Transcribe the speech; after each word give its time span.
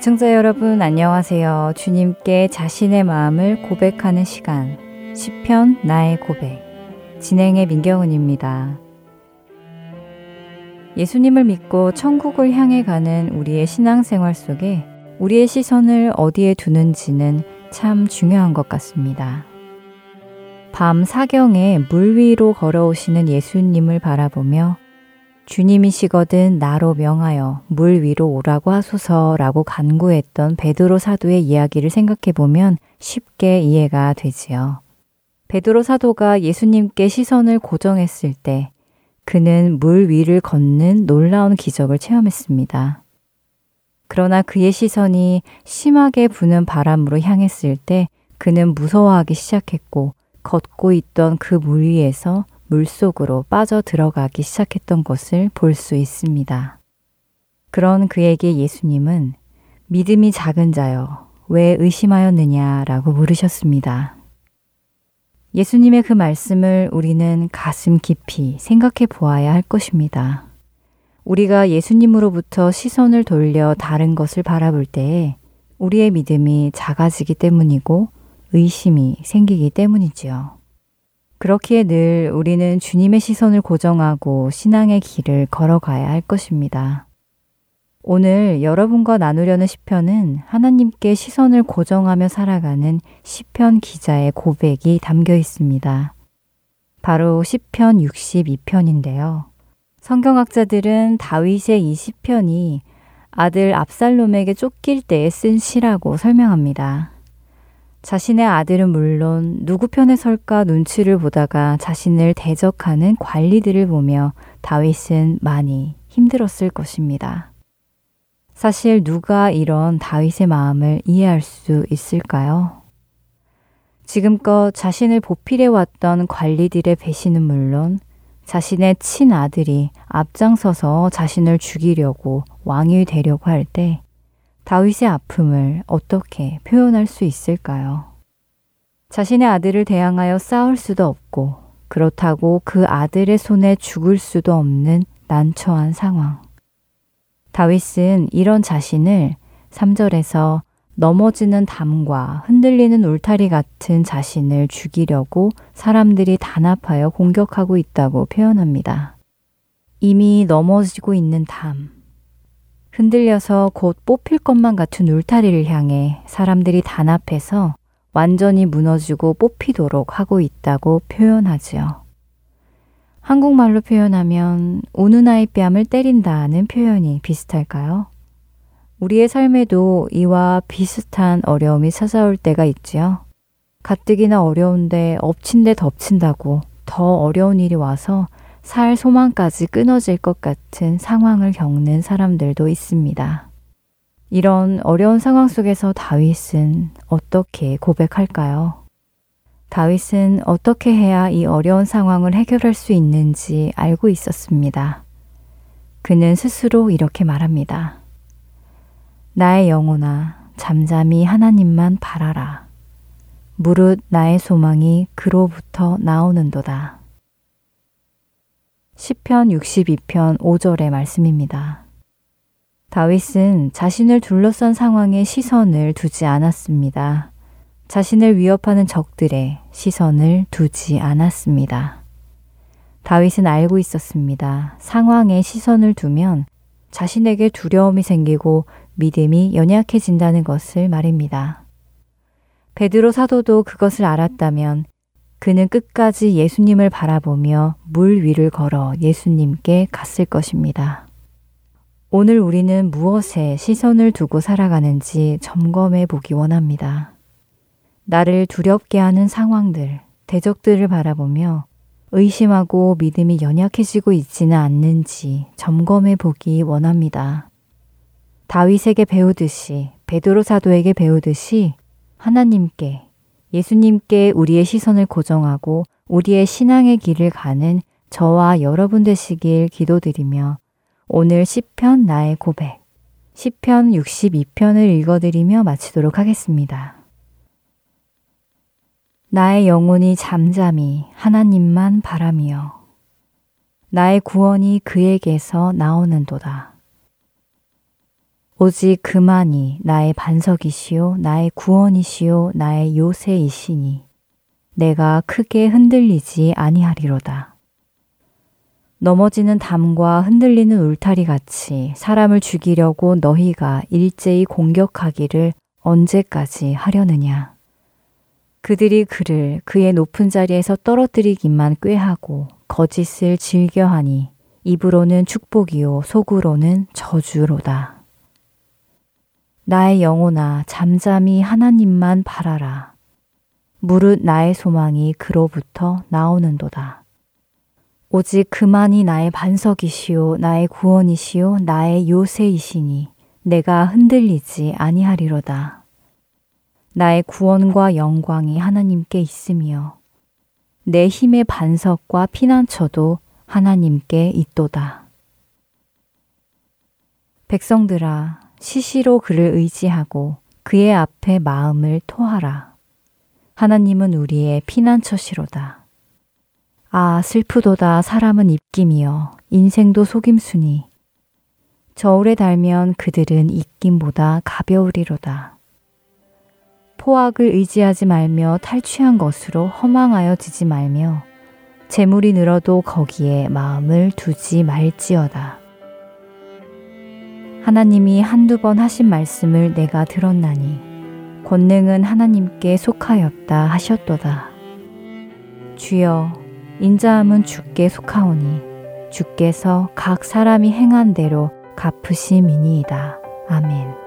애청자 0.00 0.32
여러분 0.32 0.80
안녕하세요. 0.80 1.74
주님께 1.76 2.48
자신의 2.48 3.04
마음을 3.04 3.60
고백하는 3.68 4.24
시간 4.24 4.78
시편 5.14 5.80
나의 5.84 6.18
고백 6.20 6.62
진행의 7.18 7.66
민경은입니다. 7.66 8.78
예수님을 10.96 11.44
믿고 11.44 11.92
천국을 11.92 12.52
향해 12.52 12.82
가는 12.82 13.28
우리의 13.28 13.66
신앙생활 13.66 14.34
속에 14.34 14.86
우리의 15.18 15.46
시선을 15.46 16.14
어디에 16.16 16.54
두는지는 16.54 17.42
참 17.70 18.08
중요한 18.08 18.54
것 18.54 18.70
같습니다. 18.70 19.44
밤 20.72 21.04
사경에 21.04 21.78
물 21.90 22.16
위로 22.16 22.54
걸어오시는 22.54 23.28
예수님을 23.28 23.98
바라보며 23.98 24.78
주님이시거든 25.50 26.60
나로 26.60 26.94
명하여 26.94 27.62
물 27.66 28.02
위로 28.02 28.28
오라고 28.28 28.70
하소서라고 28.70 29.64
간구했던 29.64 30.54
베드로 30.54 31.00
사도의 31.00 31.42
이야기를 31.42 31.90
생각해 31.90 32.32
보면 32.32 32.78
쉽게 33.00 33.60
이해가 33.60 34.14
되지요. 34.14 34.80
베드로 35.48 35.82
사도가 35.82 36.42
예수님께 36.42 37.08
시선을 37.08 37.58
고정했을 37.58 38.32
때 38.32 38.70
그는 39.24 39.78
물 39.80 40.08
위를 40.08 40.40
걷는 40.40 41.06
놀라운 41.06 41.56
기적을 41.56 41.98
체험했습니다. 41.98 43.02
그러나 44.06 44.42
그의 44.42 44.70
시선이 44.70 45.42
심하게 45.64 46.28
부는 46.28 46.64
바람으로 46.64 47.18
향했을 47.18 47.76
때 47.76 48.08
그는 48.38 48.72
무서워하기 48.72 49.34
시작했고 49.34 50.14
걷고 50.44 50.92
있던 50.92 51.38
그 51.38 51.56
물 51.56 51.80
위에서 51.82 52.44
물속으로 52.70 53.46
빠져 53.48 53.82
들어가기 53.82 54.42
시작했던 54.42 55.02
것을 55.02 55.50
볼 55.54 55.74
수 55.74 55.96
있습니다. 55.96 56.78
그런 57.72 58.06
그에게 58.06 58.56
예수님은 58.56 59.34
믿음이 59.88 60.30
작은 60.30 60.70
자여, 60.70 61.28
왜 61.48 61.76
의심하였느냐라고 61.80 63.10
물으셨습니다. 63.12 64.16
예수님의 65.52 66.04
그 66.04 66.12
말씀을 66.12 66.90
우리는 66.92 67.48
가슴 67.50 67.98
깊이 67.98 68.56
생각해 68.60 69.06
보아야 69.08 69.52
할 69.52 69.62
것입니다. 69.62 70.44
우리가 71.24 71.70
예수님으로부터 71.70 72.70
시선을 72.70 73.24
돌려 73.24 73.74
다른 73.74 74.14
것을 74.14 74.44
바라볼 74.44 74.86
때에 74.86 75.34
우리의 75.78 76.12
믿음이 76.12 76.70
작아지기 76.72 77.34
때문이고 77.34 78.10
의심이 78.52 79.16
생기기 79.24 79.70
때문이지요. 79.70 80.59
그렇기에 81.40 81.84
늘 81.84 82.30
우리는 82.34 82.78
주님의 82.78 83.18
시선을 83.18 83.62
고정하고 83.62 84.50
신앙의 84.50 85.00
길을 85.00 85.46
걸어가야 85.50 86.06
할 86.06 86.20
것입니다. 86.20 87.06
오늘 88.02 88.62
여러분과 88.62 89.16
나누려는 89.16 89.66
시편은 89.66 90.40
하나님께 90.44 91.14
시선을 91.14 91.62
고정하며 91.62 92.28
살아가는 92.28 93.00
시편 93.22 93.80
기자의 93.80 94.32
고백이 94.32 95.00
담겨 95.02 95.34
있습니다. 95.34 96.12
바로 97.00 97.42
시편 97.42 98.00
62편인데요. 98.00 99.44
성경학자들은 100.02 101.16
다윗의 101.16 101.90
이 101.90 101.94
시편이 101.94 102.82
아들 103.30 103.74
압살롬에게 103.74 104.52
쫓길 104.52 105.00
때에 105.00 105.30
쓴 105.30 105.56
시라고 105.56 106.18
설명합니다. 106.18 107.12
자신의 108.02 108.46
아들은 108.46 108.90
물론 108.90 109.58
누구 109.66 109.86
편에 109.86 110.16
설까 110.16 110.64
눈치를 110.64 111.18
보다가 111.18 111.76
자신을 111.78 112.34
대적하는 112.34 113.16
관리들을 113.16 113.86
보며 113.88 114.32
다윗은 114.62 115.38
많이 115.42 115.96
힘들었을 116.08 116.70
것입니다. 116.70 117.52
사실 118.54 119.04
누가 119.04 119.50
이런 119.50 119.98
다윗의 119.98 120.46
마음을 120.46 121.02
이해할 121.04 121.42
수 121.42 121.84
있을까요? 121.90 122.82
지금껏 124.04 124.72
자신을 124.74 125.20
보필해 125.20 125.66
왔던 125.66 126.26
관리들의 126.26 126.96
배신은 126.96 127.42
물론 127.42 128.00
자신의 128.44 128.96
친아들이 128.98 129.90
앞장서서 130.06 131.10
자신을 131.10 131.58
죽이려고 131.58 132.44
왕이 132.64 133.04
되려고 133.04 133.50
할 133.50 133.64
때 133.64 134.00
다윗의 134.64 135.08
아픔을 135.08 135.82
어떻게 135.86 136.58
표현할 136.64 137.06
수 137.06 137.24
있을까요? 137.24 138.04
자신의 139.08 139.48
아들을 139.48 139.84
대항하여 139.84 140.38
싸울 140.38 140.76
수도 140.76 141.06
없고 141.06 141.56
그렇다고 141.88 142.62
그 142.64 142.86
아들의 142.86 143.36
손에 143.36 143.74
죽을 143.74 144.18
수도 144.18 144.54
없는 144.54 145.02
난처한 145.26 145.92
상황. 145.92 146.42
다윗은 147.50 148.28
이런 148.30 148.62
자신을 148.62 149.34
3절에서 149.70 150.62
넘어지는 150.94 151.66
담과 151.66 152.44
흔들리는 152.46 153.02
울타리 153.04 153.48
같은 153.48 154.04
자신을 154.04 154.68
죽이려고 154.68 155.50
사람들이 155.72 156.36
단합하여 156.38 157.10
공격하고 157.10 157.76
있다고 157.76 158.26
표현합니다. 158.26 159.16
이미 160.00 160.44
넘어지고 160.46 161.14
있는 161.14 161.44
담, 161.46 161.90
흔들려서 162.92 163.70
곧 163.72 163.96
뽑힐 164.04 164.38
것만 164.38 164.76
같은 164.76 165.08
울타리를 165.08 165.66
향해 165.66 166.20
사람들이 166.26 166.82
단합해서 166.84 167.74
완전히 168.12 168.66
무너지고 168.66 169.34
뽑히도록 169.34 170.18
하고 170.18 170.40
있다고 170.40 171.02
표현하지요. 171.08 172.02
한국말로 173.20 173.80
표현하면 173.80 174.82
우는 174.92 175.28
아이 175.28 175.46
뺨을 175.46 175.84
때린다는 175.84 176.66
표현이 176.66 177.20
비슷할까요? 177.22 178.06
우리의 178.98 179.28
삶에도 179.28 180.08
이와 180.10 180.62
비슷한 180.66 181.40
어려움이 181.44 181.90
찾아올 181.90 182.36
때가 182.36 182.64
있지요. 182.64 183.20
가뜩이나 183.82 184.42
어려운데 184.42 185.16
엎친 185.20 185.64
데 185.64 185.74
덮친다고 185.74 186.60
더 186.84 187.04
어려운 187.04 187.60
일이 187.60 187.74
와서 187.76 188.26
살 188.62 188.96
소망까지 188.96 189.66
끊어질 189.66 190.16
것 190.16 190.40
같은 190.40 190.98
상황을 190.98 191.52
겪는 191.52 192.02
사람들도 192.02 192.68
있습니다. 192.68 193.48
이런 194.30 194.80
어려운 194.84 195.18
상황 195.18 195.48
속에서 195.48 195.92
다윗은 195.92 196.90
어떻게 197.08 197.76
고백할까요? 197.78 198.84
다윗은 199.70 200.42
어떻게 200.46 200.92
해야 200.94 201.28
이 201.28 201.46
어려운 201.46 201.84
상황을 201.84 202.34
해결할 202.34 202.74
수 202.74 202.92
있는지 202.92 203.72
알고 203.74 204.08
있었습니다. 204.08 205.02
그는 206.02 206.34
스스로 206.34 206.90
이렇게 206.90 207.24
말합니다. 207.24 207.96
나의 209.32 209.68
영혼아, 209.68 210.50
잠잠히 210.56 211.24
하나님만 211.24 211.98
바라라. 212.00 212.66
무릇 213.56 214.00
나의 214.08 214.38
소망이 214.38 215.06
그로부터 215.14 215.98
나오는도다. 216.00 216.99
시편 219.10 219.48
62편 219.48 220.38
5절의 220.38 220.88
말씀입니다. 220.90 221.84
다윗은 222.90 223.72
자신을 223.72 224.20
둘러싼 224.20 224.72
상황에 224.72 225.24
시선을 225.24 225.94
두지 225.94 226.26
않았습니다. 226.26 227.32
자신을 227.88 228.36
위협하는 228.36 228.86
적들의 228.86 229.58
시선을 229.72 230.46
두지 230.52 231.00
않았습니다. 231.00 232.04
다윗은 233.02 233.48
알고 233.48 233.80
있었습니다. 233.80 234.76
상황에 234.78 235.42
시선을 235.42 235.94
두면 235.94 236.46
자신에게 236.92 237.48
두려움이 237.48 238.04
생기고 238.04 238.66
믿음이 238.94 239.56
연약해진다는 239.56 240.44
것을 240.44 240.88
말입니다. 240.88 241.64
베드로 242.76 243.10
사도도 243.10 243.64
그것을 243.64 244.04
알았다면 244.04 244.84
그는 245.40 245.68
끝까지 245.68 246.34
예수님을 246.34 246.90
바라보며 246.90 247.76
물 247.84 248.22
위를 248.22 248.50
걸어 248.50 248.92
예수님께 249.00 249.88
갔을 249.90 250.26
것입니다. 250.26 251.06
오늘 252.10 252.38
우리는 252.38 252.90
무엇에 252.90 253.56
시선을 253.56 254.12
두고 254.12 254.40
살아가는지 254.40 255.38
점검해 255.40 256.06
보기 256.06 256.34
원합니다. 256.34 257.14
나를 258.04 258.46
두렵게 258.46 258.98
하는 258.98 259.28
상황들, 259.28 260.00
대적들을 260.26 260.88
바라보며 260.88 261.64
의심하고 262.12 262.96
믿음이 262.98 263.38
연약해지고 263.40 264.12
있지는 264.12 264.58
않는지 264.58 265.46
점검해 265.56 266.16
보기 266.16 266.60
원합니다. 266.62 267.48
다윗에게 268.46 269.06
배우듯이 269.06 269.90
베드로 270.06 270.42
사도에게 270.42 270.92
배우듯이 270.92 271.72
하나님께 272.18 273.09
예수님께 273.52 274.32
우리의 274.34 274.64
시선을 274.64 275.06
고정하고 275.06 275.84
우리의 276.08 276.46
신앙의 276.46 276.98
길을 276.98 277.30
가는 277.30 277.80
저와 278.10 278.60
여러분 278.60 279.04
되시길 279.04 279.68
기도드리며 279.68 280.58
오늘 281.08 281.44
시편 281.46 282.06
나의 282.06 282.36
고백 282.36 282.80
시편 283.34 283.92
62편을 283.92 284.88
읽어드리며 285.00 285.62
마치도록 285.62 286.18
하겠습니다. 286.18 286.96
나의 289.30 289.68
영혼이 289.68 290.16
잠잠히 290.16 291.06
하나님만 291.14 292.00
바라며 292.00 292.80
나의 293.88 294.20
구원이 294.20 294.80
그에게서 294.84 295.72
나오는도다. 295.72 296.69
오직 298.62 298.98
그만이 299.02 299.78
나의 299.80 300.12
반석이시요 300.12 301.16
나의 301.18 301.50
구원이시요 301.54 302.50
나의 302.54 302.98
요새이시니 302.98 304.02
내가 304.74 305.22
크게 305.24 305.66
흔들리지 305.66 306.52
아니하리로다. 306.54 307.56
넘어지는 308.98 309.58
담과 309.58 310.20
흔들리는 310.20 310.78
울타리 310.78 311.24
같이 311.24 311.94
사람을 311.96 312.40
죽이려고 312.40 313.14
너희가 313.14 313.80
일제히 313.88 314.44
공격하기를 314.44 315.54
언제까지 315.78 316.74
하려느냐. 316.74 317.54
그들이 318.60 319.06
그를 319.06 319.62
그의 319.64 319.94
높은 319.94 320.28
자리에서 320.28 320.76
떨어뜨리기만 320.76 321.76
꾀하고 321.82 322.48
거짓을 322.68 323.38
즐겨하니 323.38 324.28
입으로는 324.64 325.24
축복이요 325.24 326.02
속으로는 326.04 326.88
저주로다. 326.92 327.99
나의 329.70 330.02
영혼아 330.02 330.64
잠잠히 330.66 331.40
하나님만 331.42 332.24
바라라. 332.24 332.94
무릇 333.78 334.20
나의 334.20 334.52
소망이 334.52 335.12
그로부터 335.12 336.02
나오는도다. 336.08 337.04
오직 338.08 338.50
그만이 338.50 339.04
나의 339.04 339.30
반석이시요 339.30 340.38
나의 340.40 340.66
구원이시요 340.66 341.58
나의 341.60 342.10
요새이시니 342.10 343.10
내가 343.42 343.84
흔들리지 343.84 344.74
아니하리로다. 344.76 345.84
나의 346.92 347.22
구원과 347.22 347.94
영광이 347.94 348.58
하나님께 348.58 349.20
있으며 349.20 349.98
내 350.82 351.06
힘의 351.06 351.44
반석과 351.44 352.26
피난처도 352.26 353.20
하나님께 353.46 354.30
있도다. 354.30 355.04
백성들아 357.46 358.49
시시로 358.60 359.18
그를 359.18 359.54
의지하고 359.54 360.36
그의 360.62 360.94
앞에 360.94 361.38
마음을 361.38 362.00
토하라. 362.06 362.74
하나님은 363.54 364.14
우리의 364.14 364.62
피난처시로다. 364.66 365.84
아, 366.90 367.22
슬프도다 367.22 368.02
사람은 368.02 368.50
입김이여 368.50 369.32
인생도 369.50 370.04
속임수니 370.04 370.84
저울에 371.94 372.34
달면 372.34 372.94
그들은 372.94 373.50
입김보다 373.50 374.42
가벼우리로다. 374.44 375.56
포악을 376.98 377.46
의지하지 377.46 378.06
말며 378.06 378.58
탈취한 378.62 379.18
것으로 379.18 379.68
허망하여 379.68 380.36
지지 380.36 380.66
말며 380.66 381.22
재물이 381.88 382.34
늘어도 382.34 382.82
거기에 382.82 383.48
마음을 383.48 384.12
두지 384.14 384.64
말지어다. 384.64 385.59
하나님이 387.62 388.22
한두 388.22 388.58
번 388.58 388.78
하신 388.78 389.08
말씀을 389.08 389.74
내가 389.74 390.04
들었나니 390.04 390.80
권능은 391.44 392.04
하나님께 392.04 392.76
속하였다 392.76 393.56
하셨도다. 393.66 394.50
주여 395.76 396.32
인자함은 396.80 397.44
주께 397.44 397.88
속하오니 397.88 398.62
주께서 399.10 399.90
각 399.94 400.24
사람이 400.24 400.72
행한 400.72 401.14
대로 401.14 401.50
갚으심이니이다. 401.76 403.18
아멘. 403.48 403.99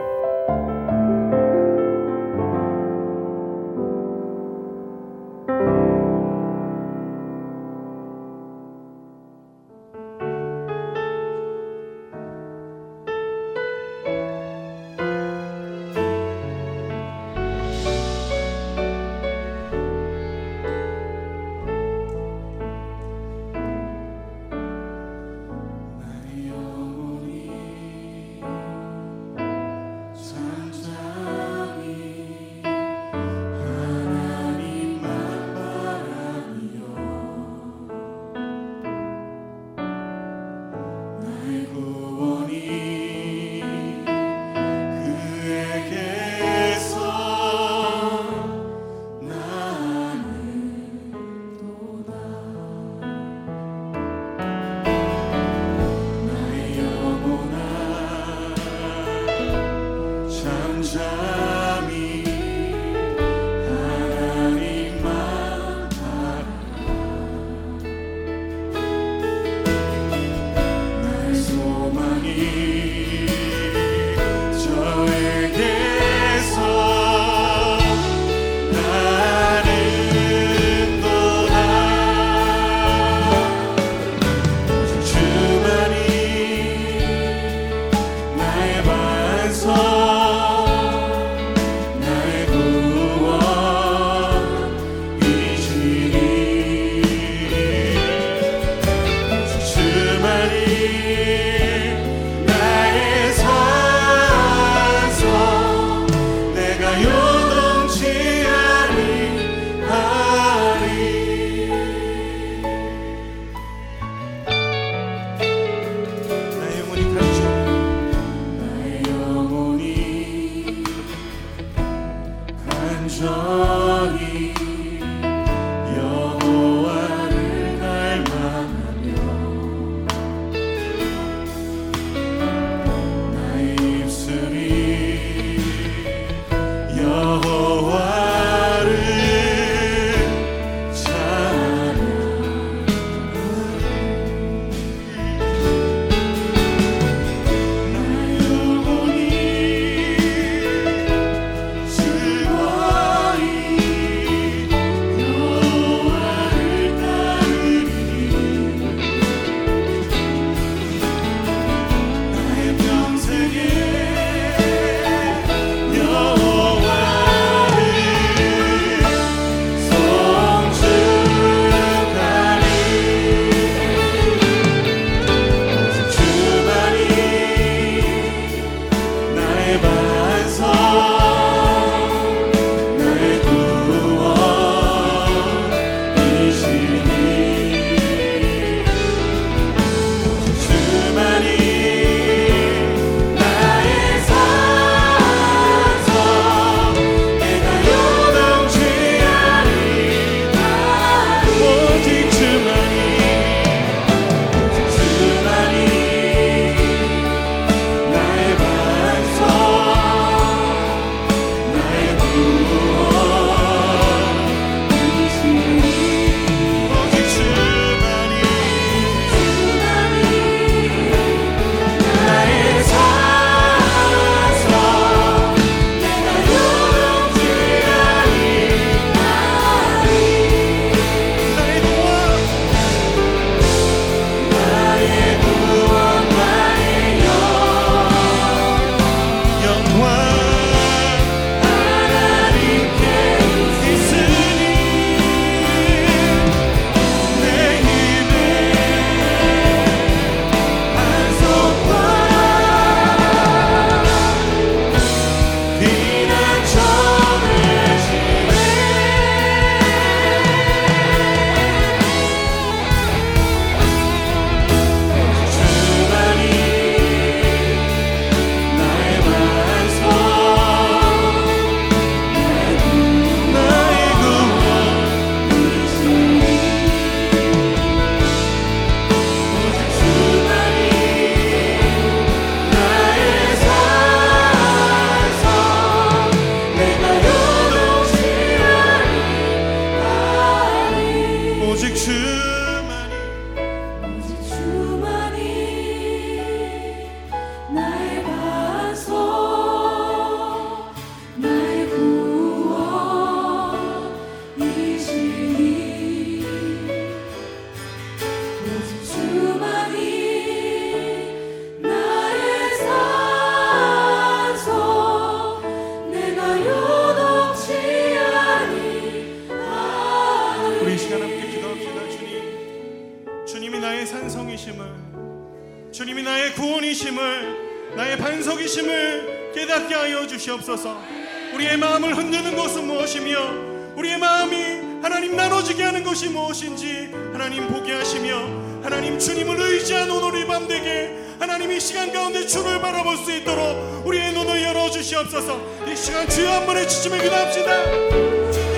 되게 340.74 341.16
하나님 341.40 341.72
이 341.72 341.80
시간 341.80 342.12
가운데 342.12 342.48
주를 342.48 342.82
바라볼 342.82 343.16
수 343.18 343.32
있도록 343.32 344.08
우리의 344.08 344.34
눈을 344.34 344.64
열어 344.64 344.90
주시옵소서. 344.90 345.62
이 345.88 345.96
시간 345.96 346.28
주여 346.28 346.50
한 346.50 346.66
번에 346.66 346.88
주심을 346.88 347.22
기도합시다. 347.22 348.73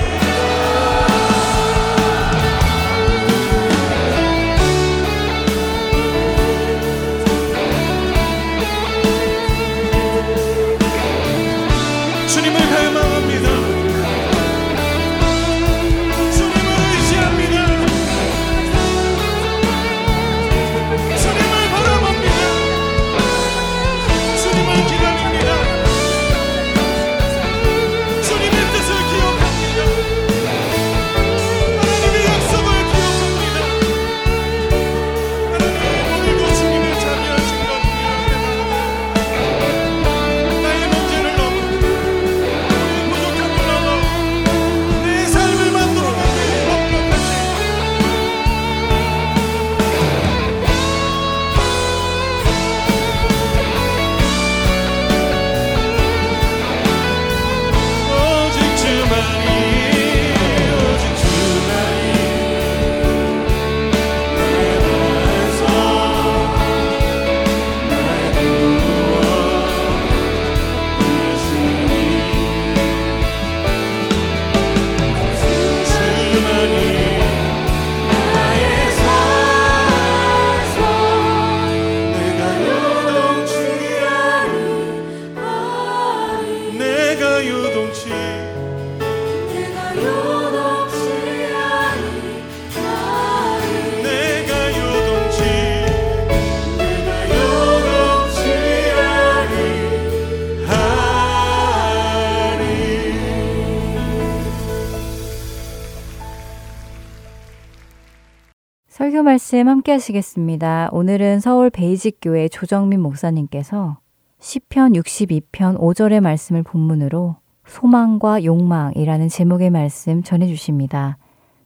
말씀 109.26 109.68
함께 109.68 109.92
하시겠습니다. 109.92 110.88
오늘은 110.92 111.40
서울 111.40 111.72
베이직교회 111.72 112.48
조정민 112.48 113.02
목사님께서 113.02 113.98
시편 114.40 114.94
62편 114.94 115.80
5절의 115.80 116.22
말씀을 116.22 116.62
본문으로 116.62 117.38
소망과 117.66 118.44
욕망이라는 118.44 119.28
제목의 119.28 119.72
말씀 119.72 120.22
전해 120.22 120.46
주십니다. 120.46 121.18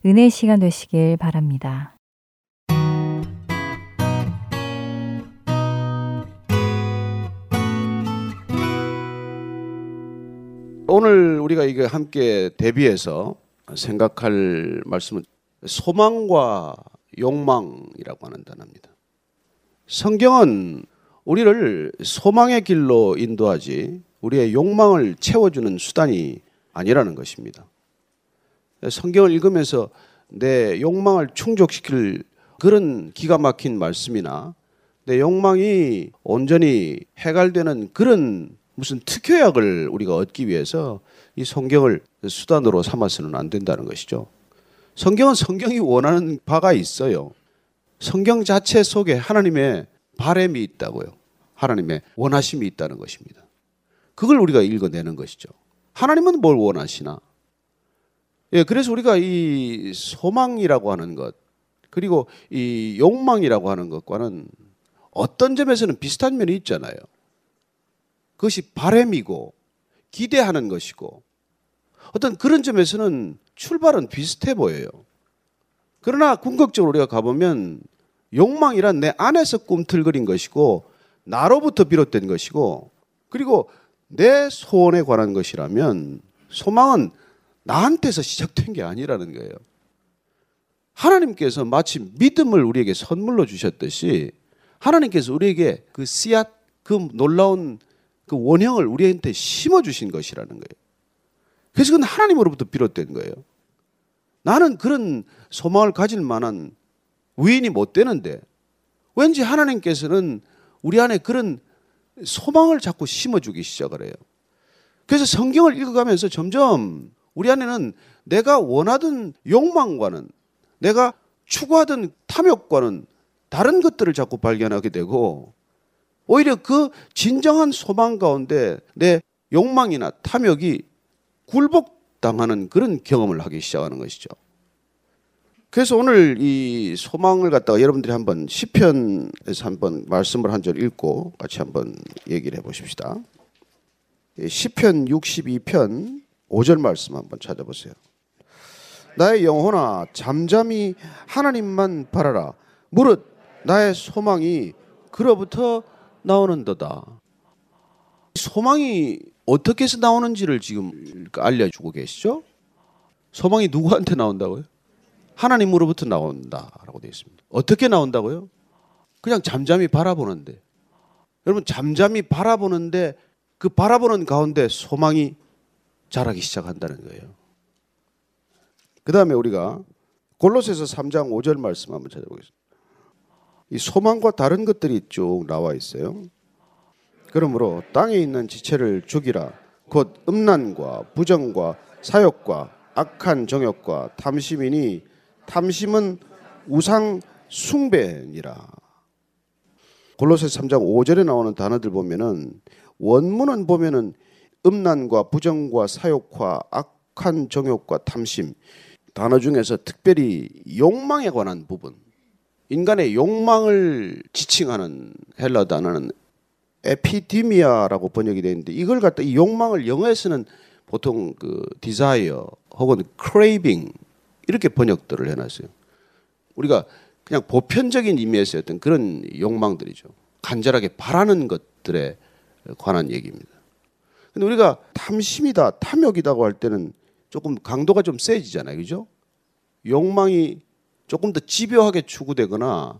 은혜 0.06 0.30
시간 0.30 0.62
되시길 0.62 1.18
바랍니다. 1.18 1.98
오늘 10.88 11.42
우리가 11.42 11.66
이게 11.66 11.84
함께 11.84 12.52
대비해서 12.58 13.36
생각할 13.76 14.82
말씀은 14.86 15.24
소망과 15.66 16.76
욕망이라고 17.18 18.26
하는 18.26 18.44
단어입니다. 18.44 18.90
성경은 19.88 20.84
우리를 21.26 21.92
소망의 22.04 22.64
길로 22.64 23.16
인도하지 23.18 24.02
우리의 24.22 24.54
욕망을 24.54 25.16
채워주는 25.16 25.78
수단이 25.78 26.42
아니라는 26.74 27.16
것입니다. 27.16 27.66
성경을 28.88 29.32
읽으면서 29.32 29.90
내 30.28 30.80
욕망을 30.80 31.30
충족시킬 31.34 32.24
그런 32.60 33.12
기가 33.12 33.38
막힌 33.38 33.80
말씀이나 33.80 34.54
내 35.06 35.20
욕망이 35.20 36.12
온전히 36.24 37.00
해갈되는 37.18 37.90
그런 37.94 38.58
무슨 38.76 39.00
특효약을 39.00 39.90
우리가 39.92 40.16
얻기 40.16 40.48
위해서 40.48 41.00
이 41.36 41.44
성경을 41.44 42.02
수단으로 42.28 42.84
삼아서는 42.84 43.36
안 43.36 43.50
된다는 43.50 43.86
것이죠. 43.86 44.28
성경은 44.96 45.36
성경이 45.36 45.80
원하는 45.80 46.40
바가 46.46 46.74
있어요. 46.74 47.32
성경 48.00 48.44
자체 48.44 48.84
속에 48.84 49.14
하나님의 49.14 49.88
바램이 50.18 50.62
있다고요. 50.64 51.18
하나님의 51.54 52.02
원하심이 52.16 52.66
있다는 52.68 52.98
것입니다. 52.98 53.46
그걸 54.16 54.40
우리가 54.40 54.62
읽어내는 54.62 55.16
것이죠. 55.16 55.50
하나님은 55.94 56.40
뭘 56.40 56.56
원하시나? 56.56 57.20
예, 58.54 58.64
그래서 58.64 58.92
우리가 58.92 59.18
이 59.18 59.92
소망이라고 59.94 60.92
하는 60.92 61.16
것, 61.16 61.36
그리고 61.90 62.28
이 62.50 62.98
욕망이라고 63.00 63.70
하는 63.70 63.90
것과는 63.90 64.48
어떤 65.12 65.56
점에서는 65.56 65.98
비슷한 66.00 66.38
면이 66.38 66.56
있잖아요. 66.58 66.96
그것이 68.36 68.74
바램이고 68.74 69.54
기대하는 70.12 70.70
것이고 70.70 71.24
어떤 72.14 72.36
그런 72.36 72.64
점에서는 72.64 73.38
출발은 73.56 74.08
비슷해 74.08 74.54
보여요. 74.54 74.88
그러나 76.02 76.36
궁극적으로 76.36 76.90
우리가 76.90 77.06
가보면 77.06 77.82
욕망이란 78.34 79.00
내 79.00 79.14
안에서 79.18 79.60
꿈틀거린 79.60 80.26
것이고 80.26 80.86
나로부터 81.24 81.84
비롯된 81.84 82.28
것이고 82.28 82.92
그리고 83.30 83.70
내 84.08 84.50
소원에 84.50 85.04
관한 85.04 85.34
것이라면 85.34 86.22
소망은 86.50 87.12
나한테서 87.64 88.22
시작된 88.22 88.74
게 88.74 88.82
아니라는 88.82 89.34
거예요. 89.34 89.52
하나님께서 90.94 91.66
마치 91.66 92.00
믿음을 92.00 92.64
우리에게 92.64 92.94
선물로 92.94 93.46
주셨듯이 93.46 94.32
하나님께서 94.80 95.34
우리에게 95.34 95.86
그 95.92 96.06
씨앗, 96.06 96.50
그 96.84 97.08
놀라운 97.14 97.80
그 98.26 98.36
원형을 98.40 98.86
우리한테 98.86 99.32
심어 99.32 99.82
주신 99.82 100.12
것이라는 100.12 100.50
거예요. 100.50 100.79
그래서 101.74 101.92
그건 101.92 102.04
하나님으로부터 102.04 102.66
비롯된 102.66 103.14
거예요. 103.14 103.32
나는 104.44 104.78
그런 104.78 105.24
소망을 105.50 105.92
가질 105.92 106.22
만한 106.22 106.76
위인이 107.38 107.70
못 107.70 107.94
되는데 107.94 108.42
왠지 109.16 109.42
하나님께서는 109.42 110.42
우리 110.82 111.00
안에 111.00 111.18
그런 111.18 111.60
소망을 112.24 112.80
자꾸 112.80 113.06
심어주기 113.06 113.64
시작을 113.64 114.04
해요. 114.04 114.14
그래서 115.06 115.26
성경을 115.26 115.78
읽어가면서 115.78 116.30
점점 116.30 117.12
우리 117.34 117.50
안에는 117.50 117.94
내가 118.24 118.60
원하던 118.60 119.34
욕망과는 119.48 120.30
내가 120.80 121.14
추구하던 121.46 122.12
탐욕과는 122.28 123.06
다른 123.50 123.82
것들을 123.82 124.14
자꾸 124.14 124.38
발견하게 124.38 124.90
되고 124.90 125.54
오히려 126.28 126.56
그 126.56 126.90
진정한 127.14 127.72
소망 127.72 128.20
가운데 128.20 128.78
내 128.94 129.20
욕망이나 129.52 130.12
탐욕이 130.12 130.84
굴복당하는 131.50 132.70
그런 132.70 133.00
경험을 133.04 133.40
하기 133.42 133.60
시작하는 133.60 133.98
것이죠. 133.98 134.30
그래서 135.72 135.96
오늘 135.98 136.38
이 136.40 136.96
소망을 136.98 137.52
갖다가 137.52 137.80
여러분들이 137.80 138.12
한번 138.12 138.48
시편에서 138.50 139.66
한번 139.66 140.04
말씀을 140.08 140.52
한 140.52 140.62
절 140.64 140.82
읽고 140.82 141.34
같이 141.38 141.60
한번 141.60 141.96
얘기를 142.30 142.58
해보십시다. 142.58 143.16
예, 144.40 144.48
시편 144.48 145.06
62편 145.06 146.22
5절 146.50 146.80
말씀 146.82 147.16
한번 147.16 147.40
찾아보세요. 147.40 147.94
나의 149.18 149.44
영혼아 149.44 150.08
잠잠히 150.14 150.96
하나님만 151.28 152.08
바라라. 152.12 152.54
무릇 152.90 153.28
나의 153.64 153.94
소망이 153.94 154.74
그로부터 155.12 155.84
나오는도다. 156.24 157.06
소망이 158.36 159.20
어떻게 159.50 159.86
해서 159.86 159.98
나오는지를 159.98 160.60
지금 160.60 161.28
알려주고 161.36 161.92
계시죠? 161.92 162.44
소망이 163.32 163.68
누구한테 163.72 164.14
나온다고요? 164.16 164.64
하나님으로부터 165.36 166.06
나온다라고 166.06 167.00
되어 167.00 167.10
있습니다. 167.10 167.44
어떻게 167.50 167.88
나온다고요? 167.88 168.50
그냥 169.22 169.42
잠잠히 169.42 169.88
바라보는데. 169.88 170.62
여러분 171.48 171.66
잠잠히 171.66 172.22
바라보는데 172.22 173.16
그 173.58 173.70
바라보는 173.70 174.26
가운데 174.26 174.68
소망이 174.70 175.36
자라기 176.10 176.42
시작한다는 176.42 177.08
거예요. 177.08 177.34
그 179.04 179.12
다음에 179.12 179.34
우리가 179.34 179.82
골로새서 180.38 180.84
3장 180.84 181.32
5절 181.32 181.60
말씀 181.60 181.94
한번 181.94 182.10
찾아보겠습니다. 182.12 182.56
이 183.72 183.78
소망과 183.78 184.32
다른 184.32 184.66
것들이 184.66 185.02
쭉 185.10 185.46
나와 185.48 185.74
있어요. 185.74 186.24
그러므로 187.32 187.84
땅에 187.94 188.16
있는 188.16 188.48
지체를 188.48 189.04
죽이라. 189.06 189.52
곧 189.90 190.14
음란과 190.28 191.12
부정과 191.16 191.78
사욕과 192.02 192.72
악한 192.96 193.48
정욕과 193.48 194.16
탐심이니 194.18 195.04
탐심은 195.46 196.18
우상 196.68 197.22
숭배니라. 197.48 198.68
골로새 200.18 200.48
3장 200.48 200.82
5절에 200.82 201.26
나오는 201.26 201.56
단어들 201.56 201.92
보면은 201.92 202.60
원문은 203.00 203.66
보면은 203.68 204.14
음란과 204.66 205.30
부정과 205.30 205.88
사욕과 205.88 206.60
악한 206.72 207.50
정욕과 207.50 208.00
탐심 208.00 208.54
단어 209.14 209.40
중에서 209.40 209.78
특별히 209.78 210.50
욕망에 210.78 211.30
관한 211.30 211.66
부분 211.66 211.96
인간의 212.68 213.16
욕망을 213.16 214.22
지칭하는 214.34 215.14
헬라 215.40 215.64
단어는 215.66 216.12
ἐπιθυμία라고 216.84 218.10
번역이 218.10 218.42
되는데 218.42 218.72
이걸 218.72 219.00
갖다 219.00 219.22
이 219.22 219.36
욕망을 219.36 219.88
영어에서는 219.88 220.46
보통 220.86 221.34
그 221.36 221.64
desire 221.82 222.48
혹은 222.72 223.04
craving 223.18 223.92
이렇게 224.48 224.70
번역들을 224.70 225.30
해놨어요. 225.30 225.68
우리가 226.56 226.86
그냥 227.24 227.44
보편적인 227.48 228.18
의미에서 228.18 228.60
어떤 228.60 228.80
그런 228.80 229.24
욕망들이죠. 229.38 230.10
간절하게 230.42 230.90
바라는 230.98 231.48
것들에 231.48 232.18
관한 232.78 233.12
얘기입니다. 233.12 233.48
근데 234.34 234.46
우리가 234.46 234.80
탐심이다, 234.94 235.72
탐욕이다고 235.80 236.44
할 236.44 236.54
때는 236.54 236.94
조금 237.30 237.56
강도가 237.56 238.02
좀 238.02 238.18
세지잖아요. 238.18 238.78
그죠? 238.78 239.06
욕망이 239.86 240.62
조금 241.08 241.34
더 241.34 241.40
집요하게 241.40 242.04
추구되거나 242.04 243.00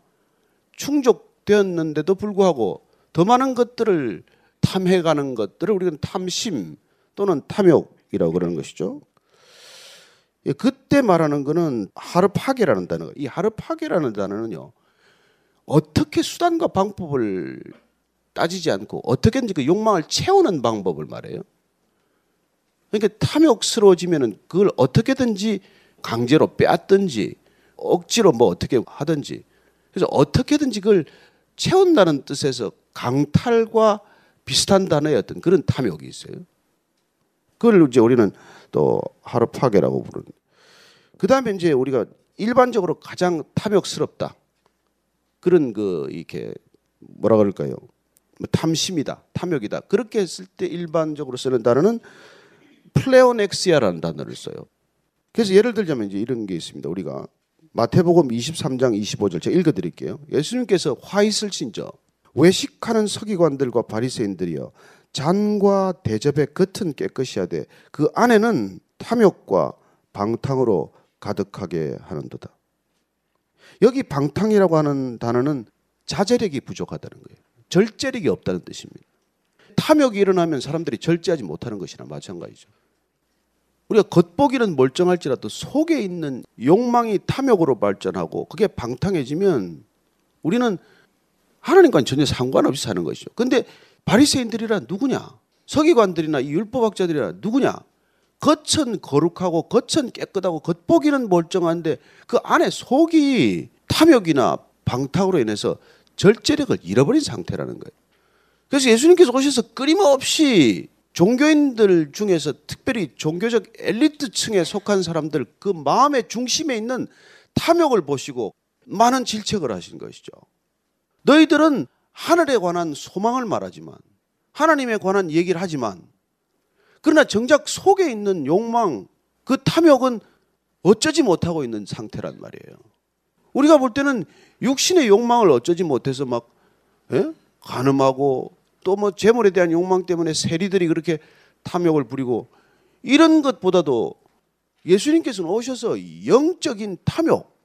충족되었는데도 0.76 2.16
불구하고 2.16 2.82
더 3.20 3.26
많은 3.26 3.54
것들을 3.54 4.24
탐해가는 4.62 5.36
것들을 5.36 5.76
우리는 5.76 5.98
탐심 6.00 6.78
또는 7.16 7.42
탐욕이라고 7.50 8.32
그러는 8.32 8.56
것이죠. 8.56 9.02
예, 10.46 10.54
그때 10.54 11.02
말하는 11.02 11.44
거는 11.44 11.90
하르파게라는 11.96 12.88
단어. 12.88 13.12
이 13.18 13.26
하르파게라는 13.26 14.14
단어는요. 14.14 14.72
어떻게 15.66 16.22
수단과 16.22 16.70
방법을 16.70 17.62
따지지 18.32 18.72
않고 18.72 19.02
어떻게든지 19.04 19.54
그 19.54 19.66
욕망을 19.66 20.04
채우는 20.04 20.62
방법을 20.62 21.04
말해요. 21.04 21.42
그러니까 22.90 23.18
탐욕스러워지면은 23.20 24.40
그걸 24.48 24.70
어떻게든지 24.78 25.60
강제로 26.02 26.56
빼앗든지 26.56 27.36
억지로 27.76 28.32
뭐 28.32 28.48
어떻게 28.48 28.80
하든지 28.86 29.44
그래서 29.92 30.08
어떻게든지 30.10 30.80
그걸 30.80 31.04
채운다는 31.58 32.24
뜻에서 32.24 32.72
강탈과 33.00 34.02
비슷한 34.44 34.90
단어의 34.90 35.16
어떤 35.16 35.40
그런 35.40 35.64
탐욕이 35.66 36.06
있어요. 36.06 36.36
그걸 37.58 37.88
이제 37.88 38.02
우리는 38.02 38.30
또 38.72 39.02
하루 39.22 39.48
파괴라고 39.48 40.04
부르는. 40.04 40.26
그 41.18 41.28
다음에 41.28 41.52
이제 41.52 41.72
우리가 41.72 42.06
일반적으로 42.36 43.00
가장 43.00 43.44
탐욕스럽다. 43.54 44.36
그런 45.40 45.72
그 45.72 46.08
이렇게 46.10 46.54
뭐라 47.00 47.38
그럴까요? 47.38 47.70
뭐 47.70 48.48
탐심이다, 48.52 49.24
탐욕이다. 49.32 49.82
그렇게 49.82 50.20
했을 50.20 50.46
때 50.46 50.66
일반적으로 50.66 51.38
쓰는 51.38 51.64
단어는 51.64 52.00
플레오넥시아라는 52.96 54.02
단어를 54.02 54.36
써요. 54.36 54.56
그래서 55.32 55.54
예를 55.54 55.74
들자면 55.74 56.08
이제 56.08 56.18
이런 56.18 56.46
게 56.46 56.56
있습니다. 56.56 56.90
우리가 56.90 57.28
마태복음 57.72 58.28
23장 58.28 59.00
25절 59.00 59.42
제가 59.42 59.58
읽어 59.58 59.72
드릴게요. 59.72 60.20
예수님께서 60.32 60.98
화 61.02 61.24
있을 61.24 61.50
신저 61.52 61.90
외식하는 62.36 63.08
서기관들과 63.08 63.84
바리새인들이여 63.84 64.72
잔과 65.12 65.94
대접의 66.04 66.48
겉은 66.54 66.94
깨끗이 66.94 67.40
하되 67.40 67.66
그 67.92 68.10
안에는 68.14 68.80
탐욕과 68.98 69.74
방탕으로 70.14 70.94
가득하게 71.20 71.98
하는도다. 72.02 72.50
여기 73.82 74.04
방탕이라고 74.04 74.78
하는 74.78 75.18
단어는 75.20 75.66
자제력이 76.06 76.62
부족하다는 76.62 77.24
거예요. 77.24 77.40
절제력이 77.70 78.28
없다는 78.28 78.62
뜻입니다. 78.66 79.02
탐욕이 79.76 80.18
일어나면 80.18 80.60
사람들이 80.60 80.98
절제하지 80.98 81.44
못하는 81.44 81.78
것이나 81.78 82.06
마찬가지죠. 82.06 82.70
우리가 83.90 84.08
겉보기는 84.10 84.76
멀쩡할지라도 84.76 85.50
속에 85.50 86.02
있는 86.02 86.44
욕망이 86.64 87.20
탐욕으로 87.26 87.80
발전하고 87.80 88.46
그게 88.46 88.68
방탕해지면 88.68 89.84
우리는 90.44 90.78
하나님과는 91.62 92.06
전혀 92.06 92.26
상관없이 92.26 92.84
사는 92.84 93.04
것이죠. 93.04 93.32
근데 93.36 93.64
바리새인들이란 94.06 94.88
누구냐? 94.90 95.38
서기관들이나 95.66 96.40
이 96.40 96.50
율법학자들이란 96.50 97.40
누구냐? 97.42 97.76
겉은 98.40 99.02
거룩하고 99.02 99.64
겉은 99.64 100.12
깨끗하고 100.12 100.60
겉보기는 100.62 101.30
멀쩡한데 101.30 101.98
그 102.28 102.38
안에 102.44 102.70
속이 102.70 103.70
탐욕이나 103.88 104.58
방탕으로 104.86 105.40
인해서 105.40 105.78
절제력을 106.16 106.78
잃어버린 106.84 107.22
상태라는 107.22 107.80
거예요. 107.80 107.92
그래서 108.70 108.90
예수님께서 108.90 109.32
오셔서 109.32 109.74
끊임없이 109.74 110.88
종교인들 111.14 112.12
중에서 112.12 112.54
특별히 112.68 113.12
종교적 113.16 113.66
엘리트층에 113.78 114.64
속한 114.64 115.04
사람들 115.04 115.46
그 115.60 115.70
마음의 115.70 116.30
중심에 116.30 116.78
있는 116.78 117.08
탐욕을 117.56 118.02
보시고 118.02 118.54
많은 118.86 119.26
질책을 119.26 119.72
하신 119.72 119.98
것이죠. 119.98 120.32
너희들은 121.24 121.88
하늘에 122.12 122.58
관한 122.58 122.94
소망을 122.94 123.46
말하지만 123.46 123.96
하나님에 124.52 124.98
관한 124.98 125.32
얘기를 125.32 125.62
하지만 125.62 126.02
그러나 127.02 127.24
정작 127.24 127.68
속에 127.68 128.12
있는 128.12 128.46
욕망 128.46 129.08
그 129.44 129.58
탐욕은 129.64 130.20
어쩌지 130.82 131.24
못하고 131.24 131.64
있는 131.64 131.86
상태란 131.86 132.40
말이에요. 132.40 132.78
우리가 133.54 133.78
볼 133.78 133.94
때는 133.94 134.26
육신의 134.62 135.08
욕망을 135.08 135.50
어쩌지 135.50 135.84
못해서 135.84 136.26
막 136.26 136.50
예? 137.12 137.34
가늠하고 137.62 138.54
또 138.84 138.96
뭐 138.96 139.12
재물에 139.12 139.52
대한 139.52 139.72
욕망 139.72 140.06
때문에 140.06 140.34
세리들이 140.34 140.88
그렇게 140.88 141.20
탐욕을 141.64 142.06
부리고 142.06 142.48
이런 143.04 143.42
것보다도 143.42 144.16
예수님께서는 144.86 145.50
오셔서 145.50 145.98
영적인 146.26 146.98
탐욕 147.04 147.56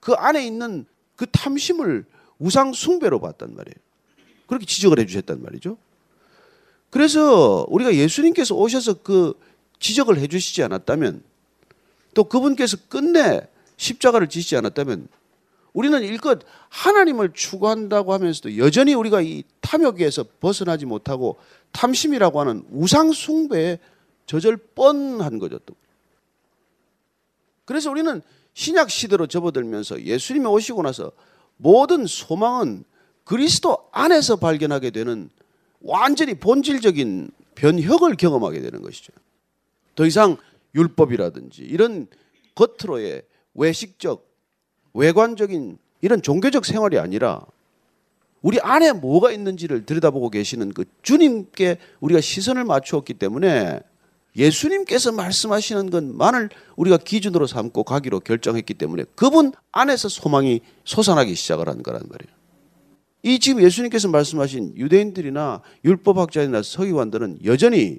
그 0.00 0.12
안에 0.14 0.44
있는 0.46 0.86
그 1.16 1.26
탐심을 1.26 2.06
우상 2.42 2.72
숭배로 2.72 3.20
봤단 3.20 3.54
말이에요. 3.54 3.74
그렇게 4.46 4.66
지적을 4.66 4.98
해 4.98 5.06
주셨단 5.06 5.40
말이죠. 5.42 5.78
그래서 6.90 7.64
우리가 7.68 7.94
예수님께서 7.94 8.54
오셔서 8.54 9.02
그 9.02 9.38
지적을 9.78 10.18
해 10.18 10.26
주시지 10.26 10.62
않았다면 10.62 11.22
또 12.14 12.24
그분께서 12.24 12.76
끝내 12.88 13.40
십자가를 13.76 14.28
지시지 14.28 14.56
않았다면 14.56 15.08
우리는 15.72 16.02
일껏 16.02 16.40
하나님을 16.68 17.32
추구한다고 17.32 18.12
하면서도 18.12 18.58
여전히 18.58 18.92
우리가 18.94 19.22
이 19.22 19.42
탐욕에서 19.60 20.24
벗어나지 20.40 20.84
못하고 20.84 21.38
탐심이라고 21.72 22.40
하는 22.40 22.64
우상 22.70 23.12
숭배에 23.12 23.78
저절 24.26 24.58
뻔한 24.74 25.38
거죠. 25.38 25.58
또. 25.60 25.74
그래서 27.64 27.90
우리는 27.90 28.20
신약 28.52 28.90
시대로 28.90 29.26
접어들면서 29.26 30.02
예수님이 30.02 30.46
오시고 30.46 30.82
나서 30.82 31.12
모든 31.62 32.06
소망은 32.06 32.84
그리스도 33.24 33.78
안에서 33.92 34.36
발견하게 34.36 34.90
되는 34.90 35.30
완전히 35.80 36.34
본질적인 36.34 37.30
변혁을 37.54 38.16
경험하게 38.16 38.60
되는 38.60 38.82
것이죠. 38.82 39.12
더 39.94 40.04
이상 40.04 40.36
율법이라든지 40.74 41.62
이런 41.62 42.08
겉으로의 42.54 43.22
외식적, 43.54 44.28
외관적인 44.94 45.78
이런 46.00 46.20
종교적 46.22 46.64
생활이 46.64 46.98
아니라 46.98 47.46
우리 48.42 48.58
안에 48.60 48.92
뭐가 48.92 49.30
있는지를 49.30 49.86
들여다보고 49.86 50.30
계시는 50.30 50.72
그 50.72 50.84
주님께 51.02 51.78
우리가 52.00 52.20
시선을 52.20 52.64
맞추었기 52.64 53.14
때문에 53.14 53.80
예수님께서 54.36 55.12
말씀하시는 55.12 55.90
것만을 55.90 56.50
우리가 56.76 56.96
기준으로 56.96 57.46
삼고 57.46 57.84
가기로 57.84 58.20
결정했기 58.20 58.74
때문에 58.74 59.04
그분 59.14 59.52
안에서 59.72 60.08
소망이 60.08 60.60
솟아나기 60.84 61.34
시작을 61.34 61.68
한 61.68 61.82
거란 61.82 62.02
말이에요. 62.08 62.36
이 63.24 63.38
지금 63.38 63.62
예수님께서 63.62 64.08
말씀하신 64.08 64.76
유대인들이나 64.76 65.62
율법학자들이나 65.84 66.62
서기관들은 66.62 67.40
여전히 67.44 67.98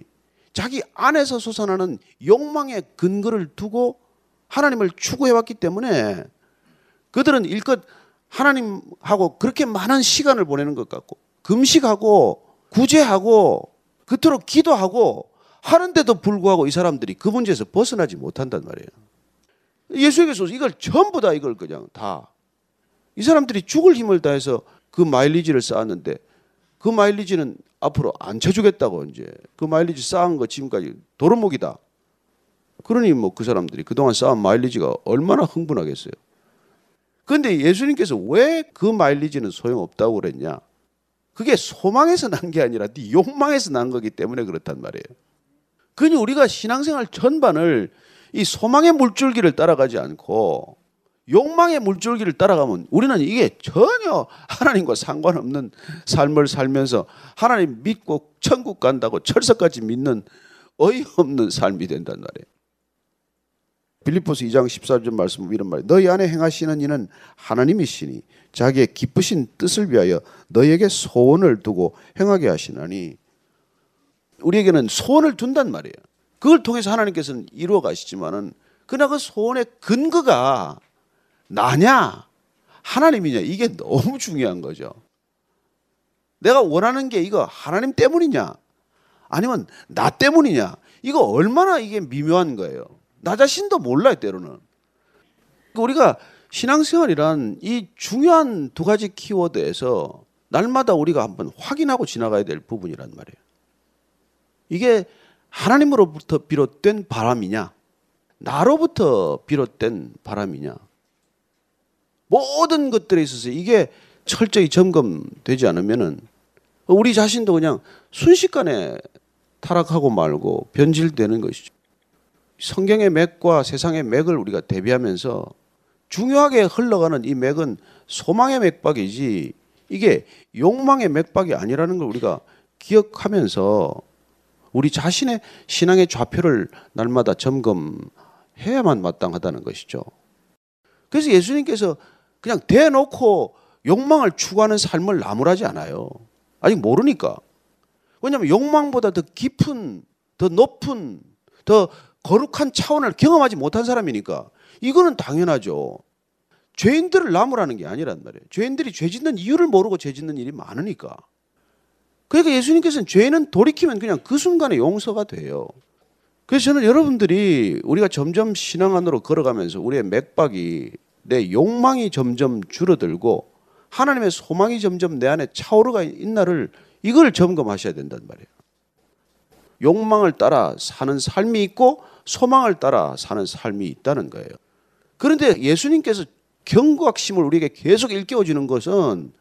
자기 0.51 0.81
안에서 0.93 1.39
솟아나는 1.39 1.97
욕망의 2.25 2.83
근거를 2.95 3.51
두고 3.55 3.99
하나님을 4.47 4.91
추구해왔기 4.95 5.55
때문에 5.55 6.23
그들은 7.11 7.45
일껏 7.45 7.81
하나님하고 8.27 9.37
그렇게 9.37 9.65
많은 9.65 10.01
시간을 10.01 10.45
보내는 10.45 10.75
것 10.75 10.89
같고 10.89 11.17
금식하고 11.43 12.43
구제하고 12.69 13.71
그토록 14.05 14.45
기도하고 14.45 15.29
하는데도 15.63 16.15
불구하고 16.15 16.67
이 16.67 16.71
사람들이 16.71 17.13
그 17.15 17.29
문제에서 17.29 17.65
벗어나지 17.65 18.15
못한단 18.15 18.63
말이에요. 18.65 18.87
예수님께서 19.93 20.45
이걸 20.47 20.71
전부 20.73 21.21
다 21.21 21.33
이걸 21.33 21.55
그냥 21.55 21.87
다 21.93 22.27
이 23.15 23.21
사람들이 23.21 23.61
죽을 23.61 23.93
힘을 23.95 24.21
다해서 24.21 24.63
그 24.89 25.01
마일리지를 25.01 25.61
쌓았는데 25.61 26.17
그 26.79 26.89
마일리지는 26.89 27.55
앞으로 27.79 28.11
안 28.19 28.39
쳐주겠다고 28.39 29.05
이제 29.05 29.31
그 29.55 29.65
마일리지 29.65 30.01
쌓은 30.01 30.37
거 30.37 30.47
지금까지 30.47 30.95
도루묵이다. 31.19 31.77
그러니 32.83 33.13
뭐 33.13 33.29
그 33.35 33.43
사람들이 33.43 33.83
그동안 33.83 34.13
쌓은 34.15 34.39
마일리지가 34.39 34.95
얼마나 35.05 35.43
흥분하겠어요. 35.43 36.11
그런데 37.25 37.59
예수님께서 37.59 38.15
왜 38.15 38.63
그 38.73 38.87
마일리지는 38.87 39.51
소용없다고 39.51 40.15
그랬냐? 40.15 40.59
그게 41.35 41.55
소망에서 41.55 42.29
난 42.29 42.49
게 42.51 42.61
아니라 42.63 42.87
네 42.87 43.11
욕망에서 43.11 43.69
난 43.69 43.91
거기 43.91 44.09
때문에 44.09 44.43
그렇단 44.43 44.81
말이에요. 44.81 45.03
그니 45.95 46.15
우리가 46.15 46.47
신앙생활 46.47 47.07
전반을 47.07 47.91
이 48.33 48.43
소망의 48.43 48.93
물줄기를 48.93 49.51
따라가지 49.53 49.97
않고 49.99 50.77
욕망의 51.29 51.79
물줄기를 51.79 52.33
따라가면 52.33 52.87
우리는 52.89 53.19
이게 53.21 53.57
전혀 53.61 54.25
하나님과 54.49 54.95
상관없는 54.95 55.71
삶을 56.05 56.47
살면서 56.47 57.05
하나님 57.35 57.81
믿고 57.83 58.33
천국 58.41 58.79
간다고 58.79 59.19
철석까지 59.19 59.81
믿는 59.81 60.23
어이없는 60.77 61.49
삶이 61.49 61.87
된단 61.87 62.19
말이에요. 62.19 62.53
빌리포스 64.03 64.45
2장 64.45 64.65
14절 64.65 65.13
말씀 65.13 65.53
이런 65.53 65.69
말이에요. 65.69 65.87
너희 65.87 66.09
안에 66.09 66.27
행하시는 66.27 66.81
이는 66.81 67.07
하나님이시니 67.37 68.21
자기의 68.51 68.93
기쁘신 68.93 69.47
뜻을 69.57 69.91
위하여 69.91 70.19
너희에게 70.49 70.89
소원을 70.89 71.63
두고 71.63 71.95
행하게 72.19 72.49
하시나니 72.49 73.15
우리에게는 74.43 74.87
소원을 74.89 75.37
둔단 75.37 75.71
말이에요. 75.71 75.93
그걸 76.39 76.63
통해서 76.63 76.91
하나님께서는 76.91 77.47
이루어 77.51 77.81
가시지만은 77.81 78.53
그러나 78.85 79.07
그 79.07 79.17
소원의 79.17 79.65
근거가 79.79 80.77
나냐 81.47 82.27
하나님이냐 82.81 83.39
이게 83.39 83.75
너무 83.75 84.17
중요한 84.17 84.61
거죠. 84.61 84.93
내가 86.39 86.61
원하는 86.61 87.09
게 87.09 87.21
이거 87.21 87.47
하나님 87.49 87.93
때문이냐 87.93 88.53
아니면 89.29 89.65
나 89.87 90.09
때문이냐 90.09 90.75
이거 91.01 91.21
얼마나 91.21 91.79
이게 91.79 92.01
미묘한 92.01 92.55
거예요. 92.55 92.85
나 93.21 93.35
자신도 93.35 93.79
몰라요 93.79 94.15
때로는. 94.15 94.59
우리가 95.75 96.17
신앙생활이란 96.51 97.59
이 97.61 97.87
중요한 97.95 98.69
두 98.75 98.83
가지 98.83 99.09
키워드에서 99.09 100.23
날마다 100.49 100.93
우리가 100.93 101.23
한번 101.23 101.51
확인하고 101.57 102.05
지나가야 102.05 102.43
될 102.43 102.59
부분이란 102.59 103.11
말이에요. 103.15 103.42
이게 104.69 105.05
하나님으로부터 105.49 106.39
비롯된 106.39 107.05
바람이냐, 107.09 107.71
나로부터 108.39 109.39
비롯된 109.45 110.13
바람이냐. 110.23 110.75
모든 112.27 112.89
것들에 112.89 113.21
있어서 113.21 113.49
이게 113.49 113.89
철저히 114.25 114.69
점검되지 114.69 115.67
않으면은 115.67 116.19
우리 116.87 117.13
자신도 117.13 117.53
그냥 117.53 117.79
순식간에 118.11 118.97
타락하고 119.59 120.09
말고 120.09 120.69
변질되는 120.73 121.41
것이죠. 121.41 121.73
성경의 122.59 123.09
맥과 123.09 123.63
세상의 123.63 124.03
맥을 124.03 124.37
우리가 124.37 124.61
대비하면서 124.61 125.45
중요하게 126.09 126.63
흘러가는 126.63 127.23
이 127.25 127.33
맥은 127.33 127.77
소망의 128.07 128.59
맥박이지 128.59 129.53
이게 129.89 130.25
욕망의 130.55 131.09
맥박이 131.09 131.53
아니라는 131.53 131.97
걸 131.97 132.07
우리가 132.07 132.39
기억하면서 132.79 133.93
우리 134.73 134.89
자신의 134.91 135.39
신앙의 135.67 136.07
좌표를 136.07 136.67
날마다 136.91 137.33
점검해야만 137.35 139.01
마땅하다는 139.01 139.63
것이죠. 139.63 140.03
그래서 141.09 141.31
예수님께서 141.31 141.95
그냥 142.41 142.59
대놓고 142.67 143.55
욕망을 143.85 144.31
추구하는 144.31 144.77
삶을 144.77 145.19
나무라지 145.19 145.65
않아요. 145.65 146.09
아직 146.59 146.79
모르니까. 146.79 147.37
왜냐하면 148.21 148.49
욕망보다 148.49 149.11
더 149.11 149.21
깊은, 149.21 150.03
더 150.37 150.47
높은, 150.49 151.21
더 151.65 151.89
거룩한 152.23 152.71
차원을 152.73 153.13
경험하지 153.13 153.57
못한 153.57 153.83
사람이니까 153.83 154.49
이거는 154.81 155.17
당연하죠. 155.17 155.99
죄인들을 156.75 157.31
나무라는 157.31 157.77
게 157.77 157.85
아니란 157.85 158.23
말이에요. 158.23 158.43
죄인들이 158.49 158.91
죄 158.91 159.07
짓는 159.07 159.37
이유를 159.37 159.67
모르고 159.67 159.97
죄 159.97 160.13
짓는 160.13 160.37
일이 160.37 160.51
많으니까. 160.51 161.15
그러니까 162.27 162.55
예수님께서는 162.55 163.05
죄는 163.05 163.51
돌이키면 163.51 163.99
그냥 163.99 164.19
그 164.23 164.37
순간에 164.37 164.77
용서가 164.77 165.23
돼요. 165.23 165.67
그래서 166.45 166.65
저는 166.65 166.83
여러분들이 166.83 167.81
우리가 167.83 168.07
점점 168.07 168.53
신앙 168.55 168.95
안으로 168.95 169.21
걸어가면서 169.21 169.79
우리의 169.79 170.03
맥박이 170.03 170.91
내 171.23 171.51
욕망이 171.51 172.09
점점 172.09 172.61
줄어들고 172.63 173.51
하나님의 173.89 174.31
소망이 174.31 174.79
점점 174.79 175.19
내 175.19 175.27
안에 175.27 175.47
차오르가 175.53 176.03
있나를 176.03 176.71
이걸 177.01 177.31
점검하셔야 177.31 177.93
된단 177.93 178.21
말이에요. 178.27 178.47
욕망을 179.81 180.31
따라 180.33 180.75
사는 180.79 181.19
삶이 181.19 181.63
있고 181.63 182.03
소망을 182.25 182.75
따라 182.75 183.15
사는 183.17 183.45
삶이 183.45 183.85
있다는 183.87 184.29
거예요. 184.29 184.49
그런데 185.17 185.61
예수님께서 185.61 186.25
경각심을 186.65 187.43
우리에게 187.43 187.69
계속 187.69 188.11
일깨워 188.11 188.43
주는 188.43 188.65
것은 188.67 189.33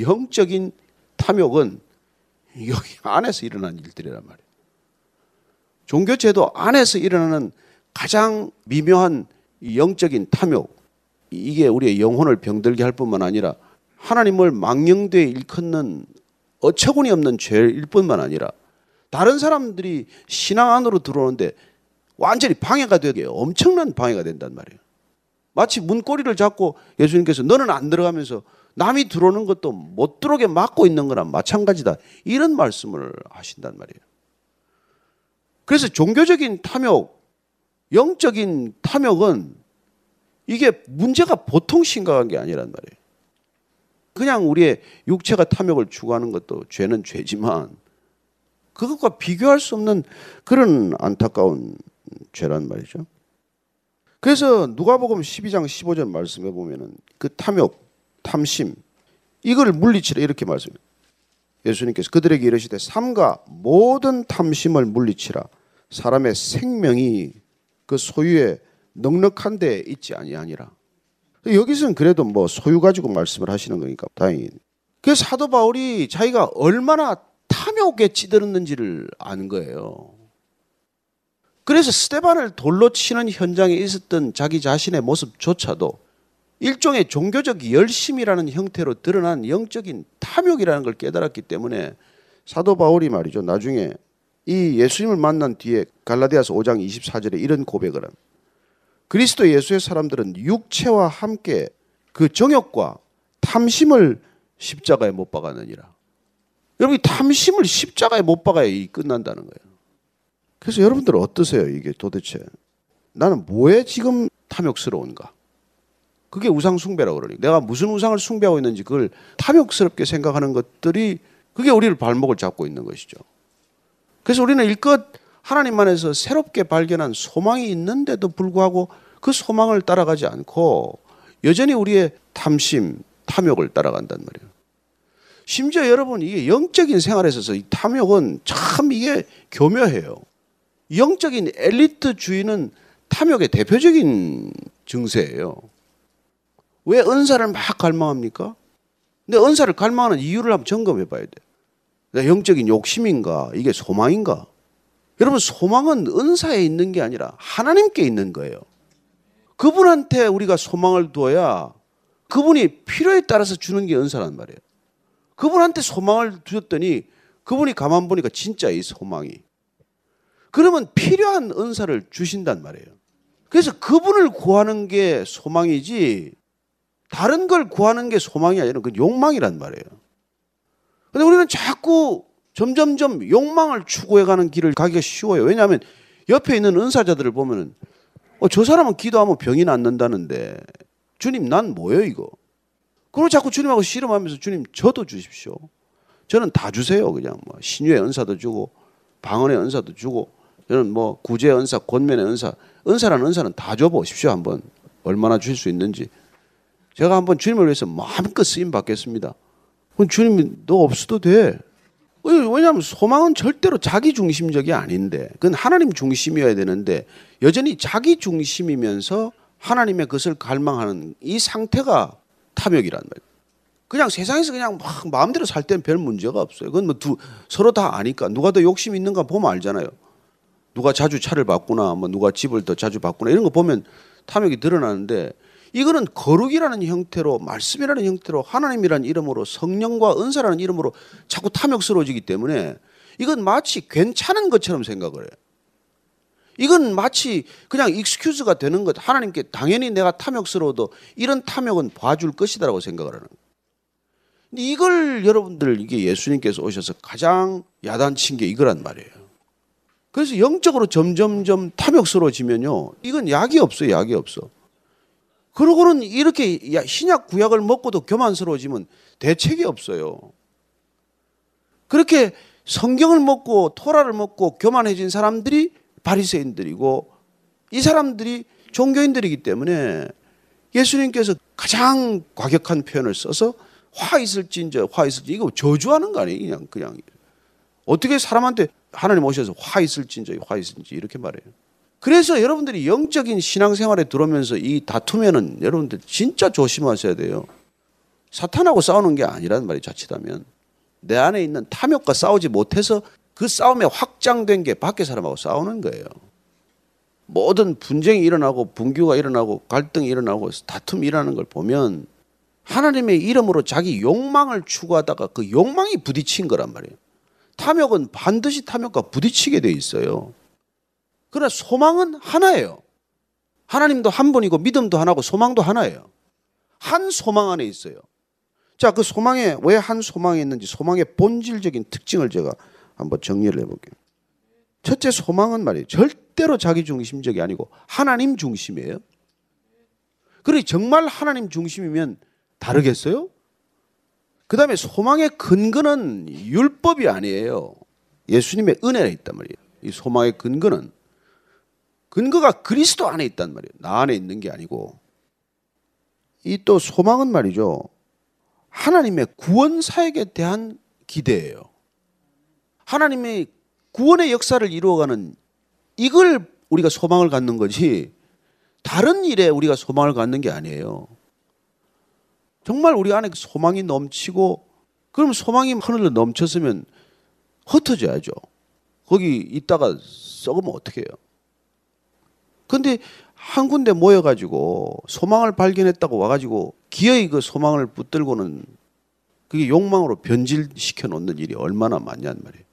영적인 0.00 0.72
탐욕은 1.16 1.80
여기 2.66 2.96
안에서 3.02 3.46
일어난 3.46 3.78
일들이란 3.78 4.22
말이에요. 4.24 4.48
종교제도 5.86 6.50
안에서 6.54 6.98
일어나는 6.98 7.52
가장 7.94 8.50
미묘한 8.64 9.26
영적인 9.74 10.26
탐욕 10.30 10.76
이게 11.30 11.66
우리의 11.68 12.00
영혼을 12.00 12.36
병들게 12.36 12.82
할 12.82 12.92
뿐만 12.92 13.22
아니라 13.22 13.54
하나님을 13.96 14.50
망령되이 14.50 15.30
일컫는 15.30 16.06
어처구니 16.60 17.10
없는 17.10 17.38
죄일 17.38 17.86
뿐만 17.86 18.20
아니라 18.20 18.50
다른 19.10 19.38
사람들이 19.38 20.06
신앙 20.26 20.72
안으로 20.72 20.98
들어오는데 21.00 21.52
완전히 22.16 22.54
방해가 22.54 22.98
되게 22.98 23.24
엄청난 23.26 23.92
방해가 23.94 24.22
된단 24.22 24.54
말이에요. 24.54 24.78
마치 25.54 25.80
문고리를 25.80 26.34
잡고 26.36 26.76
예수님께서 27.00 27.42
너는 27.42 27.70
안 27.70 27.90
들어가면서 27.90 28.42
남이 28.78 29.08
들어오는 29.08 29.44
것도 29.44 29.72
못 29.72 30.20
들어오게 30.20 30.46
막고 30.46 30.86
있는 30.86 31.08
거랑 31.08 31.32
마찬가지다. 31.32 31.96
이런 32.24 32.54
말씀을 32.54 33.12
하신단 33.28 33.76
말이에요. 33.76 34.00
그래서 35.64 35.88
종교적인 35.88 36.62
탐욕, 36.62 37.20
영적인 37.92 38.74
탐욕은 38.80 39.54
이게 40.46 40.80
문제가 40.86 41.34
보통 41.34 41.82
심각한 41.82 42.28
게 42.28 42.38
아니란 42.38 42.70
말이에요. 42.70 43.02
그냥 44.14 44.48
우리의 44.48 44.80
육체가 45.08 45.44
탐욕을 45.44 45.86
추구하는 45.86 46.30
것도 46.30 46.62
죄는 46.70 47.02
죄지만 47.02 47.76
그것과 48.72 49.18
비교할 49.18 49.58
수 49.58 49.74
없는 49.74 50.04
그런 50.44 50.92
안타까운 51.00 51.76
죄란 52.32 52.68
말이죠. 52.68 53.06
그래서 54.20 54.68
누가복음 54.68 55.20
12장 55.20 55.64
15절 55.64 56.08
말씀해 56.10 56.52
보면은 56.52 56.92
그 57.18 57.28
탐욕, 57.34 57.87
탐심 58.28 58.74
이걸 59.42 59.72
물리치라 59.72 60.22
이렇게 60.22 60.44
말씀해요. 60.44 60.78
예수님께서 61.64 62.10
그들에게 62.10 62.46
이르시되 62.46 62.78
삼가 62.78 63.38
모든 63.48 64.24
탐심을 64.24 64.84
물리치라 64.84 65.42
사람의 65.90 66.34
생명이 66.34 67.32
그 67.86 67.96
소유에 67.96 68.58
넉넉한 68.92 69.58
데 69.58 69.82
있지 69.86 70.14
아니하니라. 70.14 70.70
여기서는 71.46 71.94
그래도 71.94 72.24
뭐 72.24 72.46
소유 72.46 72.80
가지고 72.80 73.08
말씀을 73.08 73.48
하시는 73.48 73.78
거니까 73.78 74.06
다행히. 74.14 74.50
그 75.00 75.14
사도 75.14 75.48
바울이 75.48 76.08
자기가 76.08 76.50
얼마나 76.54 77.16
탐욕에 77.46 78.08
찌들었는지를 78.08 79.08
아는 79.18 79.48
거예요. 79.48 80.14
그래서 81.64 81.90
스테반을 81.90 82.50
돌로 82.50 82.90
치는 82.90 83.30
현장에 83.30 83.74
있었던 83.74 84.34
자기 84.34 84.60
자신의 84.60 85.00
모습조차도 85.00 86.07
일종의 86.60 87.08
종교적 87.08 87.70
열심이라는 87.70 88.50
형태로 88.50 88.94
드러난 88.94 89.46
영적인 89.46 90.04
탐욕이라는 90.18 90.82
걸 90.82 90.92
깨달았기 90.94 91.42
때문에 91.42 91.94
사도 92.46 92.74
바울이 92.76 93.08
말이죠. 93.08 93.42
나중에 93.42 93.92
이 94.46 94.80
예수님을 94.80 95.16
만난 95.16 95.56
뒤에 95.56 95.84
갈라디아서 96.04 96.54
5장 96.54 96.84
24절에 96.84 97.40
이런 97.40 97.64
고백을 97.64 98.02
합니다. 98.02 98.20
그리스도 99.06 99.48
예수의 99.48 99.80
사람들은 99.80 100.36
육체와 100.36 101.08
함께 101.08 101.68
그 102.12 102.28
정욕과 102.28 102.98
탐심을 103.40 104.20
십자가에 104.58 105.10
못 105.10 105.30
박았느니라. 105.30 105.94
여러분 106.80 106.96
이 106.96 106.98
탐심을 107.02 107.64
십자가에 107.64 108.22
못 108.22 108.42
박아야 108.42 108.64
이 108.64 108.86
끝난다는 108.88 109.42
거예요. 109.42 109.76
그래서 110.58 110.82
여러분들 110.82 111.16
어떠세요? 111.16 111.68
이게 111.68 111.92
도대체 111.96 112.40
나는 113.12 113.44
뭐에 113.46 113.84
지금 113.84 114.28
탐욕스러운가? 114.48 115.32
그게 116.30 116.48
우상 116.48 116.78
숭배라고 116.78 117.20
그러니 117.20 117.40
내가 117.40 117.60
무슨 117.60 117.88
우상을 117.88 118.18
숭배하고 118.18 118.58
있는지 118.58 118.82
그걸 118.82 119.10
탐욕스럽게 119.38 120.04
생각하는 120.04 120.52
것들이 120.52 121.18
그게 121.54 121.70
우리를 121.70 121.94
발목을 121.96 122.36
잡고 122.36 122.66
있는 122.66 122.84
것이죠. 122.84 123.16
그래서 124.22 124.42
우리는 124.42 124.64
일껏 124.64 125.06
하나님 125.42 125.80
안에서 125.80 126.12
새롭게 126.12 126.62
발견한 126.62 127.12
소망이 127.14 127.70
있는데도 127.70 128.28
불구하고 128.28 128.88
그 129.20 129.32
소망을 129.32 129.80
따라가지 129.80 130.26
않고 130.26 130.98
여전히 131.44 131.72
우리의 131.72 132.12
탐심, 132.34 133.02
탐욕을 133.26 133.70
따라간단 133.70 134.18
말이에요. 134.18 134.50
심지어 135.46 135.88
여러분 135.88 136.20
이게 136.20 136.46
영적인 136.46 137.00
생활에 137.00 137.30
있어서 137.30 137.54
이 137.54 137.64
탐욕은 137.70 138.40
참 138.44 138.92
이게 138.92 139.24
교묘해요. 139.50 140.16
영적인 140.94 141.52
엘리트주의는 141.56 142.70
탐욕의 143.08 143.48
대표적인 143.48 144.52
증세예요. 144.84 145.56
왜 146.88 147.00
은사를 147.00 147.46
막 147.48 147.76
갈망합니까? 147.76 148.56
근데 149.26 149.38
은사를 149.38 149.70
갈망하는 149.74 150.20
이유를 150.20 150.50
한번 150.52 150.64
점검해 150.64 151.04
봐야 151.04 151.20
돼. 151.20 152.26
영적인 152.26 152.66
욕심인가? 152.66 153.52
이게 153.54 153.74
소망인가? 153.74 154.46
여러분, 155.20 155.38
소망은 155.38 156.06
은사에 156.06 156.64
있는 156.64 156.92
게 156.92 157.02
아니라 157.02 157.34
하나님께 157.36 158.02
있는 158.02 158.32
거예요. 158.32 158.58
그분한테 159.56 160.26
우리가 160.28 160.56
소망을 160.56 161.12
두어야 161.12 161.74
그분이 162.30 162.84
필요에 162.86 163.20
따라서 163.22 163.54
주는 163.54 163.84
게 163.86 163.94
은사란 163.94 164.34
말이에요. 164.34 164.56
그분한테 165.34 165.82
소망을 165.82 166.40
두었더니 166.42 167.02
그분이 167.44 167.74
가만 167.74 168.08
보니까 168.08 168.30
진짜 168.30 168.70
이 168.70 168.80
소망이. 168.80 169.42
그러면 170.50 170.88
필요한 170.94 171.50
은사를 171.50 172.06
주신단 172.08 172.62
말이에요. 172.62 172.86
그래서 173.50 173.78
그분을 173.78 174.30
구하는 174.30 174.88
게 174.88 175.24
소망이지 175.26 176.37
다른 177.10 177.46
걸 177.46 177.68
구하는 177.68 178.08
게 178.08 178.18
소망이 178.18 178.60
아니라 178.60 178.80
그 178.80 178.90
욕망이란 178.96 179.58
말이에요. 179.58 179.84
근데 181.12 181.24
우리는 181.24 181.48
자꾸 181.48 182.24
점점점 182.54 183.28
욕망을 183.28 183.84
추구해가는 183.86 184.50
길을 184.50 184.74
가기가 184.74 185.00
쉬워요. 185.00 185.44
왜냐하면 185.44 185.80
옆에 186.28 186.56
있는 186.56 186.78
은사자들을 186.78 187.30
보면은 187.32 187.74
어, 188.40 188.48
저 188.48 188.64
사람은 188.64 188.96
기도하면 188.96 189.38
병이 189.38 189.64
낫는다는데 189.64 190.56
주님 191.18 191.48
난 191.48 191.74
뭐예요 191.74 192.02
이거? 192.02 192.28
그리고 193.10 193.28
자꾸 193.28 193.50
주님하고 193.50 193.82
씨름하면서 193.82 194.38
주님 194.38 194.64
저도 194.72 195.04
주십시오. 195.04 195.56
저는 196.28 196.50
다 196.52 196.70
주세요 196.70 197.10
그냥 197.12 197.38
뭐 197.46 197.56
신유의 197.60 198.02
은사도 198.02 198.36
주고 198.36 198.70
방언의 199.22 199.56
은사도 199.56 199.94
주고 199.94 200.30
저는 200.68 200.90
뭐 200.92 201.20
구제 201.22 201.50
은사, 201.50 201.78
권면의 201.78 202.24
은사, 202.26 202.52
은사라는 202.86 203.26
은사는 203.26 203.52
다 203.56 203.74
줘보십시오 203.74 204.30
한번 204.30 204.60
얼마나 205.02 205.38
주실 205.38 205.56
수 205.56 205.68
있는지 205.70 206.08
제가 206.98 207.14
한번 207.14 207.38
주님을 207.38 207.66
위해서 207.66 207.86
마음껏 207.86 208.42
쓰임 208.42 208.72
받겠습니다. 208.72 209.32
그럼 209.94 210.08
주님이 210.08 210.50
너 210.66 210.78
없어도 210.78 211.20
돼. 211.20 211.56
왜냐하면 212.24 212.80
소망은 212.80 213.36
절대로 213.36 213.78
자기 213.78 214.12
중심적이 214.12 214.72
아닌데 214.72 215.28
그건 215.34 215.54
하나님 215.54 215.92
중심이어야 215.92 216.56
되는데 216.56 217.06
여전히 217.40 217.76
자기 217.76 218.16
중심이면서 218.16 219.30
하나님의 219.58 220.06
것을 220.08 220.34
갈망하는 220.34 221.14
이 221.20 221.38
상태가 221.38 222.16
탐욕이란 222.54 223.00
말이에요. 223.00 223.28
그냥 223.86 224.08
세상에서 224.08 224.50
그냥 224.50 224.76
막 224.76 225.08
마음대로 225.08 225.46
살 225.46 225.62
때는 225.62 225.82
별 225.82 225.98
문제가 225.98 226.40
없어요. 226.40 226.70
그건 226.70 226.86
뭐 226.86 226.96
두, 226.98 227.16
서로 227.48 227.70
다 227.70 227.96
아니까 227.96 228.28
누가 228.28 228.50
더 228.50 228.60
욕심 228.60 228.96
있는가 228.96 229.22
보면 229.22 229.48
알잖아요. 229.52 229.86
누가 230.74 230.92
자주 230.92 231.20
차를 231.20 231.44
바꾸나 231.44 231.94
뭐 231.94 232.08
누가 232.08 232.32
집을 232.32 232.62
더 232.64 232.74
자주 232.74 232.98
바꾸나 232.98 233.30
이런 233.30 233.44
거 233.44 233.50
보면 233.50 233.84
탐욕이 234.26 234.58
드러나는데 234.58 235.32
이거는 235.72 236.06
거룩이라는 236.14 236.82
형태로 236.82 237.38
말씀이라는 237.40 238.04
형태로 238.04 238.42
하나님이라는 238.42 239.06
이름으로 239.06 239.44
성령과 239.44 240.20
은사라는 240.20 240.60
이름으로 240.60 240.92
자꾸 241.28 241.50
탐욕스러워지기 241.50 242.22
때문에 242.22 242.76
이건 243.18 243.42
마치 243.42 243.86
괜찮은 243.88 244.50
것처럼 244.50 244.82
생각을 244.82 245.22
해요. 245.22 245.30
이건 246.58 246.94
마치 246.94 247.44
그냥 247.68 247.94
익스큐즈가 247.94 248.54
되는 248.54 248.84
것. 248.84 248.96
하나님께 248.98 249.42
당연히 249.44 249.90
내가 249.90 250.10
탐욕스러워도 250.10 250.90
이런 251.14 251.42
탐욕은 251.42 251.90
봐줄 251.90 252.32
것이다라고 252.32 252.80
생각을 252.80 253.12
하는 253.12 253.26
거예요. 253.26 253.38
이걸 254.56 255.24
여러분들 255.24 255.80
이게 255.80 256.04
예수님께서 256.04 256.62
오셔서 256.62 256.94
가장 257.02 257.62
야단친 257.84 258.38
게 258.38 258.46
이거란 258.46 258.82
말이에요. 258.82 259.10
그래서 260.10 260.38
영적으로 260.38 260.86
점점점 260.86 261.70
탐욕스러워지면요. 261.76 262.92
이건 263.02 263.28
약이 263.28 263.58
없어요. 263.58 263.90
약이 263.90 264.14
없어. 264.14 264.50
그러고는 265.58 266.04
이렇게 266.04 266.72
야- 266.72 266.86
신약 266.86 267.26
구약을 267.26 267.60
먹고도 267.60 268.02
교만스러워지면 268.02 268.86
대책이 269.18 269.64
없어요. 269.64 270.20
그렇게 271.88 272.30
성경을 272.64 273.18
먹고 273.18 273.70
토라를 273.74 274.12
먹고 274.12 274.56
교만해진 274.58 275.10
사람들이 275.10 275.72
바리새인들이고 276.04 277.10
이 277.72 277.82
사람들이 277.82 278.44
종교인들이기 278.70 279.38
때문에 279.42 280.06
예수님께서 280.76 281.34
가장 281.56 282.22
과격한 282.36 282.82
표현을 282.82 283.16
써서 283.16 283.52
화 283.92 284.16
있을진저 284.20 284.88
화 284.92 285.06
있을지 285.06 285.32
이거 285.32 285.50
저주하는 285.50 286.12
거 286.12 286.20
아니에요 286.20 286.38
그냥 286.40 286.66
그냥 286.70 286.96
어떻게 287.84 288.16
사람한테 288.20 288.68
하나님 288.92 289.24
오셔서 289.24 289.54
화 289.58 289.80
있을진저 289.80 290.34
화 290.46 290.56
있을지 290.56 290.94
이렇게 290.94 291.18
말해요. 291.18 291.52
그래서 292.00 292.40
여러분들이 292.40 292.86
영적인 292.86 293.40
신앙생활에 293.40 294.04
들어오면서 294.04 294.56
이 294.56 294.82
다투면은 294.86 295.58
여러분들 295.62 296.00
진짜 296.06 296.48
조심하셔야 296.48 297.14
돼요. 297.14 297.44
사탄하고 298.30 298.80
싸우는 298.80 299.14
게 299.14 299.24
아니란 299.24 299.66
말이 299.66 299.80
자칫하면 299.80 300.44
내 301.00 301.16
안에 301.16 301.42
있는 301.42 301.66
탐욕과 301.70 302.12
싸우지 302.12 302.48
못해서 302.48 303.02
그 303.34 303.48
싸움에 303.48 303.86
확장된 303.86 304.64
게 304.64 304.74
밖에 304.74 305.04
사람하고 305.04 305.36
싸우는 305.36 305.80
거예요. 305.80 306.04
모든 307.26 307.74
분쟁이 307.74 308.20
일어나고 308.22 308.72
분규가 308.72 309.16
일어나고 309.16 309.62
갈등이 309.68 310.06
일어나고 310.06 310.50
다툼이 310.66 311.06
일어나는 311.06 311.34
걸 311.34 311.44
보면 311.44 312.06
하나님의 312.64 313.18
이름으로 313.20 313.62
자기 313.62 314.00
욕망을 314.00 314.62
추구하다가 314.64 315.28
그 315.28 315.50
욕망이 315.50 315.98
부딪힌 315.98 316.48
거란 316.48 316.72
말이에요. 316.72 316.96
탐욕은 317.56 318.08
반드시 318.12 318.64
탐욕과 318.64 319.02
부딪히게 319.02 319.60
돼 319.60 319.70
있어요. 319.70 320.32
그러나 321.30 321.48
소망은 321.48 322.14
하나예요. 322.14 322.82
하나님도 323.66 324.10
한 324.10 324.32
분이고 324.32 324.58
믿음도 324.58 324.98
하나고 324.98 325.22
소망도 325.22 325.62
하나예요. 325.62 326.10
한 326.78 327.10
소망 327.10 327.50
안에 327.50 327.64
있어요. 327.64 327.96
자, 328.78 328.92
그 328.92 329.02
소망에 329.02 329.56
왜 329.62 329.76
한 329.76 330.00
소망이 330.00 330.40
있는지 330.40 330.66
소망의 330.66 331.16
본질적인 331.16 331.86
특징을 331.90 332.30
제가 332.30 332.54
한번 332.94 333.20
정리를 333.20 333.60
해볼게요. 333.60 333.92
첫째 334.82 335.10
소망은 335.10 335.64
말이에요. 335.64 335.86
절대로 335.86 336.56
자기 336.56 336.84
중심적이 336.84 337.42
아니고 337.42 337.68
하나님 337.86 338.36
중심이에요. 338.36 338.98
그리고 340.44 340.64
정말 340.64 341.06
하나님 341.06 341.48
중심이면 341.48 342.16
다르겠어요? 342.58 343.28
그 344.46 344.56
다음에 344.56 344.76
소망의 344.76 345.30
근거는 345.30 346.28
율법이 346.30 347.06
아니에요. 347.08 347.74
예수님의 348.28 348.76
은혜가 348.82 349.06
있단 349.08 349.36
말이에요. 349.36 349.56
이 349.82 349.90
소망의 349.90 350.38
근거는 350.38 350.90
근거가 352.08 352.62
그리스도 352.62 353.08
안에 353.08 353.24
있단 353.26 353.52
말이에요. 353.54 353.70
나 353.78 354.00
안에 354.00 354.14
있는 354.14 354.40
게 354.40 354.50
아니고 354.50 354.98
이 356.44 356.58
또 356.64 356.78
소망은 356.78 357.28
말이죠. 357.28 357.82
하나님의 358.70 359.26
구원 359.36 359.80
사역에 359.82 360.26
대한 360.26 360.78
기대예요. 361.06 361.62
하나님의 362.84 363.46
구원의 363.92 364.32
역사를 364.32 364.70
이루어가는 364.70 365.34
이걸 365.96 366.46
우리가 366.70 366.88
소망을 366.88 367.28
갖는 367.28 367.56
거지 367.56 368.14
다른 368.82 369.24
일에 369.24 369.48
우리가 369.48 369.74
소망을 369.74 370.14
갖는 370.14 370.40
게 370.40 370.50
아니에요. 370.50 371.08
정말 372.64 372.94
우리 372.94 373.12
안에 373.12 373.30
소망이 373.34 373.82
넘치고 373.82 374.66
그럼 375.10 375.32
소망이 375.32 375.74
하늘로 375.74 376.10
넘쳤으면 376.10 376.84
흩어져야죠. 377.66 378.30
거기 379.06 379.36
있다가 379.38 379.98
썩으면 380.00 380.70
어떻게 380.74 381.00
해요? 381.00 381.16
근데 382.68 382.98
한 383.34 383.68
군데 383.68 383.92
모여가지고 383.92 385.02
소망을 385.08 385.52
발견했다고 385.56 386.18
와가지고 386.18 386.74
기어이 386.90 387.28
그 387.28 387.40
소망을 387.40 387.86
붙들고는 387.86 388.64
그게 389.48 389.68
욕망으로 389.68 390.16
변질시켜 390.16 391.08
놓는 391.08 391.38
일이 391.38 391.54
얼마나 391.54 391.98
많냐는 391.98 392.40
말이에요. 392.44 392.64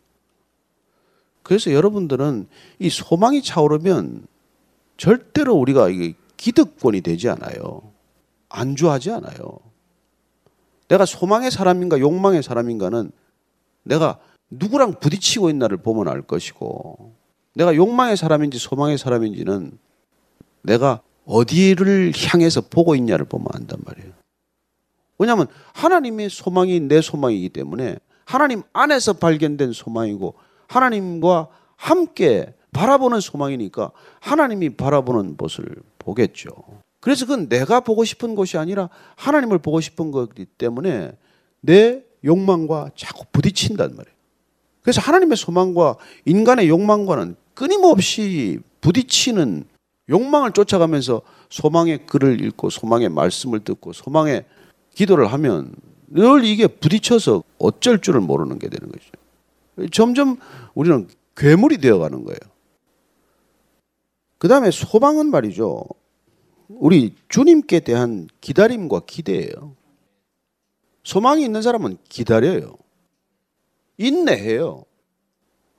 그래서 1.41 1.71
여러분들은 1.71 2.47
이 2.79 2.89
소망이 2.89 3.41
차오르면 3.41 4.27
절대로 4.97 5.55
우리가 5.55 5.89
이게 5.89 6.13
기득권이 6.37 7.01
되지 7.01 7.29
않아요. 7.29 7.93
안주하지 8.49 9.11
않아요. 9.11 9.59
내가 10.87 11.05
소망의 11.05 11.51
사람인가 11.51 11.99
욕망의 11.99 12.43
사람인가는 12.43 13.11
내가 13.83 14.19
누구랑 14.49 14.99
부딪히고 14.99 15.49
있나를 15.49 15.77
보면 15.77 16.07
알 16.07 16.21
것이고 16.21 17.13
내가 17.53 17.75
욕망의 17.75 18.17
사람인지 18.17 18.57
소망의 18.57 18.97
사람인지는 18.97 19.77
내가 20.65 21.01
어디를 21.25 22.13
향해서 22.15 22.61
보고 22.61 22.95
있냐를 22.95 23.25
보면 23.25 23.47
안단 23.53 23.79
말이에요. 23.85 24.11
왜냐하면 25.17 25.47
하나님의 25.73 26.29
소망이 26.29 26.79
내 26.81 27.01
소망이기 27.01 27.49
때문에 27.49 27.97
하나님 28.25 28.63
안에서 28.73 29.13
발견된 29.13 29.71
소망이고 29.71 30.35
하나님과 30.67 31.47
함께 31.75 32.53
바라보는 32.71 33.21
소망이니까 33.21 33.91
하나님이 34.19 34.75
바라보는 34.75 35.37
것을 35.37 35.65
보겠죠. 35.99 36.49
그래서 36.99 37.25
그건 37.25 37.47
내가 37.47 37.79
보고 37.79 38.03
싶은 38.03 38.35
것이 38.35 38.57
아니라 38.57 38.89
하나님을 39.15 39.59
보고 39.59 39.79
싶은 39.79 40.11
거기 40.11 40.45
때문에 40.45 41.11
내 41.61 42.03
욕망과 42.23 42.91
자꾸 42.95 43.25
부딪힌단 43.31 43.95
말이에요. 43.95 44.15
그래서 44.81 45.01
하나님의 45.01 45.37
소망과 45.37 45.95
인간의 46.25 46.67
욕망과는 46.67 47.35
끊임없이 47.53 48.59
부딪히는 48.81 49.65
욕망을 50.09 50.51
쫓아가면서 50.51 51.21
소망의 51.49 52.05
글을 52.05 52.41
읽고 52.41 52.69
소망의 52.69 53.09
말씀을 53.09 53.61
듣고 53.61 53.93
소망의 53.93 54.45
기도를 54.93 55.27
하면 55.33 55.73
늘 56.07 56.45
이게 56.45 56.67
부딪혀서 56.67 57.43
어쩔 57.57 57.99
줄을 57.99 58.21
모르는 58.21 58.59
게 58.59 58.69
되는 58.69 58.91
거죠. 58.91 59.89
점점 59.91 60.37
우리는 60.73 61.07
괴물이 61.35 61.79
되어 61.79 61.99
가는 61.99 62.23
거예요. 62.23 62.39
그 64.37 64.47
다음에 64.47 64.71
소망은 64.71 65.31
말이죠. 65.31 65.83
우리 66.67 67.15
주님께 67.29 67.81
대한 67.81 68.27
기다림과 68.41 69.01
기대예요. 69.05 69.75
소망이 71.03 71.43
있는 71.43 71.61
사람은 71.61 71.97
기다려요. 72.09 72.75
인내해요. 73.97 74.85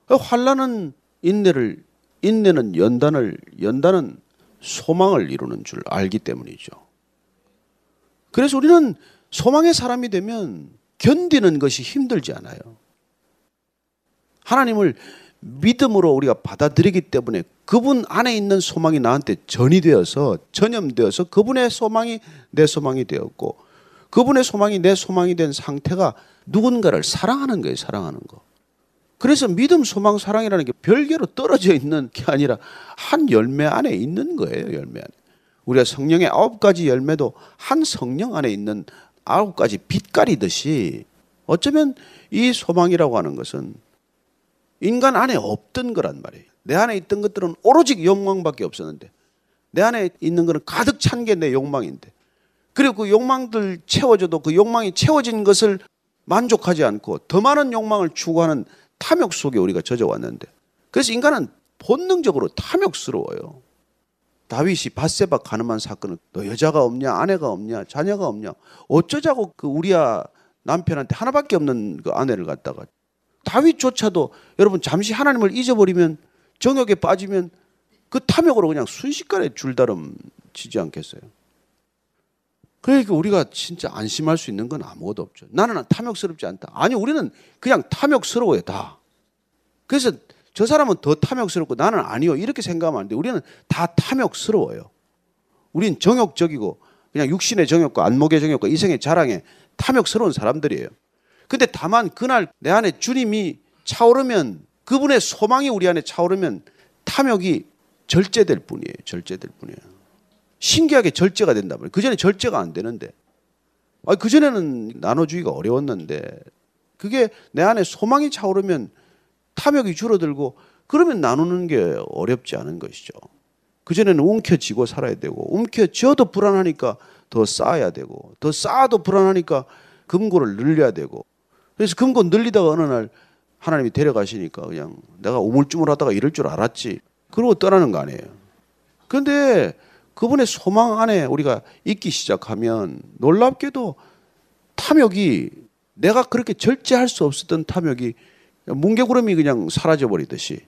환란은 0.07 0.93
인내를 1.21 1.83
인내는 2.21 2.75
연단을 2.75 3.37
연단은 3.61 4.17
소망을 4.61 5.31
이루는 5.31 5.63
줄 5.63 5.81
알기 5.85 6.19
때문이죠. 6.19 6.71
그래서 8.31 8.57
우리는 8.57 8.95
소망의 9.31 9.73
사람이 9.73 10.09
되면 10.09 10.69
견디는 10.97 11.59
것이 11.59 11.83
힘들지 11.83 12.33
않아요. 12.33 12.57
하나님을 14.43 14.95
믿음으로 15.39 16.13
우리가 16.13 16.35
받아들이기 16.35 17.01
때문에 17.01 17.43
그분 17.65 18.05
안에 18.07 18.35
있는 18.35 18.59
소망이 18.59 18.99
나한테 18.99 19.35
전이 19.45 19.81
되어서 19.81 20.37
전염되어서 20.51 21.25
그분의 21.25 21.69
소망이 21.69 22.19
내 22.49 22.65
소망이 22.65 23.05
되었고 23.05 23.57
그분의 24.09 24.43
소망이 24.43 24.79
내 24.79 24.95
소망이 24.95 25.35
된 25.35 25.51
상태가 25.51 26.13
누군가를 26.45 27.03
사랑하는 27.03 27.61
거예요, 27.61 27.75
사랑하는 27.75 28.19
거. 28.27 28.46
그래서 29.17 29.47
믿음, 29.47 29.83
소망, 29.83 30.17
사랑이라는 30.17 30.65
게 30.65 30.71
별개로 30.81 31.25
떨어져 31.27 31.73
있는 31.73 32.09
게 32.13 32.23
아니라 32.27 32.57
한 32.95 33.29
열매 33.31 33.65
안에 33.65 33.91
있는 33.91 34.35
거예요, 34.35 34.73
열매 34.73 34.99
안에. 34.99 35.07
우리가 35.65 35.83
성령의 35.83 36.27
아홉 36.27 36.59
가지 36.59 36.87
열매도 36.87 37.33
한 37.57 37.83
성령 37.83 38.35
안에 38.35 38.49
있는 38.49 38.85
아홉 39.25 39.55
가지 39.55 39.77
빛깔이듯이 39.77 41.05
어쩌면 41.45 41.95
이 42.31 42.53
소망이라고 42.53 43.17
하는 43.17 43.35
것은 43.35 43.73
인간 44.81 45.15
안에 45.15 45.35
없던 45.35 45.93
거란 45.93 46.21
말이에요. 46.21 46.45
내 46.63 46.75
안에 46.75 46.95
있던 46.97 47.21
것들은 47.21 47.55
오로지 47.63 48.03
욕망밖에 48.03 48.63
없었는데 48.63 49.09
내 49.71 49.81
안에 49.81 50.09
있는 50.21 50.45
것은 50.45 50.61
가득 50.65 50.99
찬 50.99 51.25
게 51.25 51.35
내 51.35 51.51
욕망인데 51.51 52.11
그리고 52.73 52.93
그 53.03 53.09
욕망들 53.09 53.79
채워져도 53.87 54.39
그 54.39 54.53
욕망이 54.53 54.91
채워진 54.93 55.43
것을 55.43 55.79
만족하지 56.25 56.83
않고 56.83 57.19
더 57.27 57.41
많은 57.41 57.73
욕망을 57.73 58.09
추구하는 58.13 58.65
탐욕 58.99 59.33
속에 59.33 59.59
우리가 59.59 59.81
젖어왔는데 59.81 60.47
그래서 60.91 61.13
인간은 61.13 61.47
본능적으로 61.79 62.47
탐욕스러워요. 62.49 63.61
다윗이 64.47 64.91
바세바 64.95 65.39
가늠한 65.39 65.79
사건은 65.79 66.17
너 66.31 66.45
여자가 66.45 66.83
없냐 66.83 67.13
아내가 67.13 67.49
없냐 67.49 67.83
자녀가 67.83 68.27
없냐 68.27 68.53
어쩌자고 68.87 69.53
그 69.55 69.67
우리야 69.67 70.23
남편한테 70.63 71.15
하나밖에 71.15 71.55
없는 71.55 72.01
그 72.03 72.11
아내를 72.11 72.45
갖다가 72.45 72.85
다윗조차도 73.43 74.31
여러분 74.59 74.81
잠시 74.81 75.13
하나님을 75.13 75.55
잊어버리면 75.55 76.17
정욕에 76.59 76.95
빠지면 76.95 77.49
그 78.09 78.19
탐욕으로 78.25 78.67
그냥 78.69 78.85
순식간에 78.85 79.49
줄다름 79.53 80.15
치지 80.53 80.79
않겠어요. 80.79 81.21
그러니까 82.81 83.13
우리가 83.13 83.45
진짜 83.51 83.89
안심할 83.91 84.37
수 84.37 84.49
있는 84.49 84.69
건 84.69 84.83
아무것도 84.83 85.21
없죠. 85.21 85.47
나는 85.49 85.83
탐욕스럽지 85.89 86.45
않다. 86.45 86.71
아니, 86.73 86.95
우리는 86.95 87.29
그냥 87.59 87.83
탐욕스러워요, 87.89 88.61
다. 88.61 88.97
그래서 89.87 90.11
저 90.53 90.65
사람은 90.65 90.95
더 91.01 91.15
탐욕스럽고 91.15 91.75
나는 91.75 91.99
아니요. 91.99 92.35
이렇게 92.35 92.61
생각하면 92.61 93.01
안 93.01 93.07
돼. 93.07 93.15
우리는 93.15 93.39
다 93.67 93.85
탐욕스러워요. 93.85 94.89
우린 95.71 95.99
정욕적이고 95.99 96.79
그냥 97.11 97.29
육신의 97.29 97.67
정욕과 97.67 98.05
안목의 98.05 98.41
정욕과 98.41 98.67
이성의 98.67 98.99
자랑에 98.99 99.43
탐욕스러운 99.75 100.31
사람들이에요. 100.31 100.87
근데 101.47 101.65
다만 101.67 102.09
그날 102.09 102.51
내 102.59 102.71
안에 102.71 102.99
주님이 102.99 103.59
차오르면 103.85 104.65
그분의 104.83 105.21
소망이 105.21 105.69
우리 105.69 105.87
안에 105.87 106.01
차오르면 106.01 106.63
탐욕이 107.05 107.65
절제될 108.07 108.59
뿐이에요. 108.59 108.93
절제될 109.05 109.51
뿐이에요. 109.59 109.96
신기하게 110.59 111.11
절제가 111.11 111.53
된단 111.53 111.79
말이에요. 111.79 111.91
그전에 111.91 112.15
절제가 112.15 112.59
안 112.59 112.73
되는데. 112.73 113.09
아, 114.05 114.15
그전에는 114.15 114.93
나눠주기가 114.95 115.51
어려웠는데 115.51 116.39
그게 116.97 117.29
내 117.51 117.61
안에 117.61 117.83
소망이 117.83 118.31
차오르면 118.31 118.89
탐욕이 119.55 119.95
줄어들고 119.95 120.55
그러면 120.87 121.19
나누는 121.19 121.67
게 121.67 121.97
어렵지 122.07 122.55
않은 122.55 122.79
것이죠. 122.79 123.13
그전에는 123.83 124.23
움켜쥐고 124.23 124.85
살아야 124.85 125.15
되고 125.15 125.53
움켜쥐어도 125.53 126.31
불안하니까 126.31 126.97
더 127.29 127.45
쌓아야 127.45 127.89
되고 127.89 128.33
더 128.39 128.51
쌓아도 128.51 129.03
불안하니까 129.03 129.65
금고를 130.07 130.55
늘려야 130.55 130.91
되고 130.91 131.25
그래서 131.75 131.95
금고 131.95 132.23
늘리다가 132.23 132.69
어느 132.69 132.81
날 132.81 133.09
하나님이 133.59 133.91
데려가시니까 133.91 134.61
그냥 134.63 134.95
내가 135.19 135.39
우물쭈물하다가 135.39 136.11
이럴 136.11 136.31
줄 136.31 136.47
알았지 136.47 136.99
그러고 137.31 137.55
떠나는 137.55 137.91
거 137.91 137.99
아니에요. 137.99 138.21
그런데 139.07 139.73
그분의 140.17 140.47
소망 140.47 140.99
안에 140.99 141.25
우리가 141.25 141.61
있기 141.85 142.09
시작하면 142.09 142.99
놀랍게도 143.19 143.95
탐욕이 144.75 145.49
내가 145.93 146.23
그렇게 146.23 146.53
절제할 146.53 147.07
수 147.07 147.23
없었던 147.23 147.65
탐욕이 147.65 148.13
뭉게구름이 148.65 149.35
그냥 149.35 149.69
사라져 149.69 150.07
버리듯이 150.07 150.61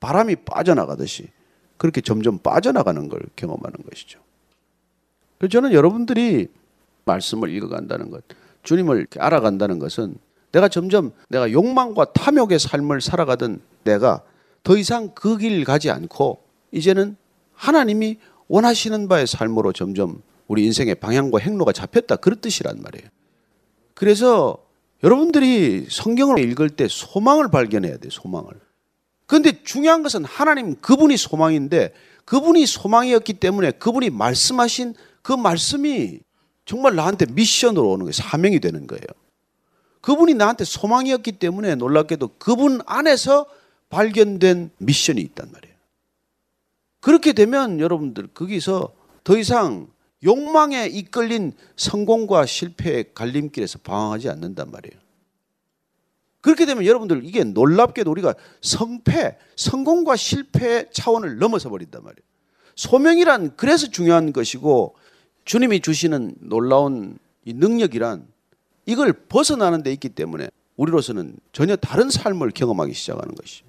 바람이 0.00 0.36
빠져나가듯이 0.36 1.28
그렇게 1.76 2.00
점점 2.00 2.38
빠져나가는 2.38 3.08
걸 3.10 3.20
경험하는 3.36 3.76
것이죠. 3.90 4.20
그래서 5.36 5.50
저는 5.50 5.72
여러분들이 5.72 6.48
말씀을 7.04 7.50
읽어간다는 7.50 8.10
것, 8.10 8.24
주님을 8.62 9.06
알아간다는 9.18 9.78
것은 9.78 10.16
내가 10.50 10.68
점점 10.68 11.12
내가 11.28 11.52
욕망과 11.52 12.12
탐욕의 12.14 12.58
삶을 12.58 13.02
살아가던 13.02 13.60
내가 13.84 14.22
더 14.62 14.78
이상 14.78 15.10
그 15.14 15.36
길 15.36 15.64
가지 15.64 15.90
않고 15.90 16.42
이제는 16.72 17.16
하나님이 17.52 18.18
원하시는 18.48 19.08
바의 19.08 19.26
삶으로 19.26 19.72
점점 19.72 20.22
우리 20.46 20.64
인생의 20.64 20.96
방향과 20.96 21.38
행로가 21.38 21.72
잡혔다 21.72 22.16
그런 22.16 22.40
뜻이란 22.40 22.80
말이에요. 22.82 23.08
그래서 23.94 24.58
여러분들이 25.04 25.86
성경을 25.88 26.38
읽을 26.38 26.70
때 26.70 26.88
소망을 26.88 27.50
발견해야 27.50 27.98
돼, 27.98 28.08
소망을. 28.10 28.48
그런데 29.26 29.62
중요한 29.62 30.02
것은 30.02 30.24
하나님 30.24 30.74
그분이 30.76 31.16
소망인데 31.16 31.92
그분이 32.24 32.66
소망이었기 32.66 33.34
때문에 33.34 33.72
그분이 33.72 34.10
말씀하신 34.10 34.94
그 35.22 35.32
말씀이 35.32 36.20
정말 36.64 36.96
나한테 36.96 37.26
미션으로 37.26 37.90
오는 37.90 38.04
거예요. 38.04 38.12
사명이 38.12 38.60
되는 38.60 38.86
거예요. 38.86 39.02
그분이 40.00 40.34
나한테 40.34 40.64
소망이었기 40.64 41.32
때문에 41.32 41.74
놀랍게도 41.74 42.36
그분 42.38 42.80
안에서 42.86 43.46
발견된 43.90 44.70
미션이 44.78 45.20
있단 45.20 45.50
말이에요. 45.52 45.67
그렇게 47.00 47.32
되면 47.32 47.80
여러분들 47.80 48.28
거기서 48.28 48.92
더 49.24 49.36
이상 49.36 49.88
욕망에 50.24 50.86
이끌린 50.86 51.52
성공과 51.76 52.46
실패의 52.46 53.14
갈림길에서 53.14 53.78
방황하지 53.80 54.28
않는단 54.30 54.70
말이에요. 54.70 55.00
그렇게 56.40 56.66
되면 56.66 56.84
여러분들 56.84 57.24
이게 57.24 57.44
놀랍게도 57.44 58.10
우리가 58.10 58.34
성패, 58.62 59.38
성공과 59.56 60.16
실패의 60.16 60.88
차원을 60.92 61.38
넘어서 61.38 61.68
버린단 61.68 62.02
말이에요. 62.02 62.26
소명이란 62.74 63.56
그래서 63.56 63.88
중요한 63.88 64.32
것이고 64.32 64.94
주님이 65.44 65.80
주시는 65.80 66.36
놀라운 66.40 67.18
이 67.44 67.52
능력이란 67.52 68.26
이걸 68.86 69.12
벗어나는 69.12 69.82
데 69.82 69.92
있기 69.92 70.10
때문에 70.10 70.48
우리로서는 70.76 71.36
전혀 71.52 71.76
다른 71.76 72.08
삶을 72.08 72.52
경험하기 72.52 72.94
시작하는 72.94 73.34
것이죠. 73.34 73.67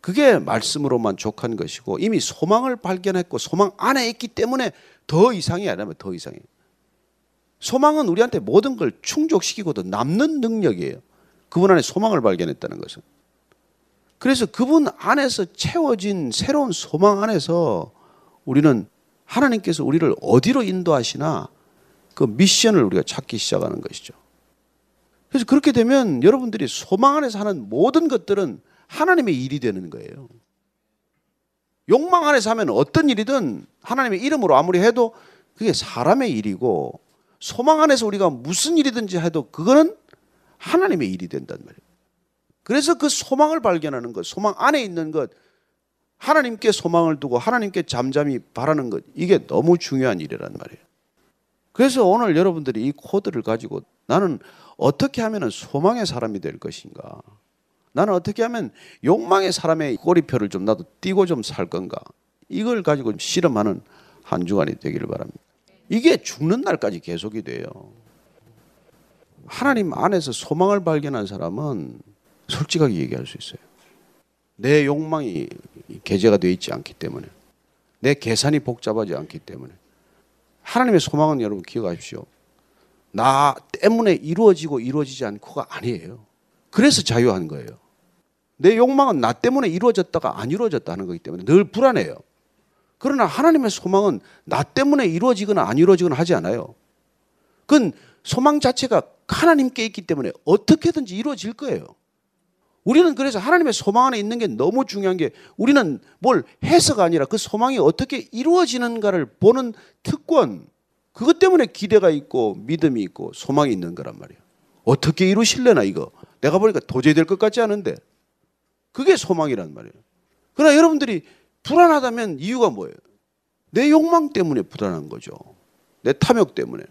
그게 0.00 0.38
말씀으로만 0.38 1.16
족한 1.16 1.56
것이고 1.56 1.98
이미 1.98 2.20
소망을 2.20 2.76
발견했고 2.76 3.38
소망 3.38 3.72
안에 3.76 4.08
있기 4.08 4.28
때문에 4.28 4.72
더 5.06 5.32
이상이 5.32 5.68
아니라면 5.68 5.94
더 5.98 6.14
이상이. 6.14 6.36
소망은 7.60 8.08
우리한테 8.08 8.38
모든 8.38 8.76
걸 8.76 8.92
충족시키고도 9.02 9.82
남는 9.82 10.40
능력이에요. 10.40 10.96
그분 11.50 11.70
안에 11.70 11.82
소망을 11.82 12.22
발견했다는 12.22 12.80
것은. 12.80 13.02
그래서 14.18 14.46
그분 14.46 14.86
안에서 14.98 15.46
채워진 15.54 16.30
새로운 16.32 16.72
소망 16.72 17.22
안에서 17.22 17.92
우리는 18.44 18.86
하나님께서 19.24 19.84
우리를 19.84 20.14
어디로 20.20 20.62
인도하시나 20.62 21.48
그 22.14 22.24
미션을 22.24 22.82
우리가 22.84 23.02
찾기 23.02 23.38
시작하는 23.38 23.80
것이죠. 23.80 24.14
그래서 25.28 25.44
그렇게 25.46 25.72
되면 25.72 26.22
여러분들이 26.22 26.66
소망 26.68 27.16
안에서 27.16 27.38
하는 27.38 27.68
모든 27.68 28.08
것들은 28.08 28.60
하나님의 28.90 29.42
일이 29.42 29.60
되는 29.60 29.88
거예요. 29.88 30.28
욕망 31.88 32.26
안에서 32.26 32.50
하면 32.50 32.70
어떤 32.70 33.08
일이든 33.08 33.64
하나님의 33.82 34.20
이름으로 34.20 34.56
아무리 34.56 34.80
해도 34.80 35.14
그게 35.54 35.72
사람의 35.72 36.30
일이고 36.32 37.00
소망 37.38 37.80
안에서 37.82 38.06
우리가 38.06 38.30
무슨 38.30 38.78
일이든지 38.78 39.18
해도 39.18 39.48
그거는 39.50 39.96
하나님의 40.58 41.10
일이 41.10 41.28
된단 41.28 41.58
말이에요. 41.60 41.90
그래서 42.64 42.98
그 42.98 43.08
소망을 43.08 43.60
발견하는 43.60 44.12
것, 44.12 44.26
소망 44.26 44.54
안에 44.58 44.82
있는 44.82 45.10
것, 45.10 45.30
하나님께 46.18 46.70
소망을 46.72 47.18
두고 47.18 47.38
하나님께 47.38 47.84
잠잠히 47.84 48.38
바라는 48.38 48.90
것, 48.90 49.04
이게 49.14 49.46
너무 49.46 49.78
중요한 49.78 50.20
일이란 50.20 50.52
말이에요. 50.58 50.84
그래서 51.72 52.04
오늘 52.04 52.36
여러분들이 52.36 52.84
이 52.84 52.92
코드를 52.92 53.42
가지고 53.42 53.82
나는 54.06 54.38
어떻게 54.76 55.22
하면 55.22 55.48
소망의 55.48 56.06
사람이 56.06 56.40
될 56.40 56.58
것인가? 56.58 57.22
나는 57.92 58.14
어떻게 58.14 58.42
하면 58.42 58.70
욕망의 59.04 59.52
사람의 59.52 59.96
꼬리표를 59.96 60.48
좀 60.48 60.64
나도 60.64 60.84
띄고 61.00 61.26
좀 61.26 61.42
살 61.42 61.66
건가? 61.66 61.98
이걸 62.48 62.82
가지고 62.82 63.12
실험하는 63.18 63.80
한 64.22 64.46
주간이 64.46 64.76
되기를 64.76 65.06
바랍니다. 65.06 65.38
이게 65.88 66.16
죽는 66.22 66.60
날까지 66.62 67.00
계속이 67.00 67.42
돼요. 67.42 67.64
하나님 69.46 69.92
안에서 69.92 70.30
소망을 70.32 70.84
발견한 70.84 71.26
사람은 71.26 72.00
솔직하게 72.48 72.94
얘기할 72.94 73.26
수 73.26 73.36
있어요. 73.38 73.60
내 74.56 74.84
욕망이 74.86 75.48
개재가 76.04 76.36
되어 76.36 76.50
있지 76.50 76.72
않기 76.72 76.94
때문에 76.94 77.26
내 78.00 78.14
계산이 78.14 78.60
복잡하지 78.60 79.14
않기 79.14 79.38
때문에 79.40 79.72
하나님의 80.62 81.00
소망은 81.00 81.40
여러분 81.40 81.62
기억하십시오. 81.62 82.24
나 83.12 83.54
때문에 83.72 84.12
이루어지고 84.14 84.78
이루어지지 84.80 85.24
않고가 85.24 85.66
아니에요. 85.70 86.24
그래서 86.70 87.02
자유한 87.02 87.48
거예요. 87.48 87.66
내 88.56 88.76
욕망은 88.76 89.20
나 89.20 89.32
때문에 89.32 89.68
이루어졌다가 89.68 90.40
안 90.40 90.50
이루어졌다는 90.50 91.06
거기 91.06 91.18
때문에 91.18 91.44
늘 91.44 91.64
불안해요. 91.64 92.16
그러나 92.98 93.24
하나님의 93.24 93.70
소망은 93.70 94.20
나 94.44 94.62
때문에 94.62 95.06
이루어지거나 95.06 95.62
안 95.62 95.78
이루어지거나 95.78 96.14
하지 96.14 96.34
않아요. 96.34 96.74
그건 97.66 97.92
소망 98.22 98.60
자체가 98.60 99.02
하나님께 99.26 99.84
있기 99.86 100.02
때문에 100.02 100.32
어떻게든지 100.44 101.16
이루어질 101.16 101.54
거예요. 101.54 101.86
우리는 102.84 103.14
그래서 103.14 103.38
하나님의 103.38 103.72
소망 103.72 104.06
안에 104.06 104.18
있는 104.18 104.38
게 104.38 104.46
너무 104.46 104.84
중요한 104.84 105.16
게 105.16 105.30
우리는 105.56 106.00
뭘 106.18 106.44
해서가 106.64 107.04
아니라 107.04 107.24
그 107.24 107.38
소망이 107.38 107.78
어떻게 107.78 108.28
이루어지는가를 108.32 109.26
보는 109.38 109.74
특권, 110.02 110.66
그것 111.12 111.38
때문에 111.38 111.66
기대가 111.66 112.10
있고 112.10 112.56
믿음이 112.60 113.02
있고 113.02 113.32
소망이 113.34 113.72
있는 113.72 113.94
거란 113.94 114.18
말이에요. 114.18 114.40
어떻게 114.84 115.28
이루실래나 115.28 115.82
이거. 115.84 116.10
내가 116.40 116.58
보니까 116.58 116.80
도저히 116.80 117.14
될 117.14 117.24
것 117.24 117.38
같지 117.38 117.60
않은데. 117.60 117.96
그게 118.92 119.16
소망이란 119.16 119.72
말이에요. 119.74 119.92
그러나 120.54 120.76
여러분들이 120.76 121.22
불안하다면 121.62 122.40
이유가 122.40 122.70
뭐예요? 122.70 122.94
내 123.70 123.88
욕망 123.90 124.32
때문에 124.32 124.62
불안한 124.62 125.08
거죠. 125.08 125.32
내 126.02 126.12
탐욕 126.12 126.54
때문에. 126.54 126.82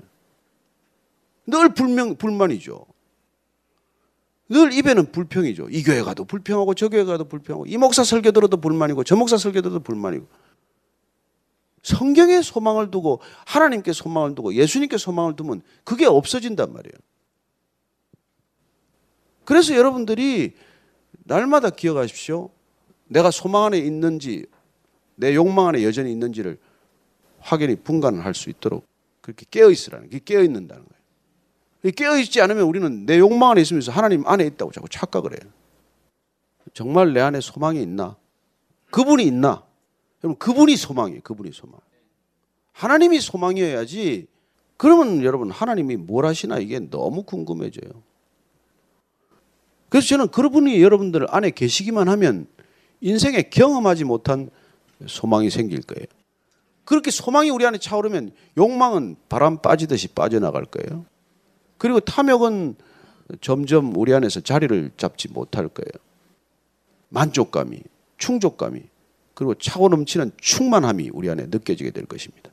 늘 1.48 1.74
불명, 1.74 2.16
불만이죠. 2.16 2.86
늘 4.50 4.74
입에는 4.74 5.12
불평이죠. 5.12 5.70
이 5.70 5.84
교회 5.84 6.02
가도 6.02 6.26
불평하고 6.26 6.74
저 6.74 6.90
교회 6.90 7.04
가도 7.04 7.26
불평하고 7.26 7.66
이 7.68 7.78
목사 7.78 8.04
설교 8.04 8.32
들어도 8.32 8.58
불만이고 8.58 9.04
저 9.04 9.16
목사 9.16 9.38
설교 9.38 9.62
들어도 9.62 9.80
불만이고 9.82 10.26
성경에 11.84 12.42
소망을 12.42 12.92
두고 12.92 13.20
하나님께 13.46 13.94
소망을 13.94 14.36
두고 14.36 14.54
예수님께 14.54 14.98
소망을 14.98 15.36
두면 15.36 15.62
그게 15.84 16.06
없어진단 16.06 16.74
말이에요. 16.74 16.94
그래서 19.50 19.76
여러분들이 19.76 20.54
날마다 21.24 21.72
기억하십시오. 21.72 22.52
내가 23.08 23.32
소망 23.32 23.66
안에 23.66 23.80
있는지 23.80 24.46
내 25.16 25.34
욕망 25.34 25.70
안에 25.70 25.84
여전히 25.84 26.12
있는지를 26.12 26.60
확연히 27.40 27.76
분간할 27.76 28.36
수 28.36 28.52
있도록 28.52 28.86
그렇게 29.22 29.48
깨어 29.50 29.72
있으라는 29.72 30.08
게 30.10 30.20
깨어 30.24 30.44
있는다는 30.44 30.86
거예요. 30.86 31.94
깨어 31.96 32.20
있지 32.20 32.40
않으면 32.42 32.66
우리는 32.66 33.08
내 33.08 33.18
욕망 33.18 33.50
안에 33.50 33.62
있으면서 33.62 33.92
하나님 33.92 34.24
안에 34.28 34.46
있다고 34.46 34.72
자꾸 34.72 34.88
착각을 34.88 35.32
해요. 35.32 35.52
정말 36.76 37.14
내 37.14 37.20
안에 37.20 37.42
소망이 37.42 37.82
있나? 37.82 38.18
그분이 38.92 39.24
있나? 39.24 39.64
여러분 40.24 40.38
그분이 40.38 40.76
소망이에요. 40.76 41.22
그분이 41.24 41.54
소망. 41.54 41.80
하나님이 42.74 43.20
소망이어야지. 43.20 44.28
그러면 44.78 45.24
여러분 45.24 45.50
하나님이 45.50 45.96
뭘 45.98 46.28
하시나 46.28 46.60
이게 46.60 46.78
너무 46.78 47.24
궁금해져요. 47.24 48.09
그래서 49.90 50.08
저는 50.08 50.30
그분이 50.30 50.82
여러분들 50.82 51.26
안에 51.30 51.52
계시기만 51.52 52.08
하면 52.10 52.48
인생에 53.02 53.44
경험하지 53.44 54.04
못한 54.06 54.50
소망이 55.08 55.50
생길 55.50 55.82
거예요. 55.82 56.06
그렇게 56.86 57.12
소망이 57.12 57.50
우리 57.50 57.66
안에 57.66 57.78
차오르면 57.78 58.32
욕망은 58.58 59.16
바람 59.30 59.58
빠지듯이 59.58 60.10
빠져나갈 60.10 60.66
거예요. 60.66 61.06
그리고 61.78 62.00
탐욕은 62.00 62.76
점점 63.42 63.96
우리 63.96 64.14
안에서 64.14 64.40
자리를 64.42 64.92
잡지 64.98 65.28
못할 65.28 65.68
거예요. 65.68 65.92
만족감이, 67.10 67.82
충족감이, 68.18 68.82
그리고 69.34 69.54
차고 69.54 69.90
넘치는 69.90 70.32
충만함이 70.42 71.12
우리 71.14 71.30
안에 71.30 71.46
느껴지게 71.50 71.92
될 71.92 72.06
것입니다. 72.06 72.52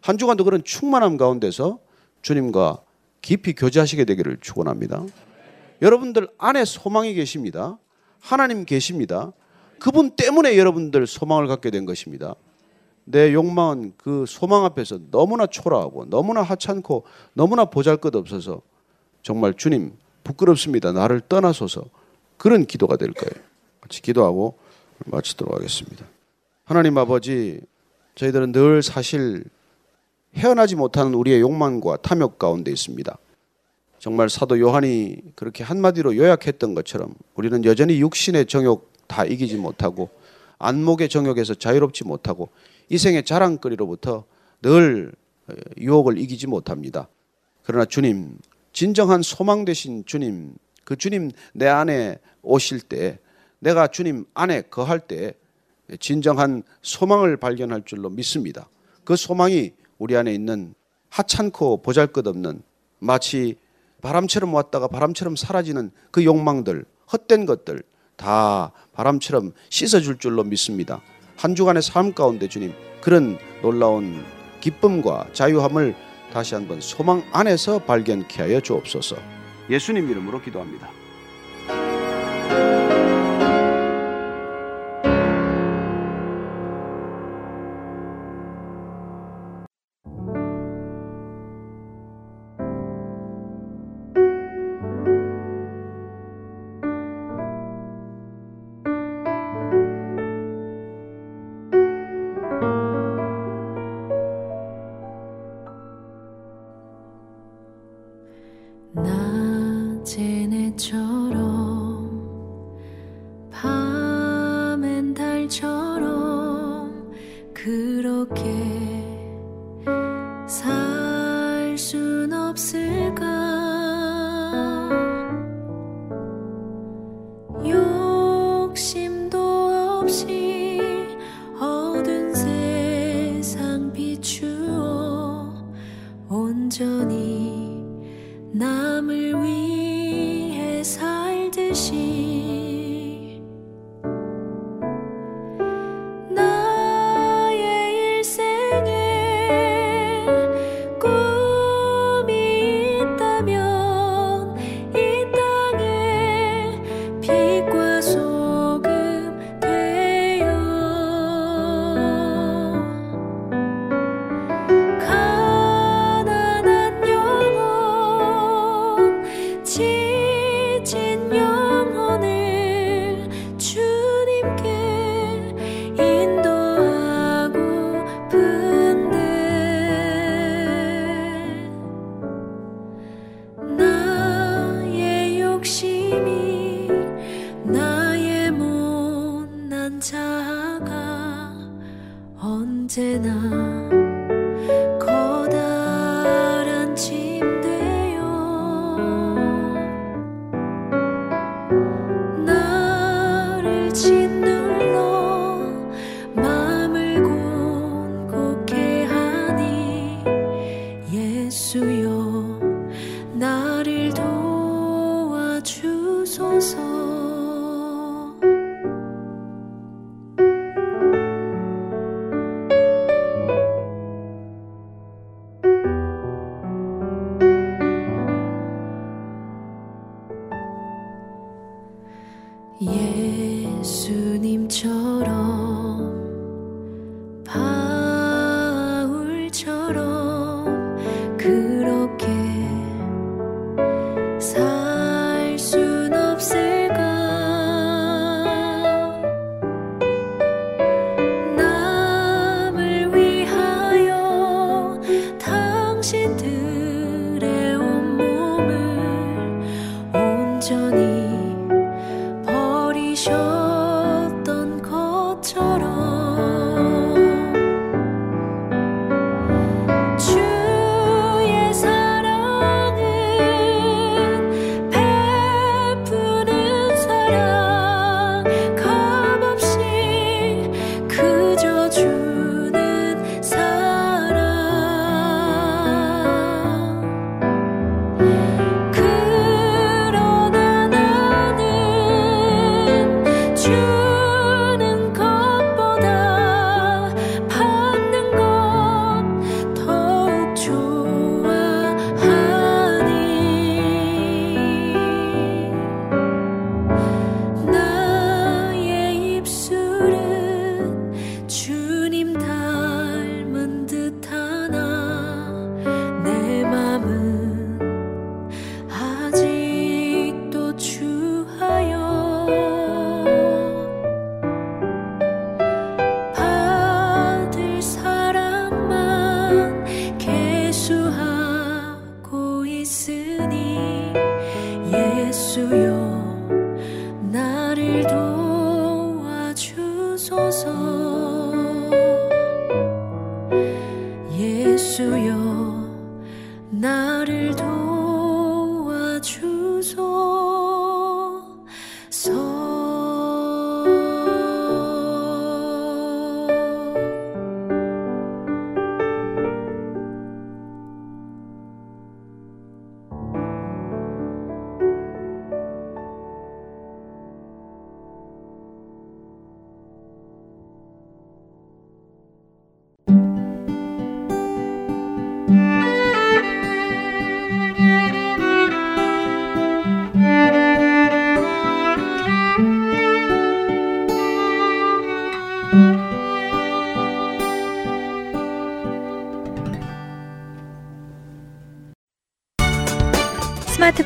한 0.00 0.16
주간도 0.16 0.44
그런 0.44 0.64
충만함 0.64 1.16
가운데서 1.16 1.78
주님과 2.22 2.82
깊이 3.20 3.52
교제하시게 3.52 4.04
되기를 4.04 4.38
축원합니다. 4.40 5.04
여러분들 5.82 6.28
안에 6.38 6.64
소망이 6.64 7.12
계십니다. 7.12 7.78
하나님 8.20 8.64
계십니다. 8.64 9.32
그분 9.80 10.12
때문에 10.12 10.56
여러분들 10.56 11.08
소망을 11.08 11.48
갖게 11.48 11.70
된 11.70 11.84
것입니다. 11.84 12.36
내 13.04 13.34
욕망은 13.34 13.94
그 13.96 14.24
소망 14.28 14.64
앞에서 14.64 15.00
너무나 15.10 15.46
초라하고 15.48 16.04
너무나 16.04 16.40
하찮고 16.42 17.04
너무나 17.34 17.64
보잘것 17.64 18.14
없어서 18.14 18.62
정말 19.22 19.54
주님 19.54 19.96
부끄럽습니다. 20.22 20.92
나를 20.92 21.20
떠나소서 21.20 21.84
그런 22.36 22.64
기도가 22.64 22.96
될 22.96 23.12
거예요. 23.12 23.44
같이 23.80 24.00
기도하고 24.02 24.56
마치도록 25.06 25.52
하겠습니다. 25.52 26.06
하나님 26.64 26.96
아버지 26.96 27.60
저희들은 28.14 28.52
늘 28.52 28.84
사실 28.84 29.42
헤어나지 30.36 30.76
못하는 30.76 31.14
우리의 31.14 31.40
욕망과 31.40 31.96
탐욕 31.96 32.38
가운데 32.38 32.70
있습니다. 32.70 33.18
정말 34.02 34.28
사도 34.28 34.58
요한이 34.58 35.14
그렇게 35.36 35.62
한마디로 35.62 36.16
요약했던 36.16 36.74
것처럼 36.74 37.14
우리는 37.36 37.64
여전히 37.64 38.00
육신의 38.00 38.46
정욕 38.46 38.92
다 39.06 39.24
이기지 39.24 39.58
못하고 39.58 40.10
안목의 40.58 41.08
정욕에서 41.08 41.54
자유롭지 41.54 42.02
못하고 42.02 42.48
이생의 42.88 43.24
자랑거리로부터 43.24 44.24
늘 44.60 45.12
유혹을 45.78 46.18
이기지 46.18 46.48
못합니다. 46.48 47.08
그러나 47.62 47.84
주님, 47.84 48.38
진정한 48.72 49.22
소망 49.22 49.64
되신 49.64 50.04
주님, 50.04 50.54
그 50.82 50.96
주님 50.96 51.30
내 51.52 51.68
안에 51.68 52.18
오실 52.42 52.80
때 52.80 53.20
내가 53.60 53.86
주님 53.86 54.24
안에 54.34 54.62
거할 54.62 54.98
때 54.98 55.34
진정한 56.00 56.64
소망을 56.82 57.36
발견할 57.36 57.82
줄로 57.84 58.10
믿습니다. 58.10 58.68
그 59.04 59.14
소망이 59.14 59.74
우리 59.98 60.16
안에 60.16 60.34
있는 60.34 60.74
하찮고 61.08 61.82
보잘것없는 61.82 62.62
마치 62.98 63.61
바람처럼 64.02 64.52
왔다가 64.52 64.88
바람처럼 64.88 65.36
사라지는 65.36 65.90
그 66.10 66.24
욕망들, 66.24 66.84
헛된 67.12 67.46
것들 67.46 67.82
다 68.16 68.72
바람처럼 68.92 69.52
씻어줄 69.70 70.18
줄로 70.18 70.44
믿습니다. 70.44 71.00
한 71.36 71.54
주간의 71.54 71.82
삶 71.82 72.12
가운데 72.12 72.48
주님 72.48 72.74
그런 73.00 73.38
놀라운 73.62 74.22
기쁨과 74.60 75.28
자유함을 75.32 75.94
다시 76.32 76.54
한번 76.54 76.80
소망 76.80 77.24
안에서 77.32 77.78
발견케 77.80 78.42
하여 78.42 78.60
주옵소서. 78.60 79.16
예수님 79.70 80.10
이름으로 80.10 80.40
기도합니다. 80.40 81.01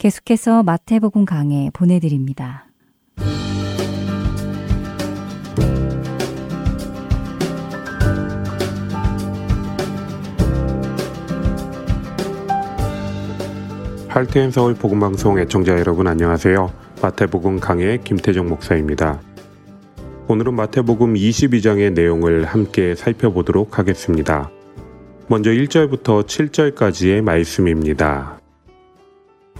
계속해서 0.00 0.62
마태복음 0.62 1.26
강해 1.26 1.68
보내드립니다. 1.74 2.64
할테인 14.08 14.50
서울 14.50 14.74
복음방송 14.74 15.38
애청자 15.38 15.78
여러분 15.78 16.06
안녕하세요. 16.06 16.72
마태복음 17.02 17.60
강의 17.60 18.02
김태정 18.02 18.48
목사입니다. 18.48 19.20
오늘은 20.28 20.54
마태복음 20.54 21.12
22장의 21.12 21.92
내용을 21.92 22.46
함께 22.46 22.94
살펴보도록 22.94 23.78
하겠습니다. 23.78 24.50
먼저 25.28 25.50
1절부터 25.50 26.24
7절까지의 26.24 27.20
말씀입니다. 27.20 28.39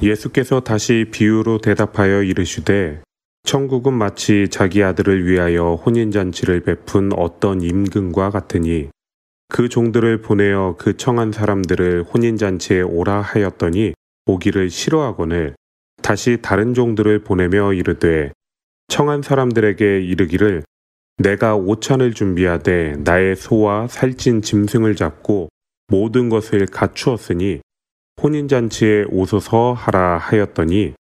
예수께서 0.03 0.61
다시 0.61 1.07
비유로 1.11 1.59
대답하여 1.59 2.23
이르시되 2.23 3.03
천국은 3.45 3.93
마치 3.93 4.49
자기 4.49 4.83
아들을 4.83 5.27
위하여 5.27 5.75
혼인잔치를 5.75 6.61
베푼 6.61 7.11
어떤 7.15 7.61
임금과 7.61 8.31
같으니 8.31 8.89
그 9.49 9.69
종들을 9.69 10.23
보내어 10.23 10.77
그 10.79 10.97
청한 10.97 11.33
사람들을 11.33 12.05
혼인잔치에 12.05 12.83
오라 12.83 13.21
하였더니 13.21 13.95
오기를 14.27 14.71
싫어하거늘 14.71 15.55
다시 16.03 16.39
다른 16.41 16.73
종들을 16.73 17.25
보내며 17.25 17.75
이르되 17.75 18.33
청한 18.89 19.23
사람들에게 19.23 20.01
이르기를 20.01 20.63
내가 21.19 21.57
오찬을 21.57 22.15
준비하되 22.15 22.97
나의 23.05 23.37
소와 23.37 23.89
살찐 23.89 24.41
짐승을 24.41 24.97
잡고 24.97 25.49
모든 25.89 26.29
것을 26.29 26.67
갖추었으니 26.67 27.61
혼인잔치에 28.23 29.05
오소서 29.11 29.73
하라 29.73 30.19
하였더니 30.19 30.95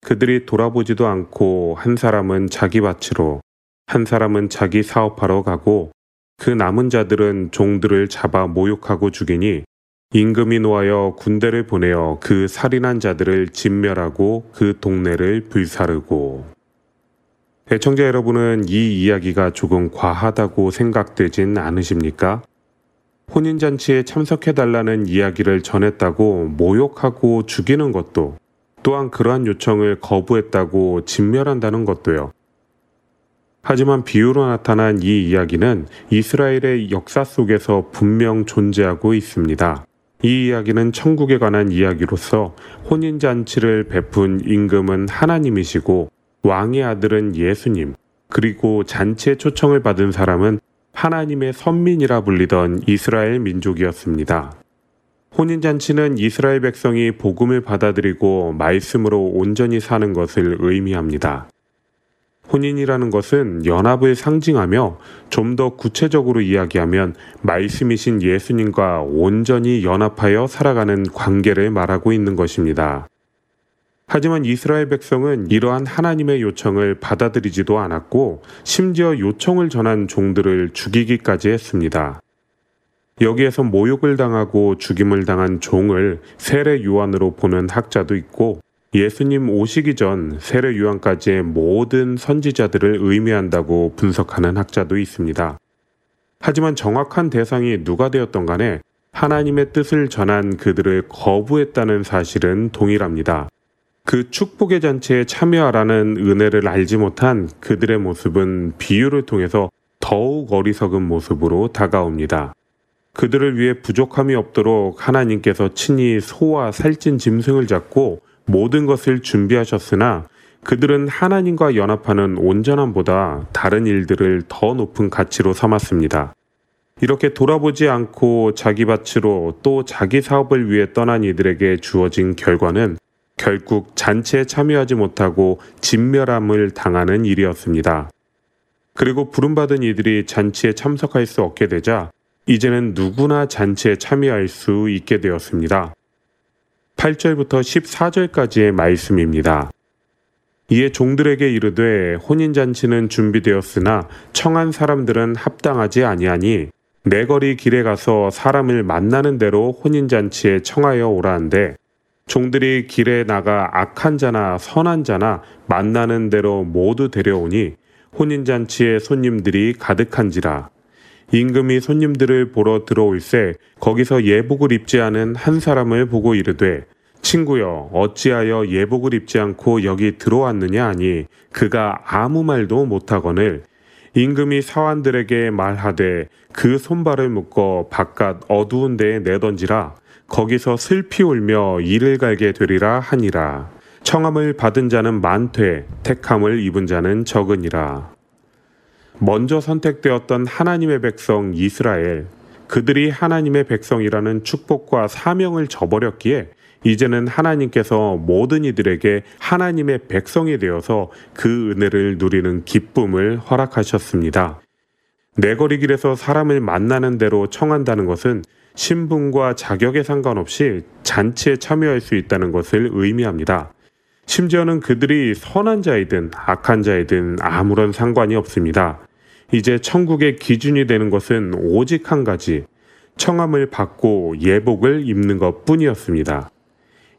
그들이 0.00 0.44
돌아보지도 0.44 1.06
않고 1.06 1.76
한 1.78 1.96
사람은 1.96 2.48
자기 2.50 2.80
밭으로 2.80 3.40
한 3.86 4.04
사람은 4.04 4.48
자기 4.48 4.82
사업하러 4.82 5.42
가고 5.42 5.92
그 6.36 6.50
남은 6.50 6.90
자들은 6.90 7.50
종들을 7.52 8.08
잡아 8.08 8.46
모욕하고 8.46 9.10
죽이니 9.10 9.64
임금이 10.12 10.60
놓아여 10.60 11.14
군대를 11.18 11.66
보내어 11.66 12.18
그 12.20 12.48
살인한 12.48 13.00
자들을 13.00 13.48
진멸하고 13.48 14.50
그 14.52 14.78
동네를 14.80 15.48
불사르고 15.48 16.44
애청자 17.72 18.04
여러분은 18.04 18.68
이 18.68 19.02
이야기가 19.02 19.50
조금 19.50 19.90
과하다고 19.90 20.70
생각되진 20.70 21.56
않으십니까? 21.56 22.42
혼인잔치에 23.32 24.02
참석해달라는 24.02 25.06
이야기를 25.06 25.62
전했다고 25.62 26.54
모욕하고 26.56 27.46
죽이는 27.46 27.92
것도 27.92 28.36
또한 28.82 29.10
그러한 29.10 29.46
요청을 29.46 30.00
거부했다고 30.00 31.04
진멸한다는 31.04 31.84
것도요. 31.84 32.32
하지만 33.62 34.04
비유로 34.04 34.46
나타난 34.46 35.00
이 35.02 35.26
이야기는 35.26 35.86
이스라엘의 36.10 36.90
역사 36.90 37.24
속에서 37.24 37.88
분명 37.92 38.44
존재하고 38.44 39.14
있습니다. 39.14 39.86
이 40.22 40.46
이야기는 40.46 40.92
천국에 40.92 41.38
관한 41.38 41.72
이야기로서 41.72 42.54
혼인잔치를 42.90 43.84
베푼 43.84 44.40
임금은 44.44 45.08
하나님이시고 45.08 46.10
왕의 46.42 46.84
아들은 46.84 47.36
예수님, 47.36 47.94
그리고 48.28 48.84
잔치의 48.84 49.38
초청을 49.38 49.82
받은 49.82 50.12
사람은 50.12 50.60
하나님의 50.94 51.52
선민이라 51.52 52.22
불리던 52.22 52.84
이스라엘 52.86 53.40
민족이었습니다. 53.40 54.54
혼인잔치는 55.36 56.18
이스라엘 56.18 56.60
백성이 56.60 57.10
복음을 57.10 57.60
받아들이고 57.60 58.52
말씀으로 58.52 59.22
온전히 59.24 59.80
사는 59.80 60.12
것을 60.12 60.56
의미합니다. 60.60 61.48
혼인이라는 62.52 63.10
것은 63.10 63.66
연합을 63.66 64.14
상징하며 64.14 64.98
좀 65.30 65.56
더 65.56 65.76
구체적으로 65.76 66.40
이야기하면 66.40 67.14
말씀이신 67.42 68.22
예수님과 68.22 69.02
온전히 69.02 69.84
연합하여 69.84 70.46
살아가는 70.46 71.04
관계를 71.12 71.70
말하고 71.70 72.12
있는 72.12 72.34
것입니다. 72.36 73.06
하지만 74.06 74.44
이스라엘 74.44 74.88
백성은 74.88 75.50
이러한 75.50 75.86
하나님의 75.86 76.42
요청을 76.42 76.96
받아들이지도 77.00 77.78
않았고 77.78 78.42
심지어 78.62 79.18
요청을 79.18 79.70
전한 79.70 80.08
종들을 80.08 80.70
죽이기까지 80.72 81.48
했습니다. 81.48 82.20
여기에서 83.20 83.62
모욕을 83.62 84.16
당하고 84.16 84.76
죽임을 84.76 85.24
당한 85.24 85.60
종을 85.60 86.20
세례 86.36 86.84
요한으로 86.84 87.32
보는 87.32 87.68
학자도 87.70 88.16
있고 88.16 88.60
예수님 88.94 89.50
오시기 89.50 89.94
전 89.94 90.38
세례 90.40 90.78
요한까지의 90.78 91.42
모든 91.42 92.16
선지자들을 92.16 92.98
의미한다고 93.00 93.94
분석하는 93.96 94.56
학자도 94.56 94.98
있습니다. 94.98 95.58
하지만 96.40 96.76
정확한 96.76 97.30
대상이 97.30 97.84
누가 97.84 98.10
되었던 98.10 98.46
간에 98.46 98.80
하나님의 99.12 99.72
뜻을 99.72 100.08
전한 100.08 100.56
그들을 100.56 101.04
거부했다는 101.08 102.02
사실은 102.02 102.70
동일합니다. 102.70 103.48
그 104.06 104.30
축복의 104.30 104.80
잔치에 104.80 105.24
참여하라는 105.24 106.18
은혜를 106.18 106.68
알지 106.68 106.98
못한 106.98 107.48
그들의 107.60 107.98
모습은 107.98 108.74
비유를 108.78 109.22
통해서 109.22 109.70
더욱 109.98 110.52
어리석은 110.52 111.02
모습으로 111.02 111.72
다가옵니다. 111.72 112.52
그들을 113.14 113.58
위해 113.58 113.80
부족함이 113.80 114.34
없도록 114.34 115.08
하나님께서 115.08 115.72
친히 115.72 116.20
소와 116.20 116.70
살찐 116.70 117.16
짐승을 117.16 117.66
잡고 117.66 118.20
모든 118.44 118.84
것을 118.86 119.20
준비하셨으나 119.20 120.28
그들은 120.62 121.08
하나님과 121.08 121.74
연합하는 121.74 122.36
온전함보다 122.38 123.48
다른 123.52 123.86
일들을 123.86 124.42
더 124.48 124.74
높은 124.74 125.08
가치로 125.08 125.54
삼았습니다. 125.54 126.34
이렇게 127.00 127.34
돌아보지 127.34 127.88
않고 127.88 128.52
자기 128.54 128.84
밭으로 128.84 129.58
또 129.62 129.84
자기 129.84 130.20
사업을 130.20 130.70
위해 130.70 130.92
떠난 130.92 131.24
이들에게 131.24 131.78
주어진 131.78 132.36
결과는 132.36 132.98
결국 133.36 133.96
잔치에 133.96 134.44
참여하지 134.44 134.94
못하고 134.94 135.60
진멸함을 135.80 136.70
당하는 136.70 137.24
일이었습니다. 137.24 138.10
그리고 138.94 139.30
부름받은 139.30 139.82
이들이 139.82 140.26
잔치에 140.26 140.72
참석할 140.72 141.26
수 141.26 141.42
없게 141.42 141.66
되자 141.66 142.10
이제는 142.46 142.92
누구나 142.94 143.46
잔치에 143.46 143.96
참여할 143.96 144.48
수 144.48 144.88
있게 144.88 145.20
되었습니다. 145.20 145.94
8절부터 146.96 147.60
14절까지의 147.60 148.72
말씀입니다. 148.72 149.70
이에 150.70 150.90
종들에게 150.90 151.50
이르되 151.50 152.14
혼인잔치는 152.14 153.08
준비되었으나 153.08 154.08
청한 154.32 154.72
사람들은 154.72 155.36
합당하지 155.36 156.04
아니하니 156.04 156.68
내거리 157.04 157.56
길에 157.56 157.82
가서 157.82 158.30
사람을 158.30 158.82
만나는 158.82 159.36
대로 159.36 159.72
혼인잔치에 159.72 160.60
청하여 160.60 161.08
오라한데 161.08 161.76
종들이 162.26 162.86
길에 162.86 163.24
나가 163.24 163.70
악한 163.72 164.18
자나 164.18 164.58
선한 164.58 165.04
자나 165.04 165.42
만나는 165.66 166.30
대로 166.30 166.64
모두 166.64 167.10
데려오니 167.10 167.74
혼인잔치에 168.18 168.98
손님들이 168.98 169.74
가득한지라. 169.74 170.70
임금이 171.32 171.80
손님들을 171.80 172.52
보러 172.52 172.84
들어올새 172.84 173.54
거기서 173.80 174.24
예복을 174.24 174.72
입지 174.72 175.00
않은 175.00 175.34
한 175.36 175.60
사람을 175.60 176.06
보고 176.06 176.34
이르되 176.34 176.84
친구여 177.22 177.90
어찌하여 177.92 178.68
예복을 178.68 179.14
입지 179.14 179.38
않고 179.38 179.84
여기 179.84 180.18
들어왔느냐? 180.18 180.86
하니 180.88 181.26
그가 181.52 182.02
아무 182.06 182.42
말도 182.42 182.86
못하거늘. 182.86 183.62
임금이 184.14 184.62
사환들에게 184.62 185.50
말하되 185.50 186.28
그 186.52 186.78
손발을 186.78 187.28
묶어 187.30 187.88
바깥 187.90 188.42
어두운 188.48 188.96
데에 188.96 189.18
내던지라 189.20 189.94
거기서 190.28 190.76
슬피 190.76 191.22
울며 191.22 191.80
이를 191.80 192.18
갈게 192.18 192.52
되리라 192.52 193.00
하니라. 193.00 193.70
청함을 194.02 194.54
받은 194.54 194.88
자는 194.88 195.20
많되 195.20 195.86
택함을 196.02 196.60
입은 196.60 196.86
자는 196.86 197.24
적으니라. 197.24 198.12
먼저 199.18 199.60
선택되었던 199.60 200.46
하나님의 200.46 201.00
백성 201.00 201.52
이스라엘, 201.54 202.26
그들이 202.66 203.10
하나님의 203.10 203.64
백성이라는 203.64 204.44
축복과 204.44 205.08
사명을 205.08 205.68
저버렸기에 205.68 206.48
이제는 206.84 207.28
하나님께서 207.28 208.16
모든 208.16 208.64
이들에게 208.64 209.22
하나님의 209.38 210.00
백성이 210.08 210.58
되어서 210.58 211.10
그 211.32 211.70
은혜를 211.70 212.18
누리는 212.18 212.64
기쁨을 212.64 213.38
허락하셨습니다. 213.38 214.60
내거리 215.36 215.78
길에서 215.78 216.14
사람을 216.14 216.60
만나는 216.60 217.18
대로 217.18 217.48
청한다는 217.48 218.06
것은 218.06 218.42
신분과 218.74 219.54
자격에 219.54 220.02
상관없이 220.02 220.82
잔치에 221.02 221.56
참여할 221.56 222.00
수 222.00 222.14
있다는 222.14 222.52
것을 222.52 222.90
의미합니다. 222.92 223.72
심지어는 224.26 224.80
그들이 224.80 225.34
선한 225.34 225.82
자이든 225.82 226.30
악한 226.34 226.82
자이든 226.82 227.36
아무런 227.40 227.92
상관이 227.92 228.34
없습니다. 228.36 228.98
이제 229.52 229.78
천국의 229.78 230.36
기준이 230.36 230.86
되는 230.86 231.10
것은 231.10 231.52
오직 231.54 232.10
한 232.10 232.24
가지, 232.24 232.64
청함을 233.16 233.66
받고 233.66 234.36
예복을 234.40 235.06
입는 235.06 235.38
것 235.38 235.64
뿐이었습니다. 235.64 236.50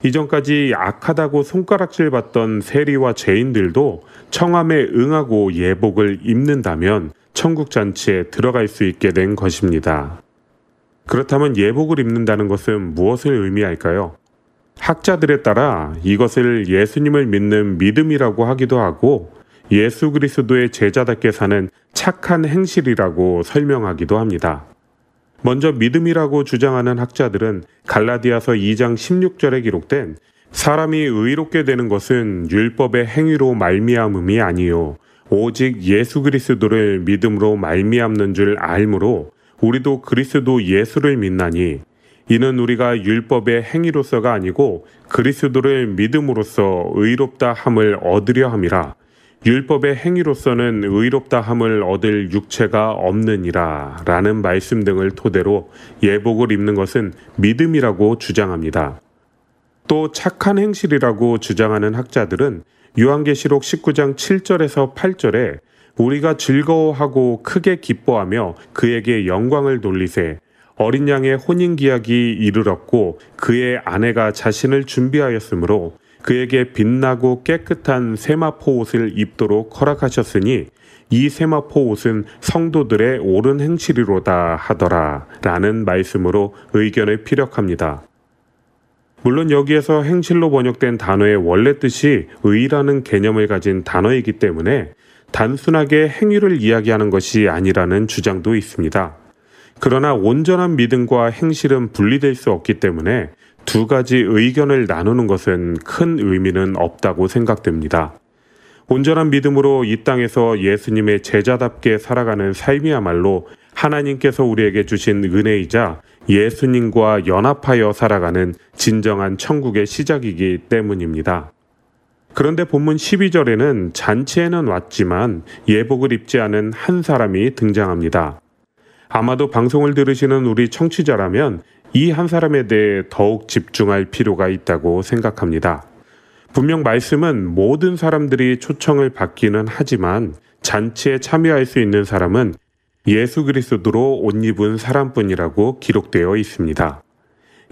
이전까지 0.04 0.74
악하다고 0.76 1.44
손가락질 1.44 2.10
받던 2.10 2.62
세리와 2.62 3.14
죄인들도 3.14 4.04
청함에 4.30 4.84
응하고 4.94 5.54
예복을 5.54 6.20
입는다면 6.24 7.12
천국 7.34 7.72
잔치에 7.72 8.24
들어갈 8.24 8.68
수 8.68 8.84
있게 8.84 9.12
된 9.12 9.36
것입니다. 9.36 10.22
그렇다면 11.08 11.58
예복을 11.58 12.00
입는다는 12.00 12.48
것은 12.48 12.96
무엇을 12.96 13.34
의미할까요? 13.34 14.16
학자들에 14.80 15.42
따라 15.42 15.94
이것을 16.04 16.68
예수님을 16.68 17.28
믿는 17.28 17.78
믿음이라고 17.78 18.46
하기도 18.46 18.80
하고 18.80 19.34
예수 19.72 20.12
그리스도의 20.12 20.72
제자답게 20.72 21.32
사는 21.32 21.70
착한 21.94 22.46
행실이라고 22.46 23.44
설명하기도 23.44 24.18
합니다. 24.18 24.66
먼저 25.42 25.72
믿음이라고 25.72 26.44
주장하는 26.44 27.00
학자들은 27.00 27.64
갈라디아서 27.88 28.54
2장 28.54 28.96
16절에 28.96 29.64
기록된 29.64 30.18
사람이 30.52 30.98
의롭게 30.98 31.64
되는 31.64 31.90
것은 31.90 32.50
율법의 32.50 33.08
행위로 33.08 33.54
말미암음이 33.54 34.40
아니요 34.40 34.98
오직 35.30 35.82
예수 35.84 36.22
그리스도를 36.22 37.00
믿음으로 37.00 37.58
말미암는 37.58 38.34
줄 38.34 38.58
알므로 38.60 39.32
우리도 39.66 40.02
그리스도 40.02 40.64
예수를 40.64 41.18
믿나니 41.18 41.82
이는 42.30 42.60
우리가 42.60 43.04
율법의 43.04 43.64
행위로서가 43.64 44.34
아니고 44.34 44.86
그리스도를 45.10 45.88
믿음으로써 45.88 46.92
의롭다 46.96 47.54
함을 47.54 48.00
얻으려 48.02 48.50
함이라 48.50 48.96
율법의 49.46 49.96
행위로서는 49.98 50.84
의롭다 50.86 51.42
함을 51.42 51.84
얻을 51.84 52.32
육체가 52.32 52.92
없느니라 52.92 54.04
라는 54.06 54.42
말씀 54.42 54.84
등을 54.84 55.12
토대로 55.12 55.70
예복을 56.02 56.52
입는 56.52 56.74
것은 56.74 57.14
믿음이라고 57.36 58.18
주장합니다. 58.18 59.00
또 59.88 60.12
착한 60.12 60.58
행실이라고 60.58 61.38
주장하는 61.38 61.94
학자들은 61.94 62.64
요한계시록 63.00 63.62
19장 63.62 64.16
7절에서 64.16 64.96
8절에 64.96 65.60
우리가 65.98 66.38
즐거워하고 66.38 67.42
크게 67.44 67.78
기뻐하며 67.78 68.56
그에게 68.74 69.28
영광을 69.28 69.82
돌리세 69.82 70.40
어린 70.78 71.08
양의 71.08 71.38
혼인 71.38 71.76
기약이 71.76 72.34
이르렀고 72.34 73.20
그의 73.38 73.80
아내가 73.86 74.32
자신을 74.32 74.84
준비하였으므로 74.84 75.98
그에게 76.22 76.74
빛나고 76.74 77.44
깨끗한 77.44 78.16
세마포 78.18 78.80
옷을 78.80 79.14
입도록 79.16 79.80
허락하셨으니 79.80 80.66
이 81.12 81.30
세마포 81.30 81.88
옷은 81.90 82.26
성도들의 82.42 83.20
옳은 83.20 83.62
행실이로다 83.62 84.56
하더라 84.56 85.28
라는 85.44 85.86
말씀으로 85.86 86.56
의견을 86.74 87.24
피력합니다. 87.24 88.04
물론 89.22 89.50
여기에서 89.50 90.04
행실로 90.04 90.50
번역된 90.50 90.98
단어의 90.98 91.36
원래 91.38 91.80
뜻이 91.80 92.28
의라는 92.44 93.04
개념을 93.04 93.48
가진 93.48 93.84
단어이기 93.84 94.34
때문에 94.34 94.94
단순하게 95.36 96.08
행위를 96.08 96.62
이야기하는 96.62 97.10
것이 97.10 97.50
아니라는 97.50 98.08
주장도 98.08 98.56
있습니다. 98.56 99.18
그러나 99.82 100.14
온전한 100.14 100.78
믿음과 100.78 101.26
행실은 101.26 101.92
분리될 101.92 102.36
수 102.36 102.52
없기 102.52 102.76
때문에 102.76 103.32
두 103.66 103.86
가지 103.86 104.16
의견을 104.16 104.86
나누는 104.88 105.28
것은 105.28 105.76
큰 105.84 106.20
의미는 106.20 106.78
없다고 106.78 107.28
생각됩니다. 107.28 108.14
온전한 108.88 109.30
믿음으로 109.30 109.84
이 109.84 110.06
땅에서 110.06 110.62
예수님의 110.62 111.22
제자답게 111.22 111.98
살아가는 111.98 112.54
삶이야말로 112.54 113.48
하나님께서 113.74 114.46
우리에게 114.46 114.86
주신 114.86 115.22
은혜이자 115.26 116.02
예수님과 116.30 117.28
연합하여 117.28 117.92
살아가는 117.92 118.54
진정한 118.78 119.38
천국의 119.38 119.86
시작이기 119.86 120.60
때문입니다. 120.70 121.52
그런데 122.36 122.66
본문 122.66 122.98
12절에는 122.98 123.94
잔치에는 123.94 124.68
왔지만 124.68 125.44
예복을 125.68 126.12
입지 126.12 126.40
않은 126.40 126.74
한 126.74 127.02
사람이 127.02 127.56
등장합니다. 127.56 128.42
아마도 129.08 129.50
방송을 129.50 129.94
들으시는 129.94 130.46
우리 130.46 130.70
청취자라면 130.70 131.64
이 131.94 132.12
한 132.12 132.28
사람에 132.28 132.68
대해 132.68 133.04
더욱 133.10 133.48
집중할 133.48 134.06
필요가 134.12 134.50
있다고 134.50 135.02
생각합니다. 135.02 135.86
분명 136.54 136.84
말씀은 136.84 137.46
모든 137.46 137.96
사람들이 137.96 138.60
초청을 138.60 139.12
받기는 139.12 139.66
하지만 139.70 140.34
잔치에 140.62 141.20
참여할 141.20 141.66
수 141.66 141.80
있는 141.80 142.04
사람은 142.04 142.56
예수 143.08 143.46
그리스도로 143.46 144.20
옷 144.20 144.44
입은 144.44 144.78
사람뿐이라고 144.78 145.80
기록되어 145.80 146.36
있습니다. 146.36 147.05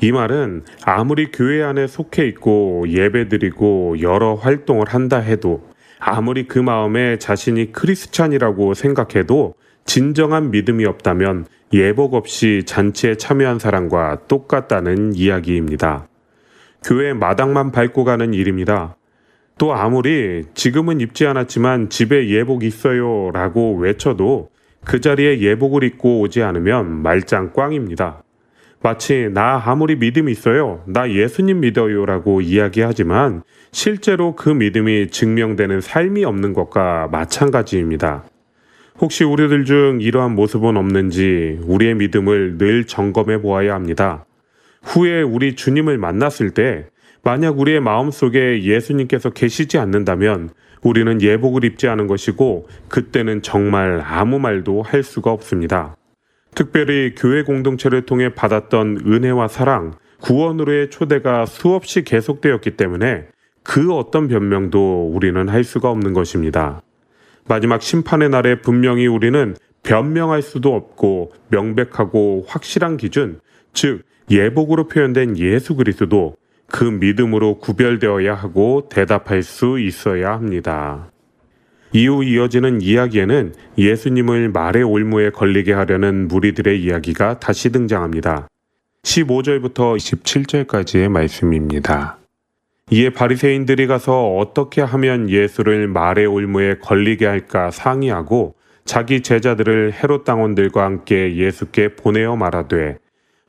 이 0.02 0.12
말은 0.12 0.64
아무리 0.86 1.32
교회 1.32 1.64
안에 1.64 1.88
속해 1.88 2.28
있고 2.28 2.86
예배드리고 2.88 4.02
여러 4.02 4.36
활동을 4.36 4.88
한다 4.90 5.20
해도 5.20 5.70
아무리 6.00 6.48
그 6.48 6.60
마음에 6.60 7.18
자신이 7.18 7.72
크리스찬이라고 7.72 8.74
생각해도 8.74 9.56
진정한 9.86 10.52
믿음이 10.52 10.86
없다면 10.86 11.46
예복 11.74 12.14
없이 12.14 12.64
잔치에 12.66 13.16
참여한 13.16 13.60
사람과 13.60 14.20
똑같다는 14.28 15.14
이야기입니다. 15.16 16.08
교회 16.84 17.14
마당만 17.14 17.72
밟고 17.72 18.04
가는 18.04 18.34
일입니다. 18.34 18.98
또 19.58 19.74
아무리 19.74 20.44
지금은 20.54 21.00
입지 21.00 21.26
않았지만 21.26 21.90
집에 21.90 22.30
예복 22.30 22.64
있어요 22.64 23.32
라고 23.32 23.76
외쳐도 23.78 24.50
그 24.84 25.00
자리에 25.00 25.40
예복을 25.40 25.84
입고 25.84 26.20
오지 26.22 26.44
않으면 26.44 27.02
말짱 27.02 27.54
꽝입니다. 27.54 28.23
마치 28.84 29.30
나 29.32 29.64
아무리 29.66 29.96
믿음이 29.96 30.30
있어요. 30.30 30.84
나 30.86 31.10
예수님 31.10 31.62
믿어요. 31.62 32.06
라고 32.06 32.42
이야기하지만 32.42 33.42
실제로 33.72 34.36
그 34.36 34.50
믿음이 34.50 35.08
증명되는 35.08 35.80
삶이 35.80 36.26
없는 36.26 36.52
것과 36.52 37.08
마찬가지입니다. 37.10 38.26
혹시 39.00 39.24
우리들 39.24 39.64
중 39.64 40.00
이러한 40.02 40.36
모습은 40.36 40.76
없는지 40.76 41.60
우리의 41.64 41.96
믿음을 41.96 42.58
늘 42.58 42.86
점검해 42.86 43.42
보아야 43.42 43.74
합니다. 43.74 44.26
후에 44.84 45.22
우리 45.22 45.56
주님을 45.56 45.98
만났을 45.98 46.50
때 46.50 46.88
만약 47.24 47.58
우리의 47.58 47.80
마음 47.80 48.12
속에 48.12 48.64
예수님께서 48.64 49.30
계시지 49.30 49.78
않는다면 49.78 50.50
우리는 50.82 51.22
예복을 51.22 51.64
입지 51.64 51.88
않은 51.88 52.08
것이고 52.08 52.68
그때는 52.90 53.44
정말 53.44 54.04
아무 54.06 54.40
말도 54.40 54.82
할 54.82 55.04
수가 55.04 55.32
없습니다. 55.32 55.96
특별히 56.56 57.16
교회 57.16 57.44
공동체를 57.44 58.06
통해 58.06 58.34
받았던 58.34 59.04
은혜와 59.06 59.48
사랑, 59.48 59.94
구원으로의 60.22 60.90
초대가 60.90 61.46
수없이 61.46 62.04
계속되었기 62.04 62.72
때문에 62.72 63.28
그 63.64 63.94
어떤 63.94 64.28
변명도 64.28 65.12
우리는 65.14 65.50
할 65.50 65.64
수가 65.64 65.90
없는 65.90 66.14
것입니다. 66.14 66.82
마지막 67.48 67.82
심판의 67.82 68.30
날에 68.30 68.62
분명히 68.62 69.08
우리는 69.08 69.56
변명할 69.84 70.42
수도 70.42 70.74
없고 70.76 71.34
명백하고 71.50 72.46
확실한 72.48 72.98
기준, 72.98 73.40
즉 73.74 74.04
예복으로 74.32 74.88
표현된 74.88 75.38
예수 75.38 75.76
그리스도 75.76 76.36
그 76.68 76.84
믿음으로 76.84 77.60
구별되어야 77.60 78.34
하고 78.34 78.88
대답할 78.90 79.44
수 79.44 79.80
있어야 79.80 80.34
합니다. 80.34 81.12
이후 81.96 82.24
이어지는 82.24 82.82
이야기에는 82.82 83.54
예수님을 83.78 84.50
말의 84.50 84.82
올무에 84.82 85.30
걸리게 85.30 85.74
하려는 85.74 86.28
무리들의 86.28 86.82
이야기가 86.82 87.40
다시 87.40 87.72
등장합니다. 87.72 88.48
15절부터 89.04 89.96
27절까지의 89.98 91.10
말씀입니다. 91.10 92.18
이에 92.90 93.12
바리새인들이 93.12 93.86
가서 93.86 94.36
어떻게 94.38 94.82
하면 94.82 95.30
예수를 95.30 95.88
말의 95.88 96.26
올무에 96.26 96.78
걸리게 96.82 97.28
할까 97.28 97.70
상의하고 97.70 98.56
자기 98.86 99.22
제자들을 99.22 99.94
헤롯 99.94 100.24
당원들과 100.24 100.84
함께 100.84 101.36
예수께 101.36 101.96
보내어 101.96 102.36
말하되 102.36 102.98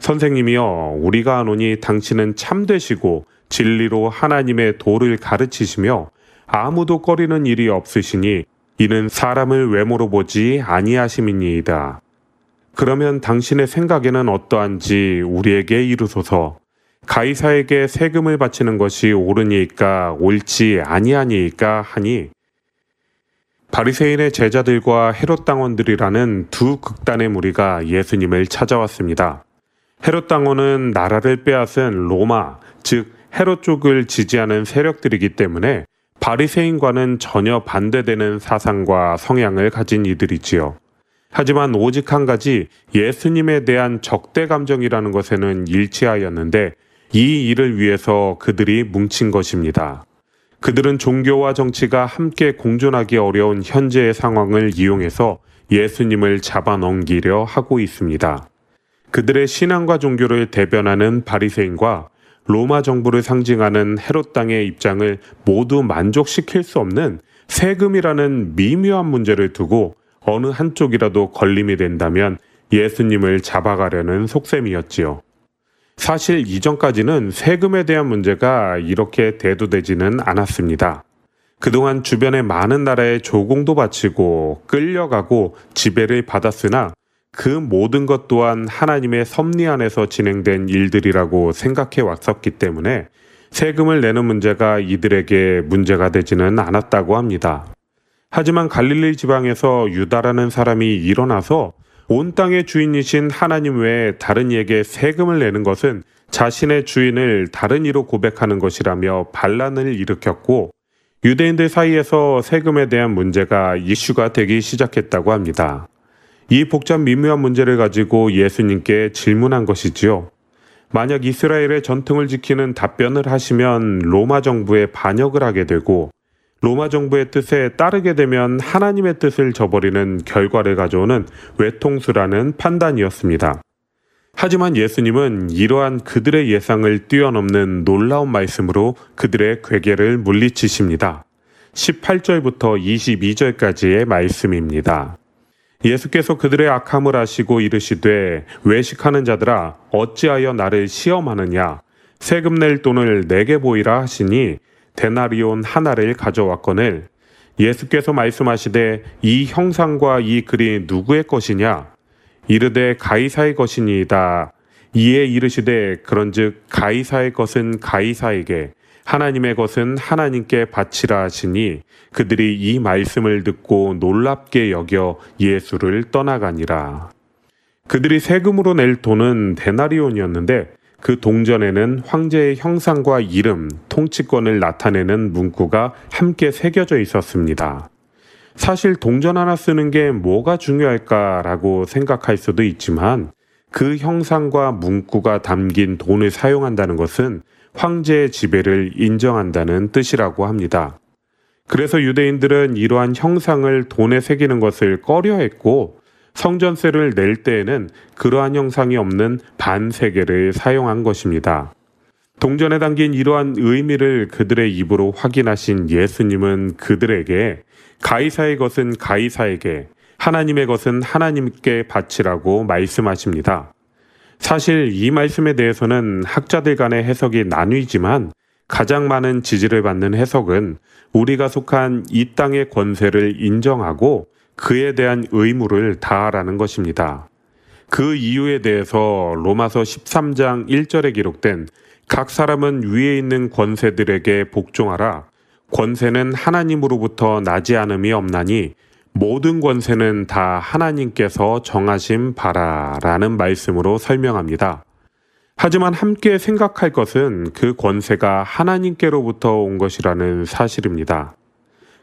선생님이여 0.00 0.98
우리가 0.98 1.38
아노니 1.40 1.80
당신은 1.80 2.36
참되시고 2.36 3.24
진리로 3.48 4.10
하나님의 4.10 4.76
도를 4.78 5.16
가르치시며 5.16 6.10
아무도 6.46 7.02
꺼리는 7.02 7.46
일이 7.46 7.68
없으시니 7.68 8.44
이는 8.78 9.08
사람을 9.08 9.70
외모로 9.70 10.10
보지 10.10 10.62
아니하심이니이다. 10.64 12.00
그러면 12.74 13.20
당신의 13.20 13.66
생각에는 13.66 14.28
어떠한지 14.28 15.22
우리에게 15.24 15.84
이르소서. 15.84 16.58
가이사에게 17.06 17.86
세금을 17.86 18.38
바치는 18.38 18.78
것이 18.78 19.12
옳으니까 19.12 20.16
옳지 20.18 20.80
아니하니까 20.84 21.82
하니 21.82 22.30
바리새인의 23.70 24.32
제자들과 24.32 25.12
헤롯 25.12 25.44
당원들이라는 25.44 26.46
두 26.50 26.78
극단의 26.78 27.28
무리가 27.28 27.86
예수님을 27.86 28.46
찾아왔습니다. 28.46 29.44
헤롯 30.06 30.28
당원은 30.28 30.92
나라를 30.92 31.44
빼앗은 31.44 31.90
로마, 32.08 32.58
즉 32.82 33.12
헤롯 33.34 33.62
쪽을 33.62 34.06
지지하는 34.06 34.64
세력들이기 34.64 35.30
때문에 35.30 35.86
바리새인과는 36.24 37.18
전혀 37.18 37.64
반대되는 37.64 38.38
사상과 38.38 39.18
성향을 39.18 39.68
가진 39.68 40.06
이들이지요. 40.06 40.78
하지만 41.30 41.74
오직 41.74 42.14
한 42.14 42.24
가지 42.24 42.68
예수님에 42.94 43.66
대한 43.66 44.00
적대 44.00 44.46
감정이라는 44.46 45.10
것에는 45.10 45.68
일치하였는데 45.68 46.72
이 47.12 47.50
일을 47.50 47.78
위해서 47.78 48.38
그들이 48.40 48.84
뭉친 48.84 49.32
것입니다. 49.32 50.06
그들은 50.60 50.98
종교와 50.98 51.52
정치가 51.52 52.06
함께 52.06 52.52
공존하기 52.52 53.18
어려운 53.18 53.60
현재의 53.62 54.14
상황을 54.14 54.70
이용해서 54.74 55.40
예수님을 55.70 56.40
잡아넘기려 56.40 57.44
하고 57.44 57.80
있습니다. 57.80 58.48
그들의 59.10 59.46
신앙과 59.46 59.98
종교를 59.98 60.46
대변하는 60.50 61.22
바리새인과 61.24 62.08
로마 62.46 62.82
정부를 62.82 63.22
상징하는 63.22 63.98
헤롯 63.98 64.32
땅의 64.32 64.66
입장을 64.66 65.18
모두 65.44 65.82
만족시킬 65.82 66.62
수 66.62 66.78
없는 66.78 67.20
세금이라는 67.48 68.56
미묘한 68.56 69.06
문제를 69.06 69.52
두고 69.52 69.94
어느 70.20 70.46
한쪽이라도 70.48 71.30
걸림이 71.30 71.76
된다면 71.76 72.38
예수님을 72.72 73.40
잡아가려는 73.40 74.26
속셈이었지요. 74.26 75.22
사실 75.96 76.44
이전까지는 76.46 77.30
세금에 77.30 77.84
대한 77.84 78.06
문제가 78.08 78.78
이렇게 78.78 79.38
대두되지는 79.38 80.20
않았습니다. 80.20 81.04
그동안 81.60 82.02
주변의 82.02 82.42
많은 82.42 82.84
나라에 82.84 83.20
조공도 83.20 83.74
바치고 83.74 84.64
끌려가고 84.66 85.56
지배를 85.72 86.22
받았으나 86.22 86.92
그 87.36 87.48
모든 87.48 88.06
것 88.06 88.28
또한 88.28 88.66
하나님의 88.68 89.24
섭리 89.24 89.66
안에서 89.66 90.06
진행된 90.06 90.68
일들이라고 90.68 91.52
생각해 91.52 92.00
왔었기 92.00 92.52
때문에 92.52 93.08
세금을 93.50 94.00
내는 94.00 94.24
문제가 94.24 94.78
이들에게 94.78 95.62
문제가 95.66 96.10
되지는 96.10 96.58
않았다고 96.58 97.16
합니다. 97.16 97.66
하지만 98.30 98.68
갈릴리 98.68 99.16
지방에서 99.16 99.88
유다라는 99.90 100.50
사람이 100.50 100.96
일어나서 100.96 101.72
온 102.08 102.34
땅의 102.34 102.66
주인이신 102.66 103.30
하나님 103.30 103.78
외에 103.78 104.12
다른 104.18 104.50
이에게 104.50 104.82
세금을 104.82 105.38
내는 105.38 105.62
것은 105.62 106.02
자신의 106.30 106.84
주인을 106.84 107.48
다른 107.52 107.86
이로 107.86 108.06
고백하는 108.06 108.58
것이라며 108.58 109.28
반란을 109.32 109.94
일으켰고 109.94 110.70
유대인들 111.24 111.68
사이에서 111.68 112.42
세금에 112.42 112.88
대한 112.88 113.12
문제가 113.12 113.76
이슈가 113.76 114.32
되기 114.32 114.60
시작했다고 114.60 115.32
합니다. 115.32 115.86
이 116.48 116.64
복잡 116.66 117.00
미묘한 117.00 117.40
문제를 117.40 117.76
가지고 117.76 118.32
예수님께 118.32 119.12
질문한 119.12 119.64
것이지요. 119.64 120.30
만약 120.90 121.24
이스라엘의 121.24 121.82
전통을 121.82 122.28
지키는 122.28 122.74
답변을 122.74 123.26
하시면 123.26 124.00
로마 124.04 124.40
정부에 124.40 124.86
반역을 124.86 125.42
하게 125.42 125.64
되고 125.64 126.10
로마 126.60 126.88
정부의 126.88 127.30
뜻에 127.30 127.70
따르게 127.76 128.14
되면 128.14 128.58
하나님의 128.60 129.18
뜻을 129.18 129.52
저버리는 129.52 130.20
결과를 130.24 130.76
가져오는 130.76 131.26
외통수라는 131.58 132.56
판단이었습니다. 132.56 133.60
하지만 134.36 134.76
예수님은 134.76 135.50
이러한 135.50 136.00
그들의 136.00 136.50
예상을 136.50 137.06
뛰어넘는 137.08 137.84
놀라운 137.84 138.30
말씀으로 138.30 138.96
그들의 139.14 139.62
괴계를 139.62 140.18
물리치십니다. 140.18 141.24
18절부터 141.74 142.80
22절까지의 142.80 144.06
말씀입니다. 144.06 145.18
예수께서 145.84 146.38
그들의 146.38 146.68
악함을 146.68 147.14
아시고 147.14 147.60
이르시되 147.60 148.46
외식하는 148.64 149.24
자들아 149.24 149.76
어찌하여 149.90 150.54
나를 150.54 150.88
시험하느냐? 150.88 151.82
세금 152.20 152.54
낼 152.54 152.80
돈을 152.80 153.28
내게 153.28 153.58
보이라 153.58 154.00
하시니 154.00 154.58
데나리온 154.96 155.62
하나를 155.62 156.14
가져왔거늘 156.14 157.08
예수께서 157.58 158.12
말씀하시되 158.12 159.02
이 159.22 159.44
형상과 159.44 160.20
이 160.20 160.40
글이 160.42 160.84
누구의 160.88 161.24
것이냐? 161.24 161.92
이르되 162.48 162.96
가이사의 162.96 163.54
것이니이다. 163.54 164.52
이에 164.94 165.24
이르시되 165.24 165.96
그런즉 166.04 166.64
가이사의 166.70 167.32
것은 167.32 167.80
가이사에게 167.80 168.72
하나님의 169.04 169.54
것은 169.54 169.98
하나님께 169.98 170.66
바치라 170.66 171.22
하시니 171.22 171.82
그들이 172.12 172.58
이 172.58 172.78
말씀을 172.78 173.44
듣고 173.44 173.96
놀랍게 174.00 174.70
여겨 174.70 175.18
예수를 175.40 176.04
떠나가니라. 176.10 177.10
그들이 177.86 178.18
세금으로 178.18 178.74
낼 178.74 178.96
돈은 178.96 179.56
데나리온이었는데 179.56 180.70
그 181.00 181.20
동전에는 181.20 182.00
황제의 182.06 182.56
형상과 182.56 183.20
이름, 183.20 183.68
통치권을 183.90 184.58
나타내는 184.58 185.34
문구가 185.34 185.92
함께 186.10 186.50
새겨져 186.50 186.98
있었습니다. 186.98 187.90
사실 188.56 188.96
동전 188.96 189.36
하나 189.36 189.54
쓰는 189.54 189.90
게 189.90 190.12
뭐가 190.12 190.56
중요할까라고 190.56 191.84
생각할 191.84 192.38
수도 192.38 192.62
있지만 192.62 193.32
그 193.70 193.96
형상과 193.96 194.72
문구가 194.72 195.42
담긴 195.42 195.98
돈을 195.98 196.30
사용한다는 196.30 196.96
것은 196.96 197.42
황제의 197.74 198.30
지배를 198.30 198.92
인정한다는 198.96 199.90
뜻이라고 199.90 200.46
합니다. 200.46 200.98
그래서 201.66 202.00
유대인들은 202.00 202.76
이러한 202.76 203.14
형상을 203.16 203.84
돈에 203.88 204.20
새기는 204.20 204.60
것을 204.60 205.00
꺼려했고 205.00 205.98
성전세를 206.34 207.10
낼 207.14 207.36
때에는 207.36 207.88
그러한 208.16 208.54
형상이 208.54 208.96
없는 208.96 209.40
반세계를 209.58 210.52
사용한 210.52 211.02
것입니다. 211.02 211.72
동전에 212.40 212.78
담긴 212.78 213.14
이러한 213.14 213.54
의미를 213.56 214.28
그들의 214.28 214.76
입으로 214.76 215.12
확인하신 215.12 215.88
예수님은 215.88 216.76
그들에게 216.76 217.62
가이사의 218.02 218.56
것은 218.56 218.96
가이사에게 218.98 219.88
하나님의 220.18 220.66
것은 220.66 221.02
하나님께 221.02 221.86
바치라고 221.86 222.64
말씀하십니다. 222.64 223.73
사실 224.44 224.90
이 224.92 225.10
말씀에 225.10 225.54
대해서는 225.54 226.22
학자들 226.26 226.76
간의 226.76 227.02
해석이 227.02 227.44
나뉘지만 227.44 228.30
가장 228.68 229.08
많은 229.08 229.42
지지를 229.42 229.80
받는 229.80 230.14
해석은 230.14 230.76
우리가 231.14 231.48
속한 231.48 232.04
이 232.10 232.34
땅의 232.34 232.68
권세를 232.68 233.40
인정하고 233.40 234.26
그에 234.54 234.94
대한 234.94 235.24
의무를 235.32 235.94
다하라는 235.94 236.58
것입니다. 236.58 237.30
그 237.88 238.16
이유에 238.16 238.60
대해서 238.60 239.32
로마서 239.34 239.80
13장 239.80 240.68
1절에 240.68 241.14
기록된 241.14 241.66
각 242.06 242.28
사람은 242.28 242.92
위에 242.92 243.16
있는 243.16 243.48
권세들에게 243.48 244.50
복종하라. 244.50 245.24
권세는 245.72 246.34
하나님으로부터 246.34 247.40
나지 247.40 247.78
않음이 247.78 248.12
없나니 248.12 248.74
모든 249.16 249.60
권세는 249.60 250.26
다 250.26 250.58
하나님께서 250.58 251.62
정하신 251.62 252.34
바라 252.34 252.98
라는 253.00 253.36
말씀으로 253.36 253.96
설명합니다. 253.96 254.84
하지만 255.56 255.94
함께 255.94 256.36
생각할 256.36 256.90
것은 256.90 257.52
그 257.52 257.76
권세가 257.76 258.42
하나님께로부터 258.42 259.52
온 259.58 259.78
것이라는 259.78 260.44
사실입니다. 260.46 261.36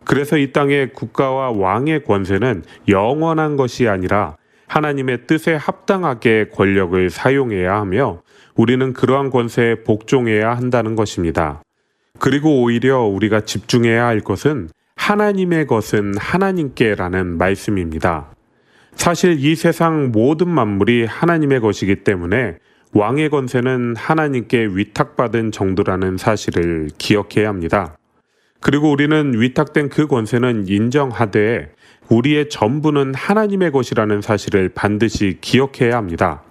그래서 0.05 0.37
이 0.37 0.53
땅의 0.53 0.93
국가와 0.93 1.51
왕의 1.51 2.05
권세는 2.05 2.63
영원한 2.87 3.57
것이 3.57 3.89
아니라 3.89 4.37
하나님의 4.67 5.27
뜻에 5.27 5.53
합당하게 5.53 6.47
권력을 6.53 7.09
사용해야 7.09 7.75
하며 7.75 8.21
우리는 8.55 8.93
그러한 8.93 9.31
권세에 9.31 9.83
복종해야 9.83 10.55
한다는 10.55 10.95
것입니다. 10.95 11.61
그리고 12.19 12.61
오히려 12.61 13.01
우리가 13.01 13.41
집중해야 13.41 14.05
할 14.05 14.21
것은 14.21 14.69
하나님의 15.01 15.65
것은 15.65 16.13
하나님께라는 16.15 17.39
말씀입니다. 17.39 18.27
사실 18.93 19.43
이 19.43 19.55
세상 19.55 20.11
모든 20.11 20.47
만물이 20.47 21.05
하나님의 21.05 21.59
것이기 21.59 22.03
때문에 22.03 22.59
왕의 22.93 23.31
권세는 23.31 23.95
하나님께 23.97 24.67
위탁받은 24.71 25.51
정도라는 25.51 26.17
사실을 26.17 26.89
기억해야 26.99 27.49
합니다. 27.49 27.97
그리고 28.59 28.91
우리는 28.91 29.33
위탁된 29.41 29.89
그 29.89 30.05
권세는 30.05 30.67
인정하되 30.67 31.71
우리의 32.09 32.49
전부는 32.49 33.15
하나님의 33.15 33.71
것이라는 33.71 34.21
사실을 34.21 34.69
반드시 34.69 35.39
기억해야 35.41 35.97
합니다. 35.97 36.43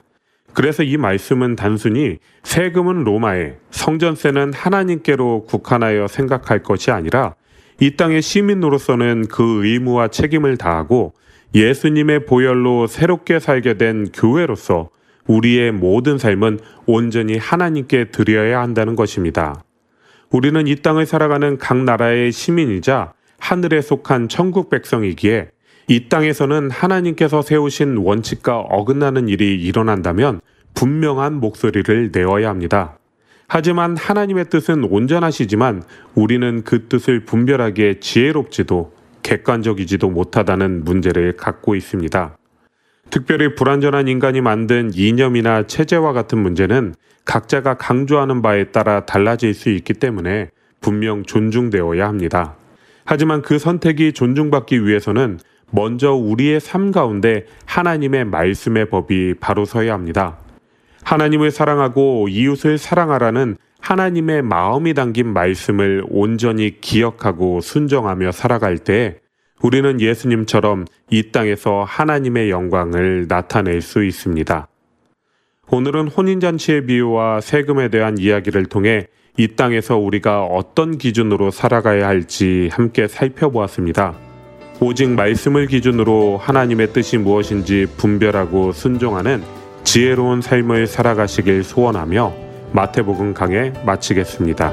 그래서 0.55 0.83
이 0.83 0.97
말씀은 0.97 1.55
단순히 1.55 2.19
세금은 2.43 3.05
로마에, 3.05 3.59
성전세는 3.71 4.55
하나님께로 4.55 5.45
국한하여 5.45 6.09
생각할 6.09 6.65
것이 6.65 6.91
아니라 6.91 7.37
이 7.83 7.97
땅의 7.97 8.21
시민으로서는 8.21 9.27
그 9.29 9.65
의무와 9.65 10.09
책임을 10.09 10.59
다하고 10.59 11.15
예수님의 11.55 12.27
보혈로 12.27 12.87
새롭게 12.87 13.41
살게 13.41 13.79
된 13.79 14.07
교회로서 14.13 14.91
우리의 15.27 15.73
모든 15.73 16.19
삶은 16.19 16.61
온전히 16.85 17.39
하나님께 17.39 18.11
드려야 18.11 18.61
한다는 18.61 18.97
것입니다. 18.97 19.65
우리는 20.31 20.67
이 20.67 20.77
땅을 20.77 21.07
살아가는 21.07 21.57
각 21.57 21.79
나라의 21.79 22.33
시민이자 22.33 23.15
하늘에 23.39 23.81
속한 23.81 24.29
천국 24.29 24.69
백성이기에 24.69 25.49
이 25.89 26.09
땅에서는 26.09 26.71
하나님께서 26.71 27.41
세우신 27.41 27.97
원칙과 27.97 28.59
어긋나는 28.59 29.29
일이 29.29 29.55
일어난다면 29.55 30.43
분명한 30.75 31.41
목소리를 31.41 32.11
내어야 32.13 32.51
합니다. 32.51 33.00
하지만 33.53 33.97
하나님의 33.97 34.45
뜻은 34.45 34.85
온전하시지만 34.85 35.83
우리는 36.15 36.63
그 36.63 36.87
뜻을 36.87 37.25
분별하기에 37.25 37.99
지혜롭지도 37.99 38.93
객관적이지도 39.25 40.09
못하다는 40.09 40.85
문제를 40.85 41.37
갖고 41.37 41.75
있습니다. 41.75 42.37
특별히 43.11 43.57
불완전한 43.57 44.07
인간이 44.07 44.41
만든 44.41 44.93
이념이나 44.95 45.67
체제와 45.67 46.13
같은 46.13 46.39
문제는 46.39 46.95
각자가 47.25 47.75
강조하는 47.75 48.41
바에 48.41 48.71
따라 48.71 49.05
달라질 49.05 49.53
수 49.53 49.69
있기 49.71 49.95
때문에 49.95 50.51
분명 50.81 51.25
존중되어야 51.25 52.07
합니다. 52.07 52.55
하지만 53.05 53.43
그 53.43 53.59
선택이 53.59 54.13
존중받기 54.13 54.87
위해서는 54.87 55.41
먼저 55.73 56.13
우리의 56.13 56.61
삶 56.61 56.93
가운데 56.93 57.47
하나님의 57.67 58.27
말씀의 58.27 58.91
법이 58.91 59.35
바로 59.41 59.65
서야 59.65 59.93
합니다. 59.93 60.39
하나님을 61.05 61.51
사랑하고 61.51 62.29
이웃을 62.29 62.79
사랑하라는 62.79 63.57
하나님의 63.81 64.43
마음이 64.43 64.95
담긴 64.95 65.33
말씀을 65.33 66.05
온전히 66.09 66.81
기억하고 66.81 67.61
순정하며 67.61 68.33
살아갈 68.33 68.79
때 68.79 69.21
우리는 69.63 70.01
예수님처럼 70.01 70.87
이 71.11 71.33
땅에서 71.33 71.85
하나님의 71.87 72.51
영광을 72.51 73.27
나타낼 73.29 73.83
수 73.83 74.05
있습니다. 74.05 74.69
오늘은 75.71 76.09
혼인잔치의 76.09 76.87
비유와 76.87 77.41
세금에 77.41 77.89
대한 77.89 78.19
이야기를 78.19 78.67
통해 78.67 79.07
이 79.37 79.49
땅에서 79.49 79.97
우리가 79.97 80.45
어떤 80.45 80.99
기준으로 80.99 81.51
살아가야 81.51 82.07
할지 82.07 82.69
함께 82.73 83.07
살펴보았습니다. 83.07 84.15
오직 84.81 85.11
말씀을 85.11 85.67
기준으로 85.67 86.39
하나님의 86.39 86.93
뜻이 86.93 87.19
무엇인지 87.19 87.87
분별하고 87.97 88.73
순종하는 88.73 89.43
지혜로운 89.85 90.41
삶을 90.41 90.87
살아가시길 90.87 91.65
소원하며 91.65 92.33
마태복음 92.73 93.35
강해 93.35 93.73
마치겠습니다. 93.85 94.73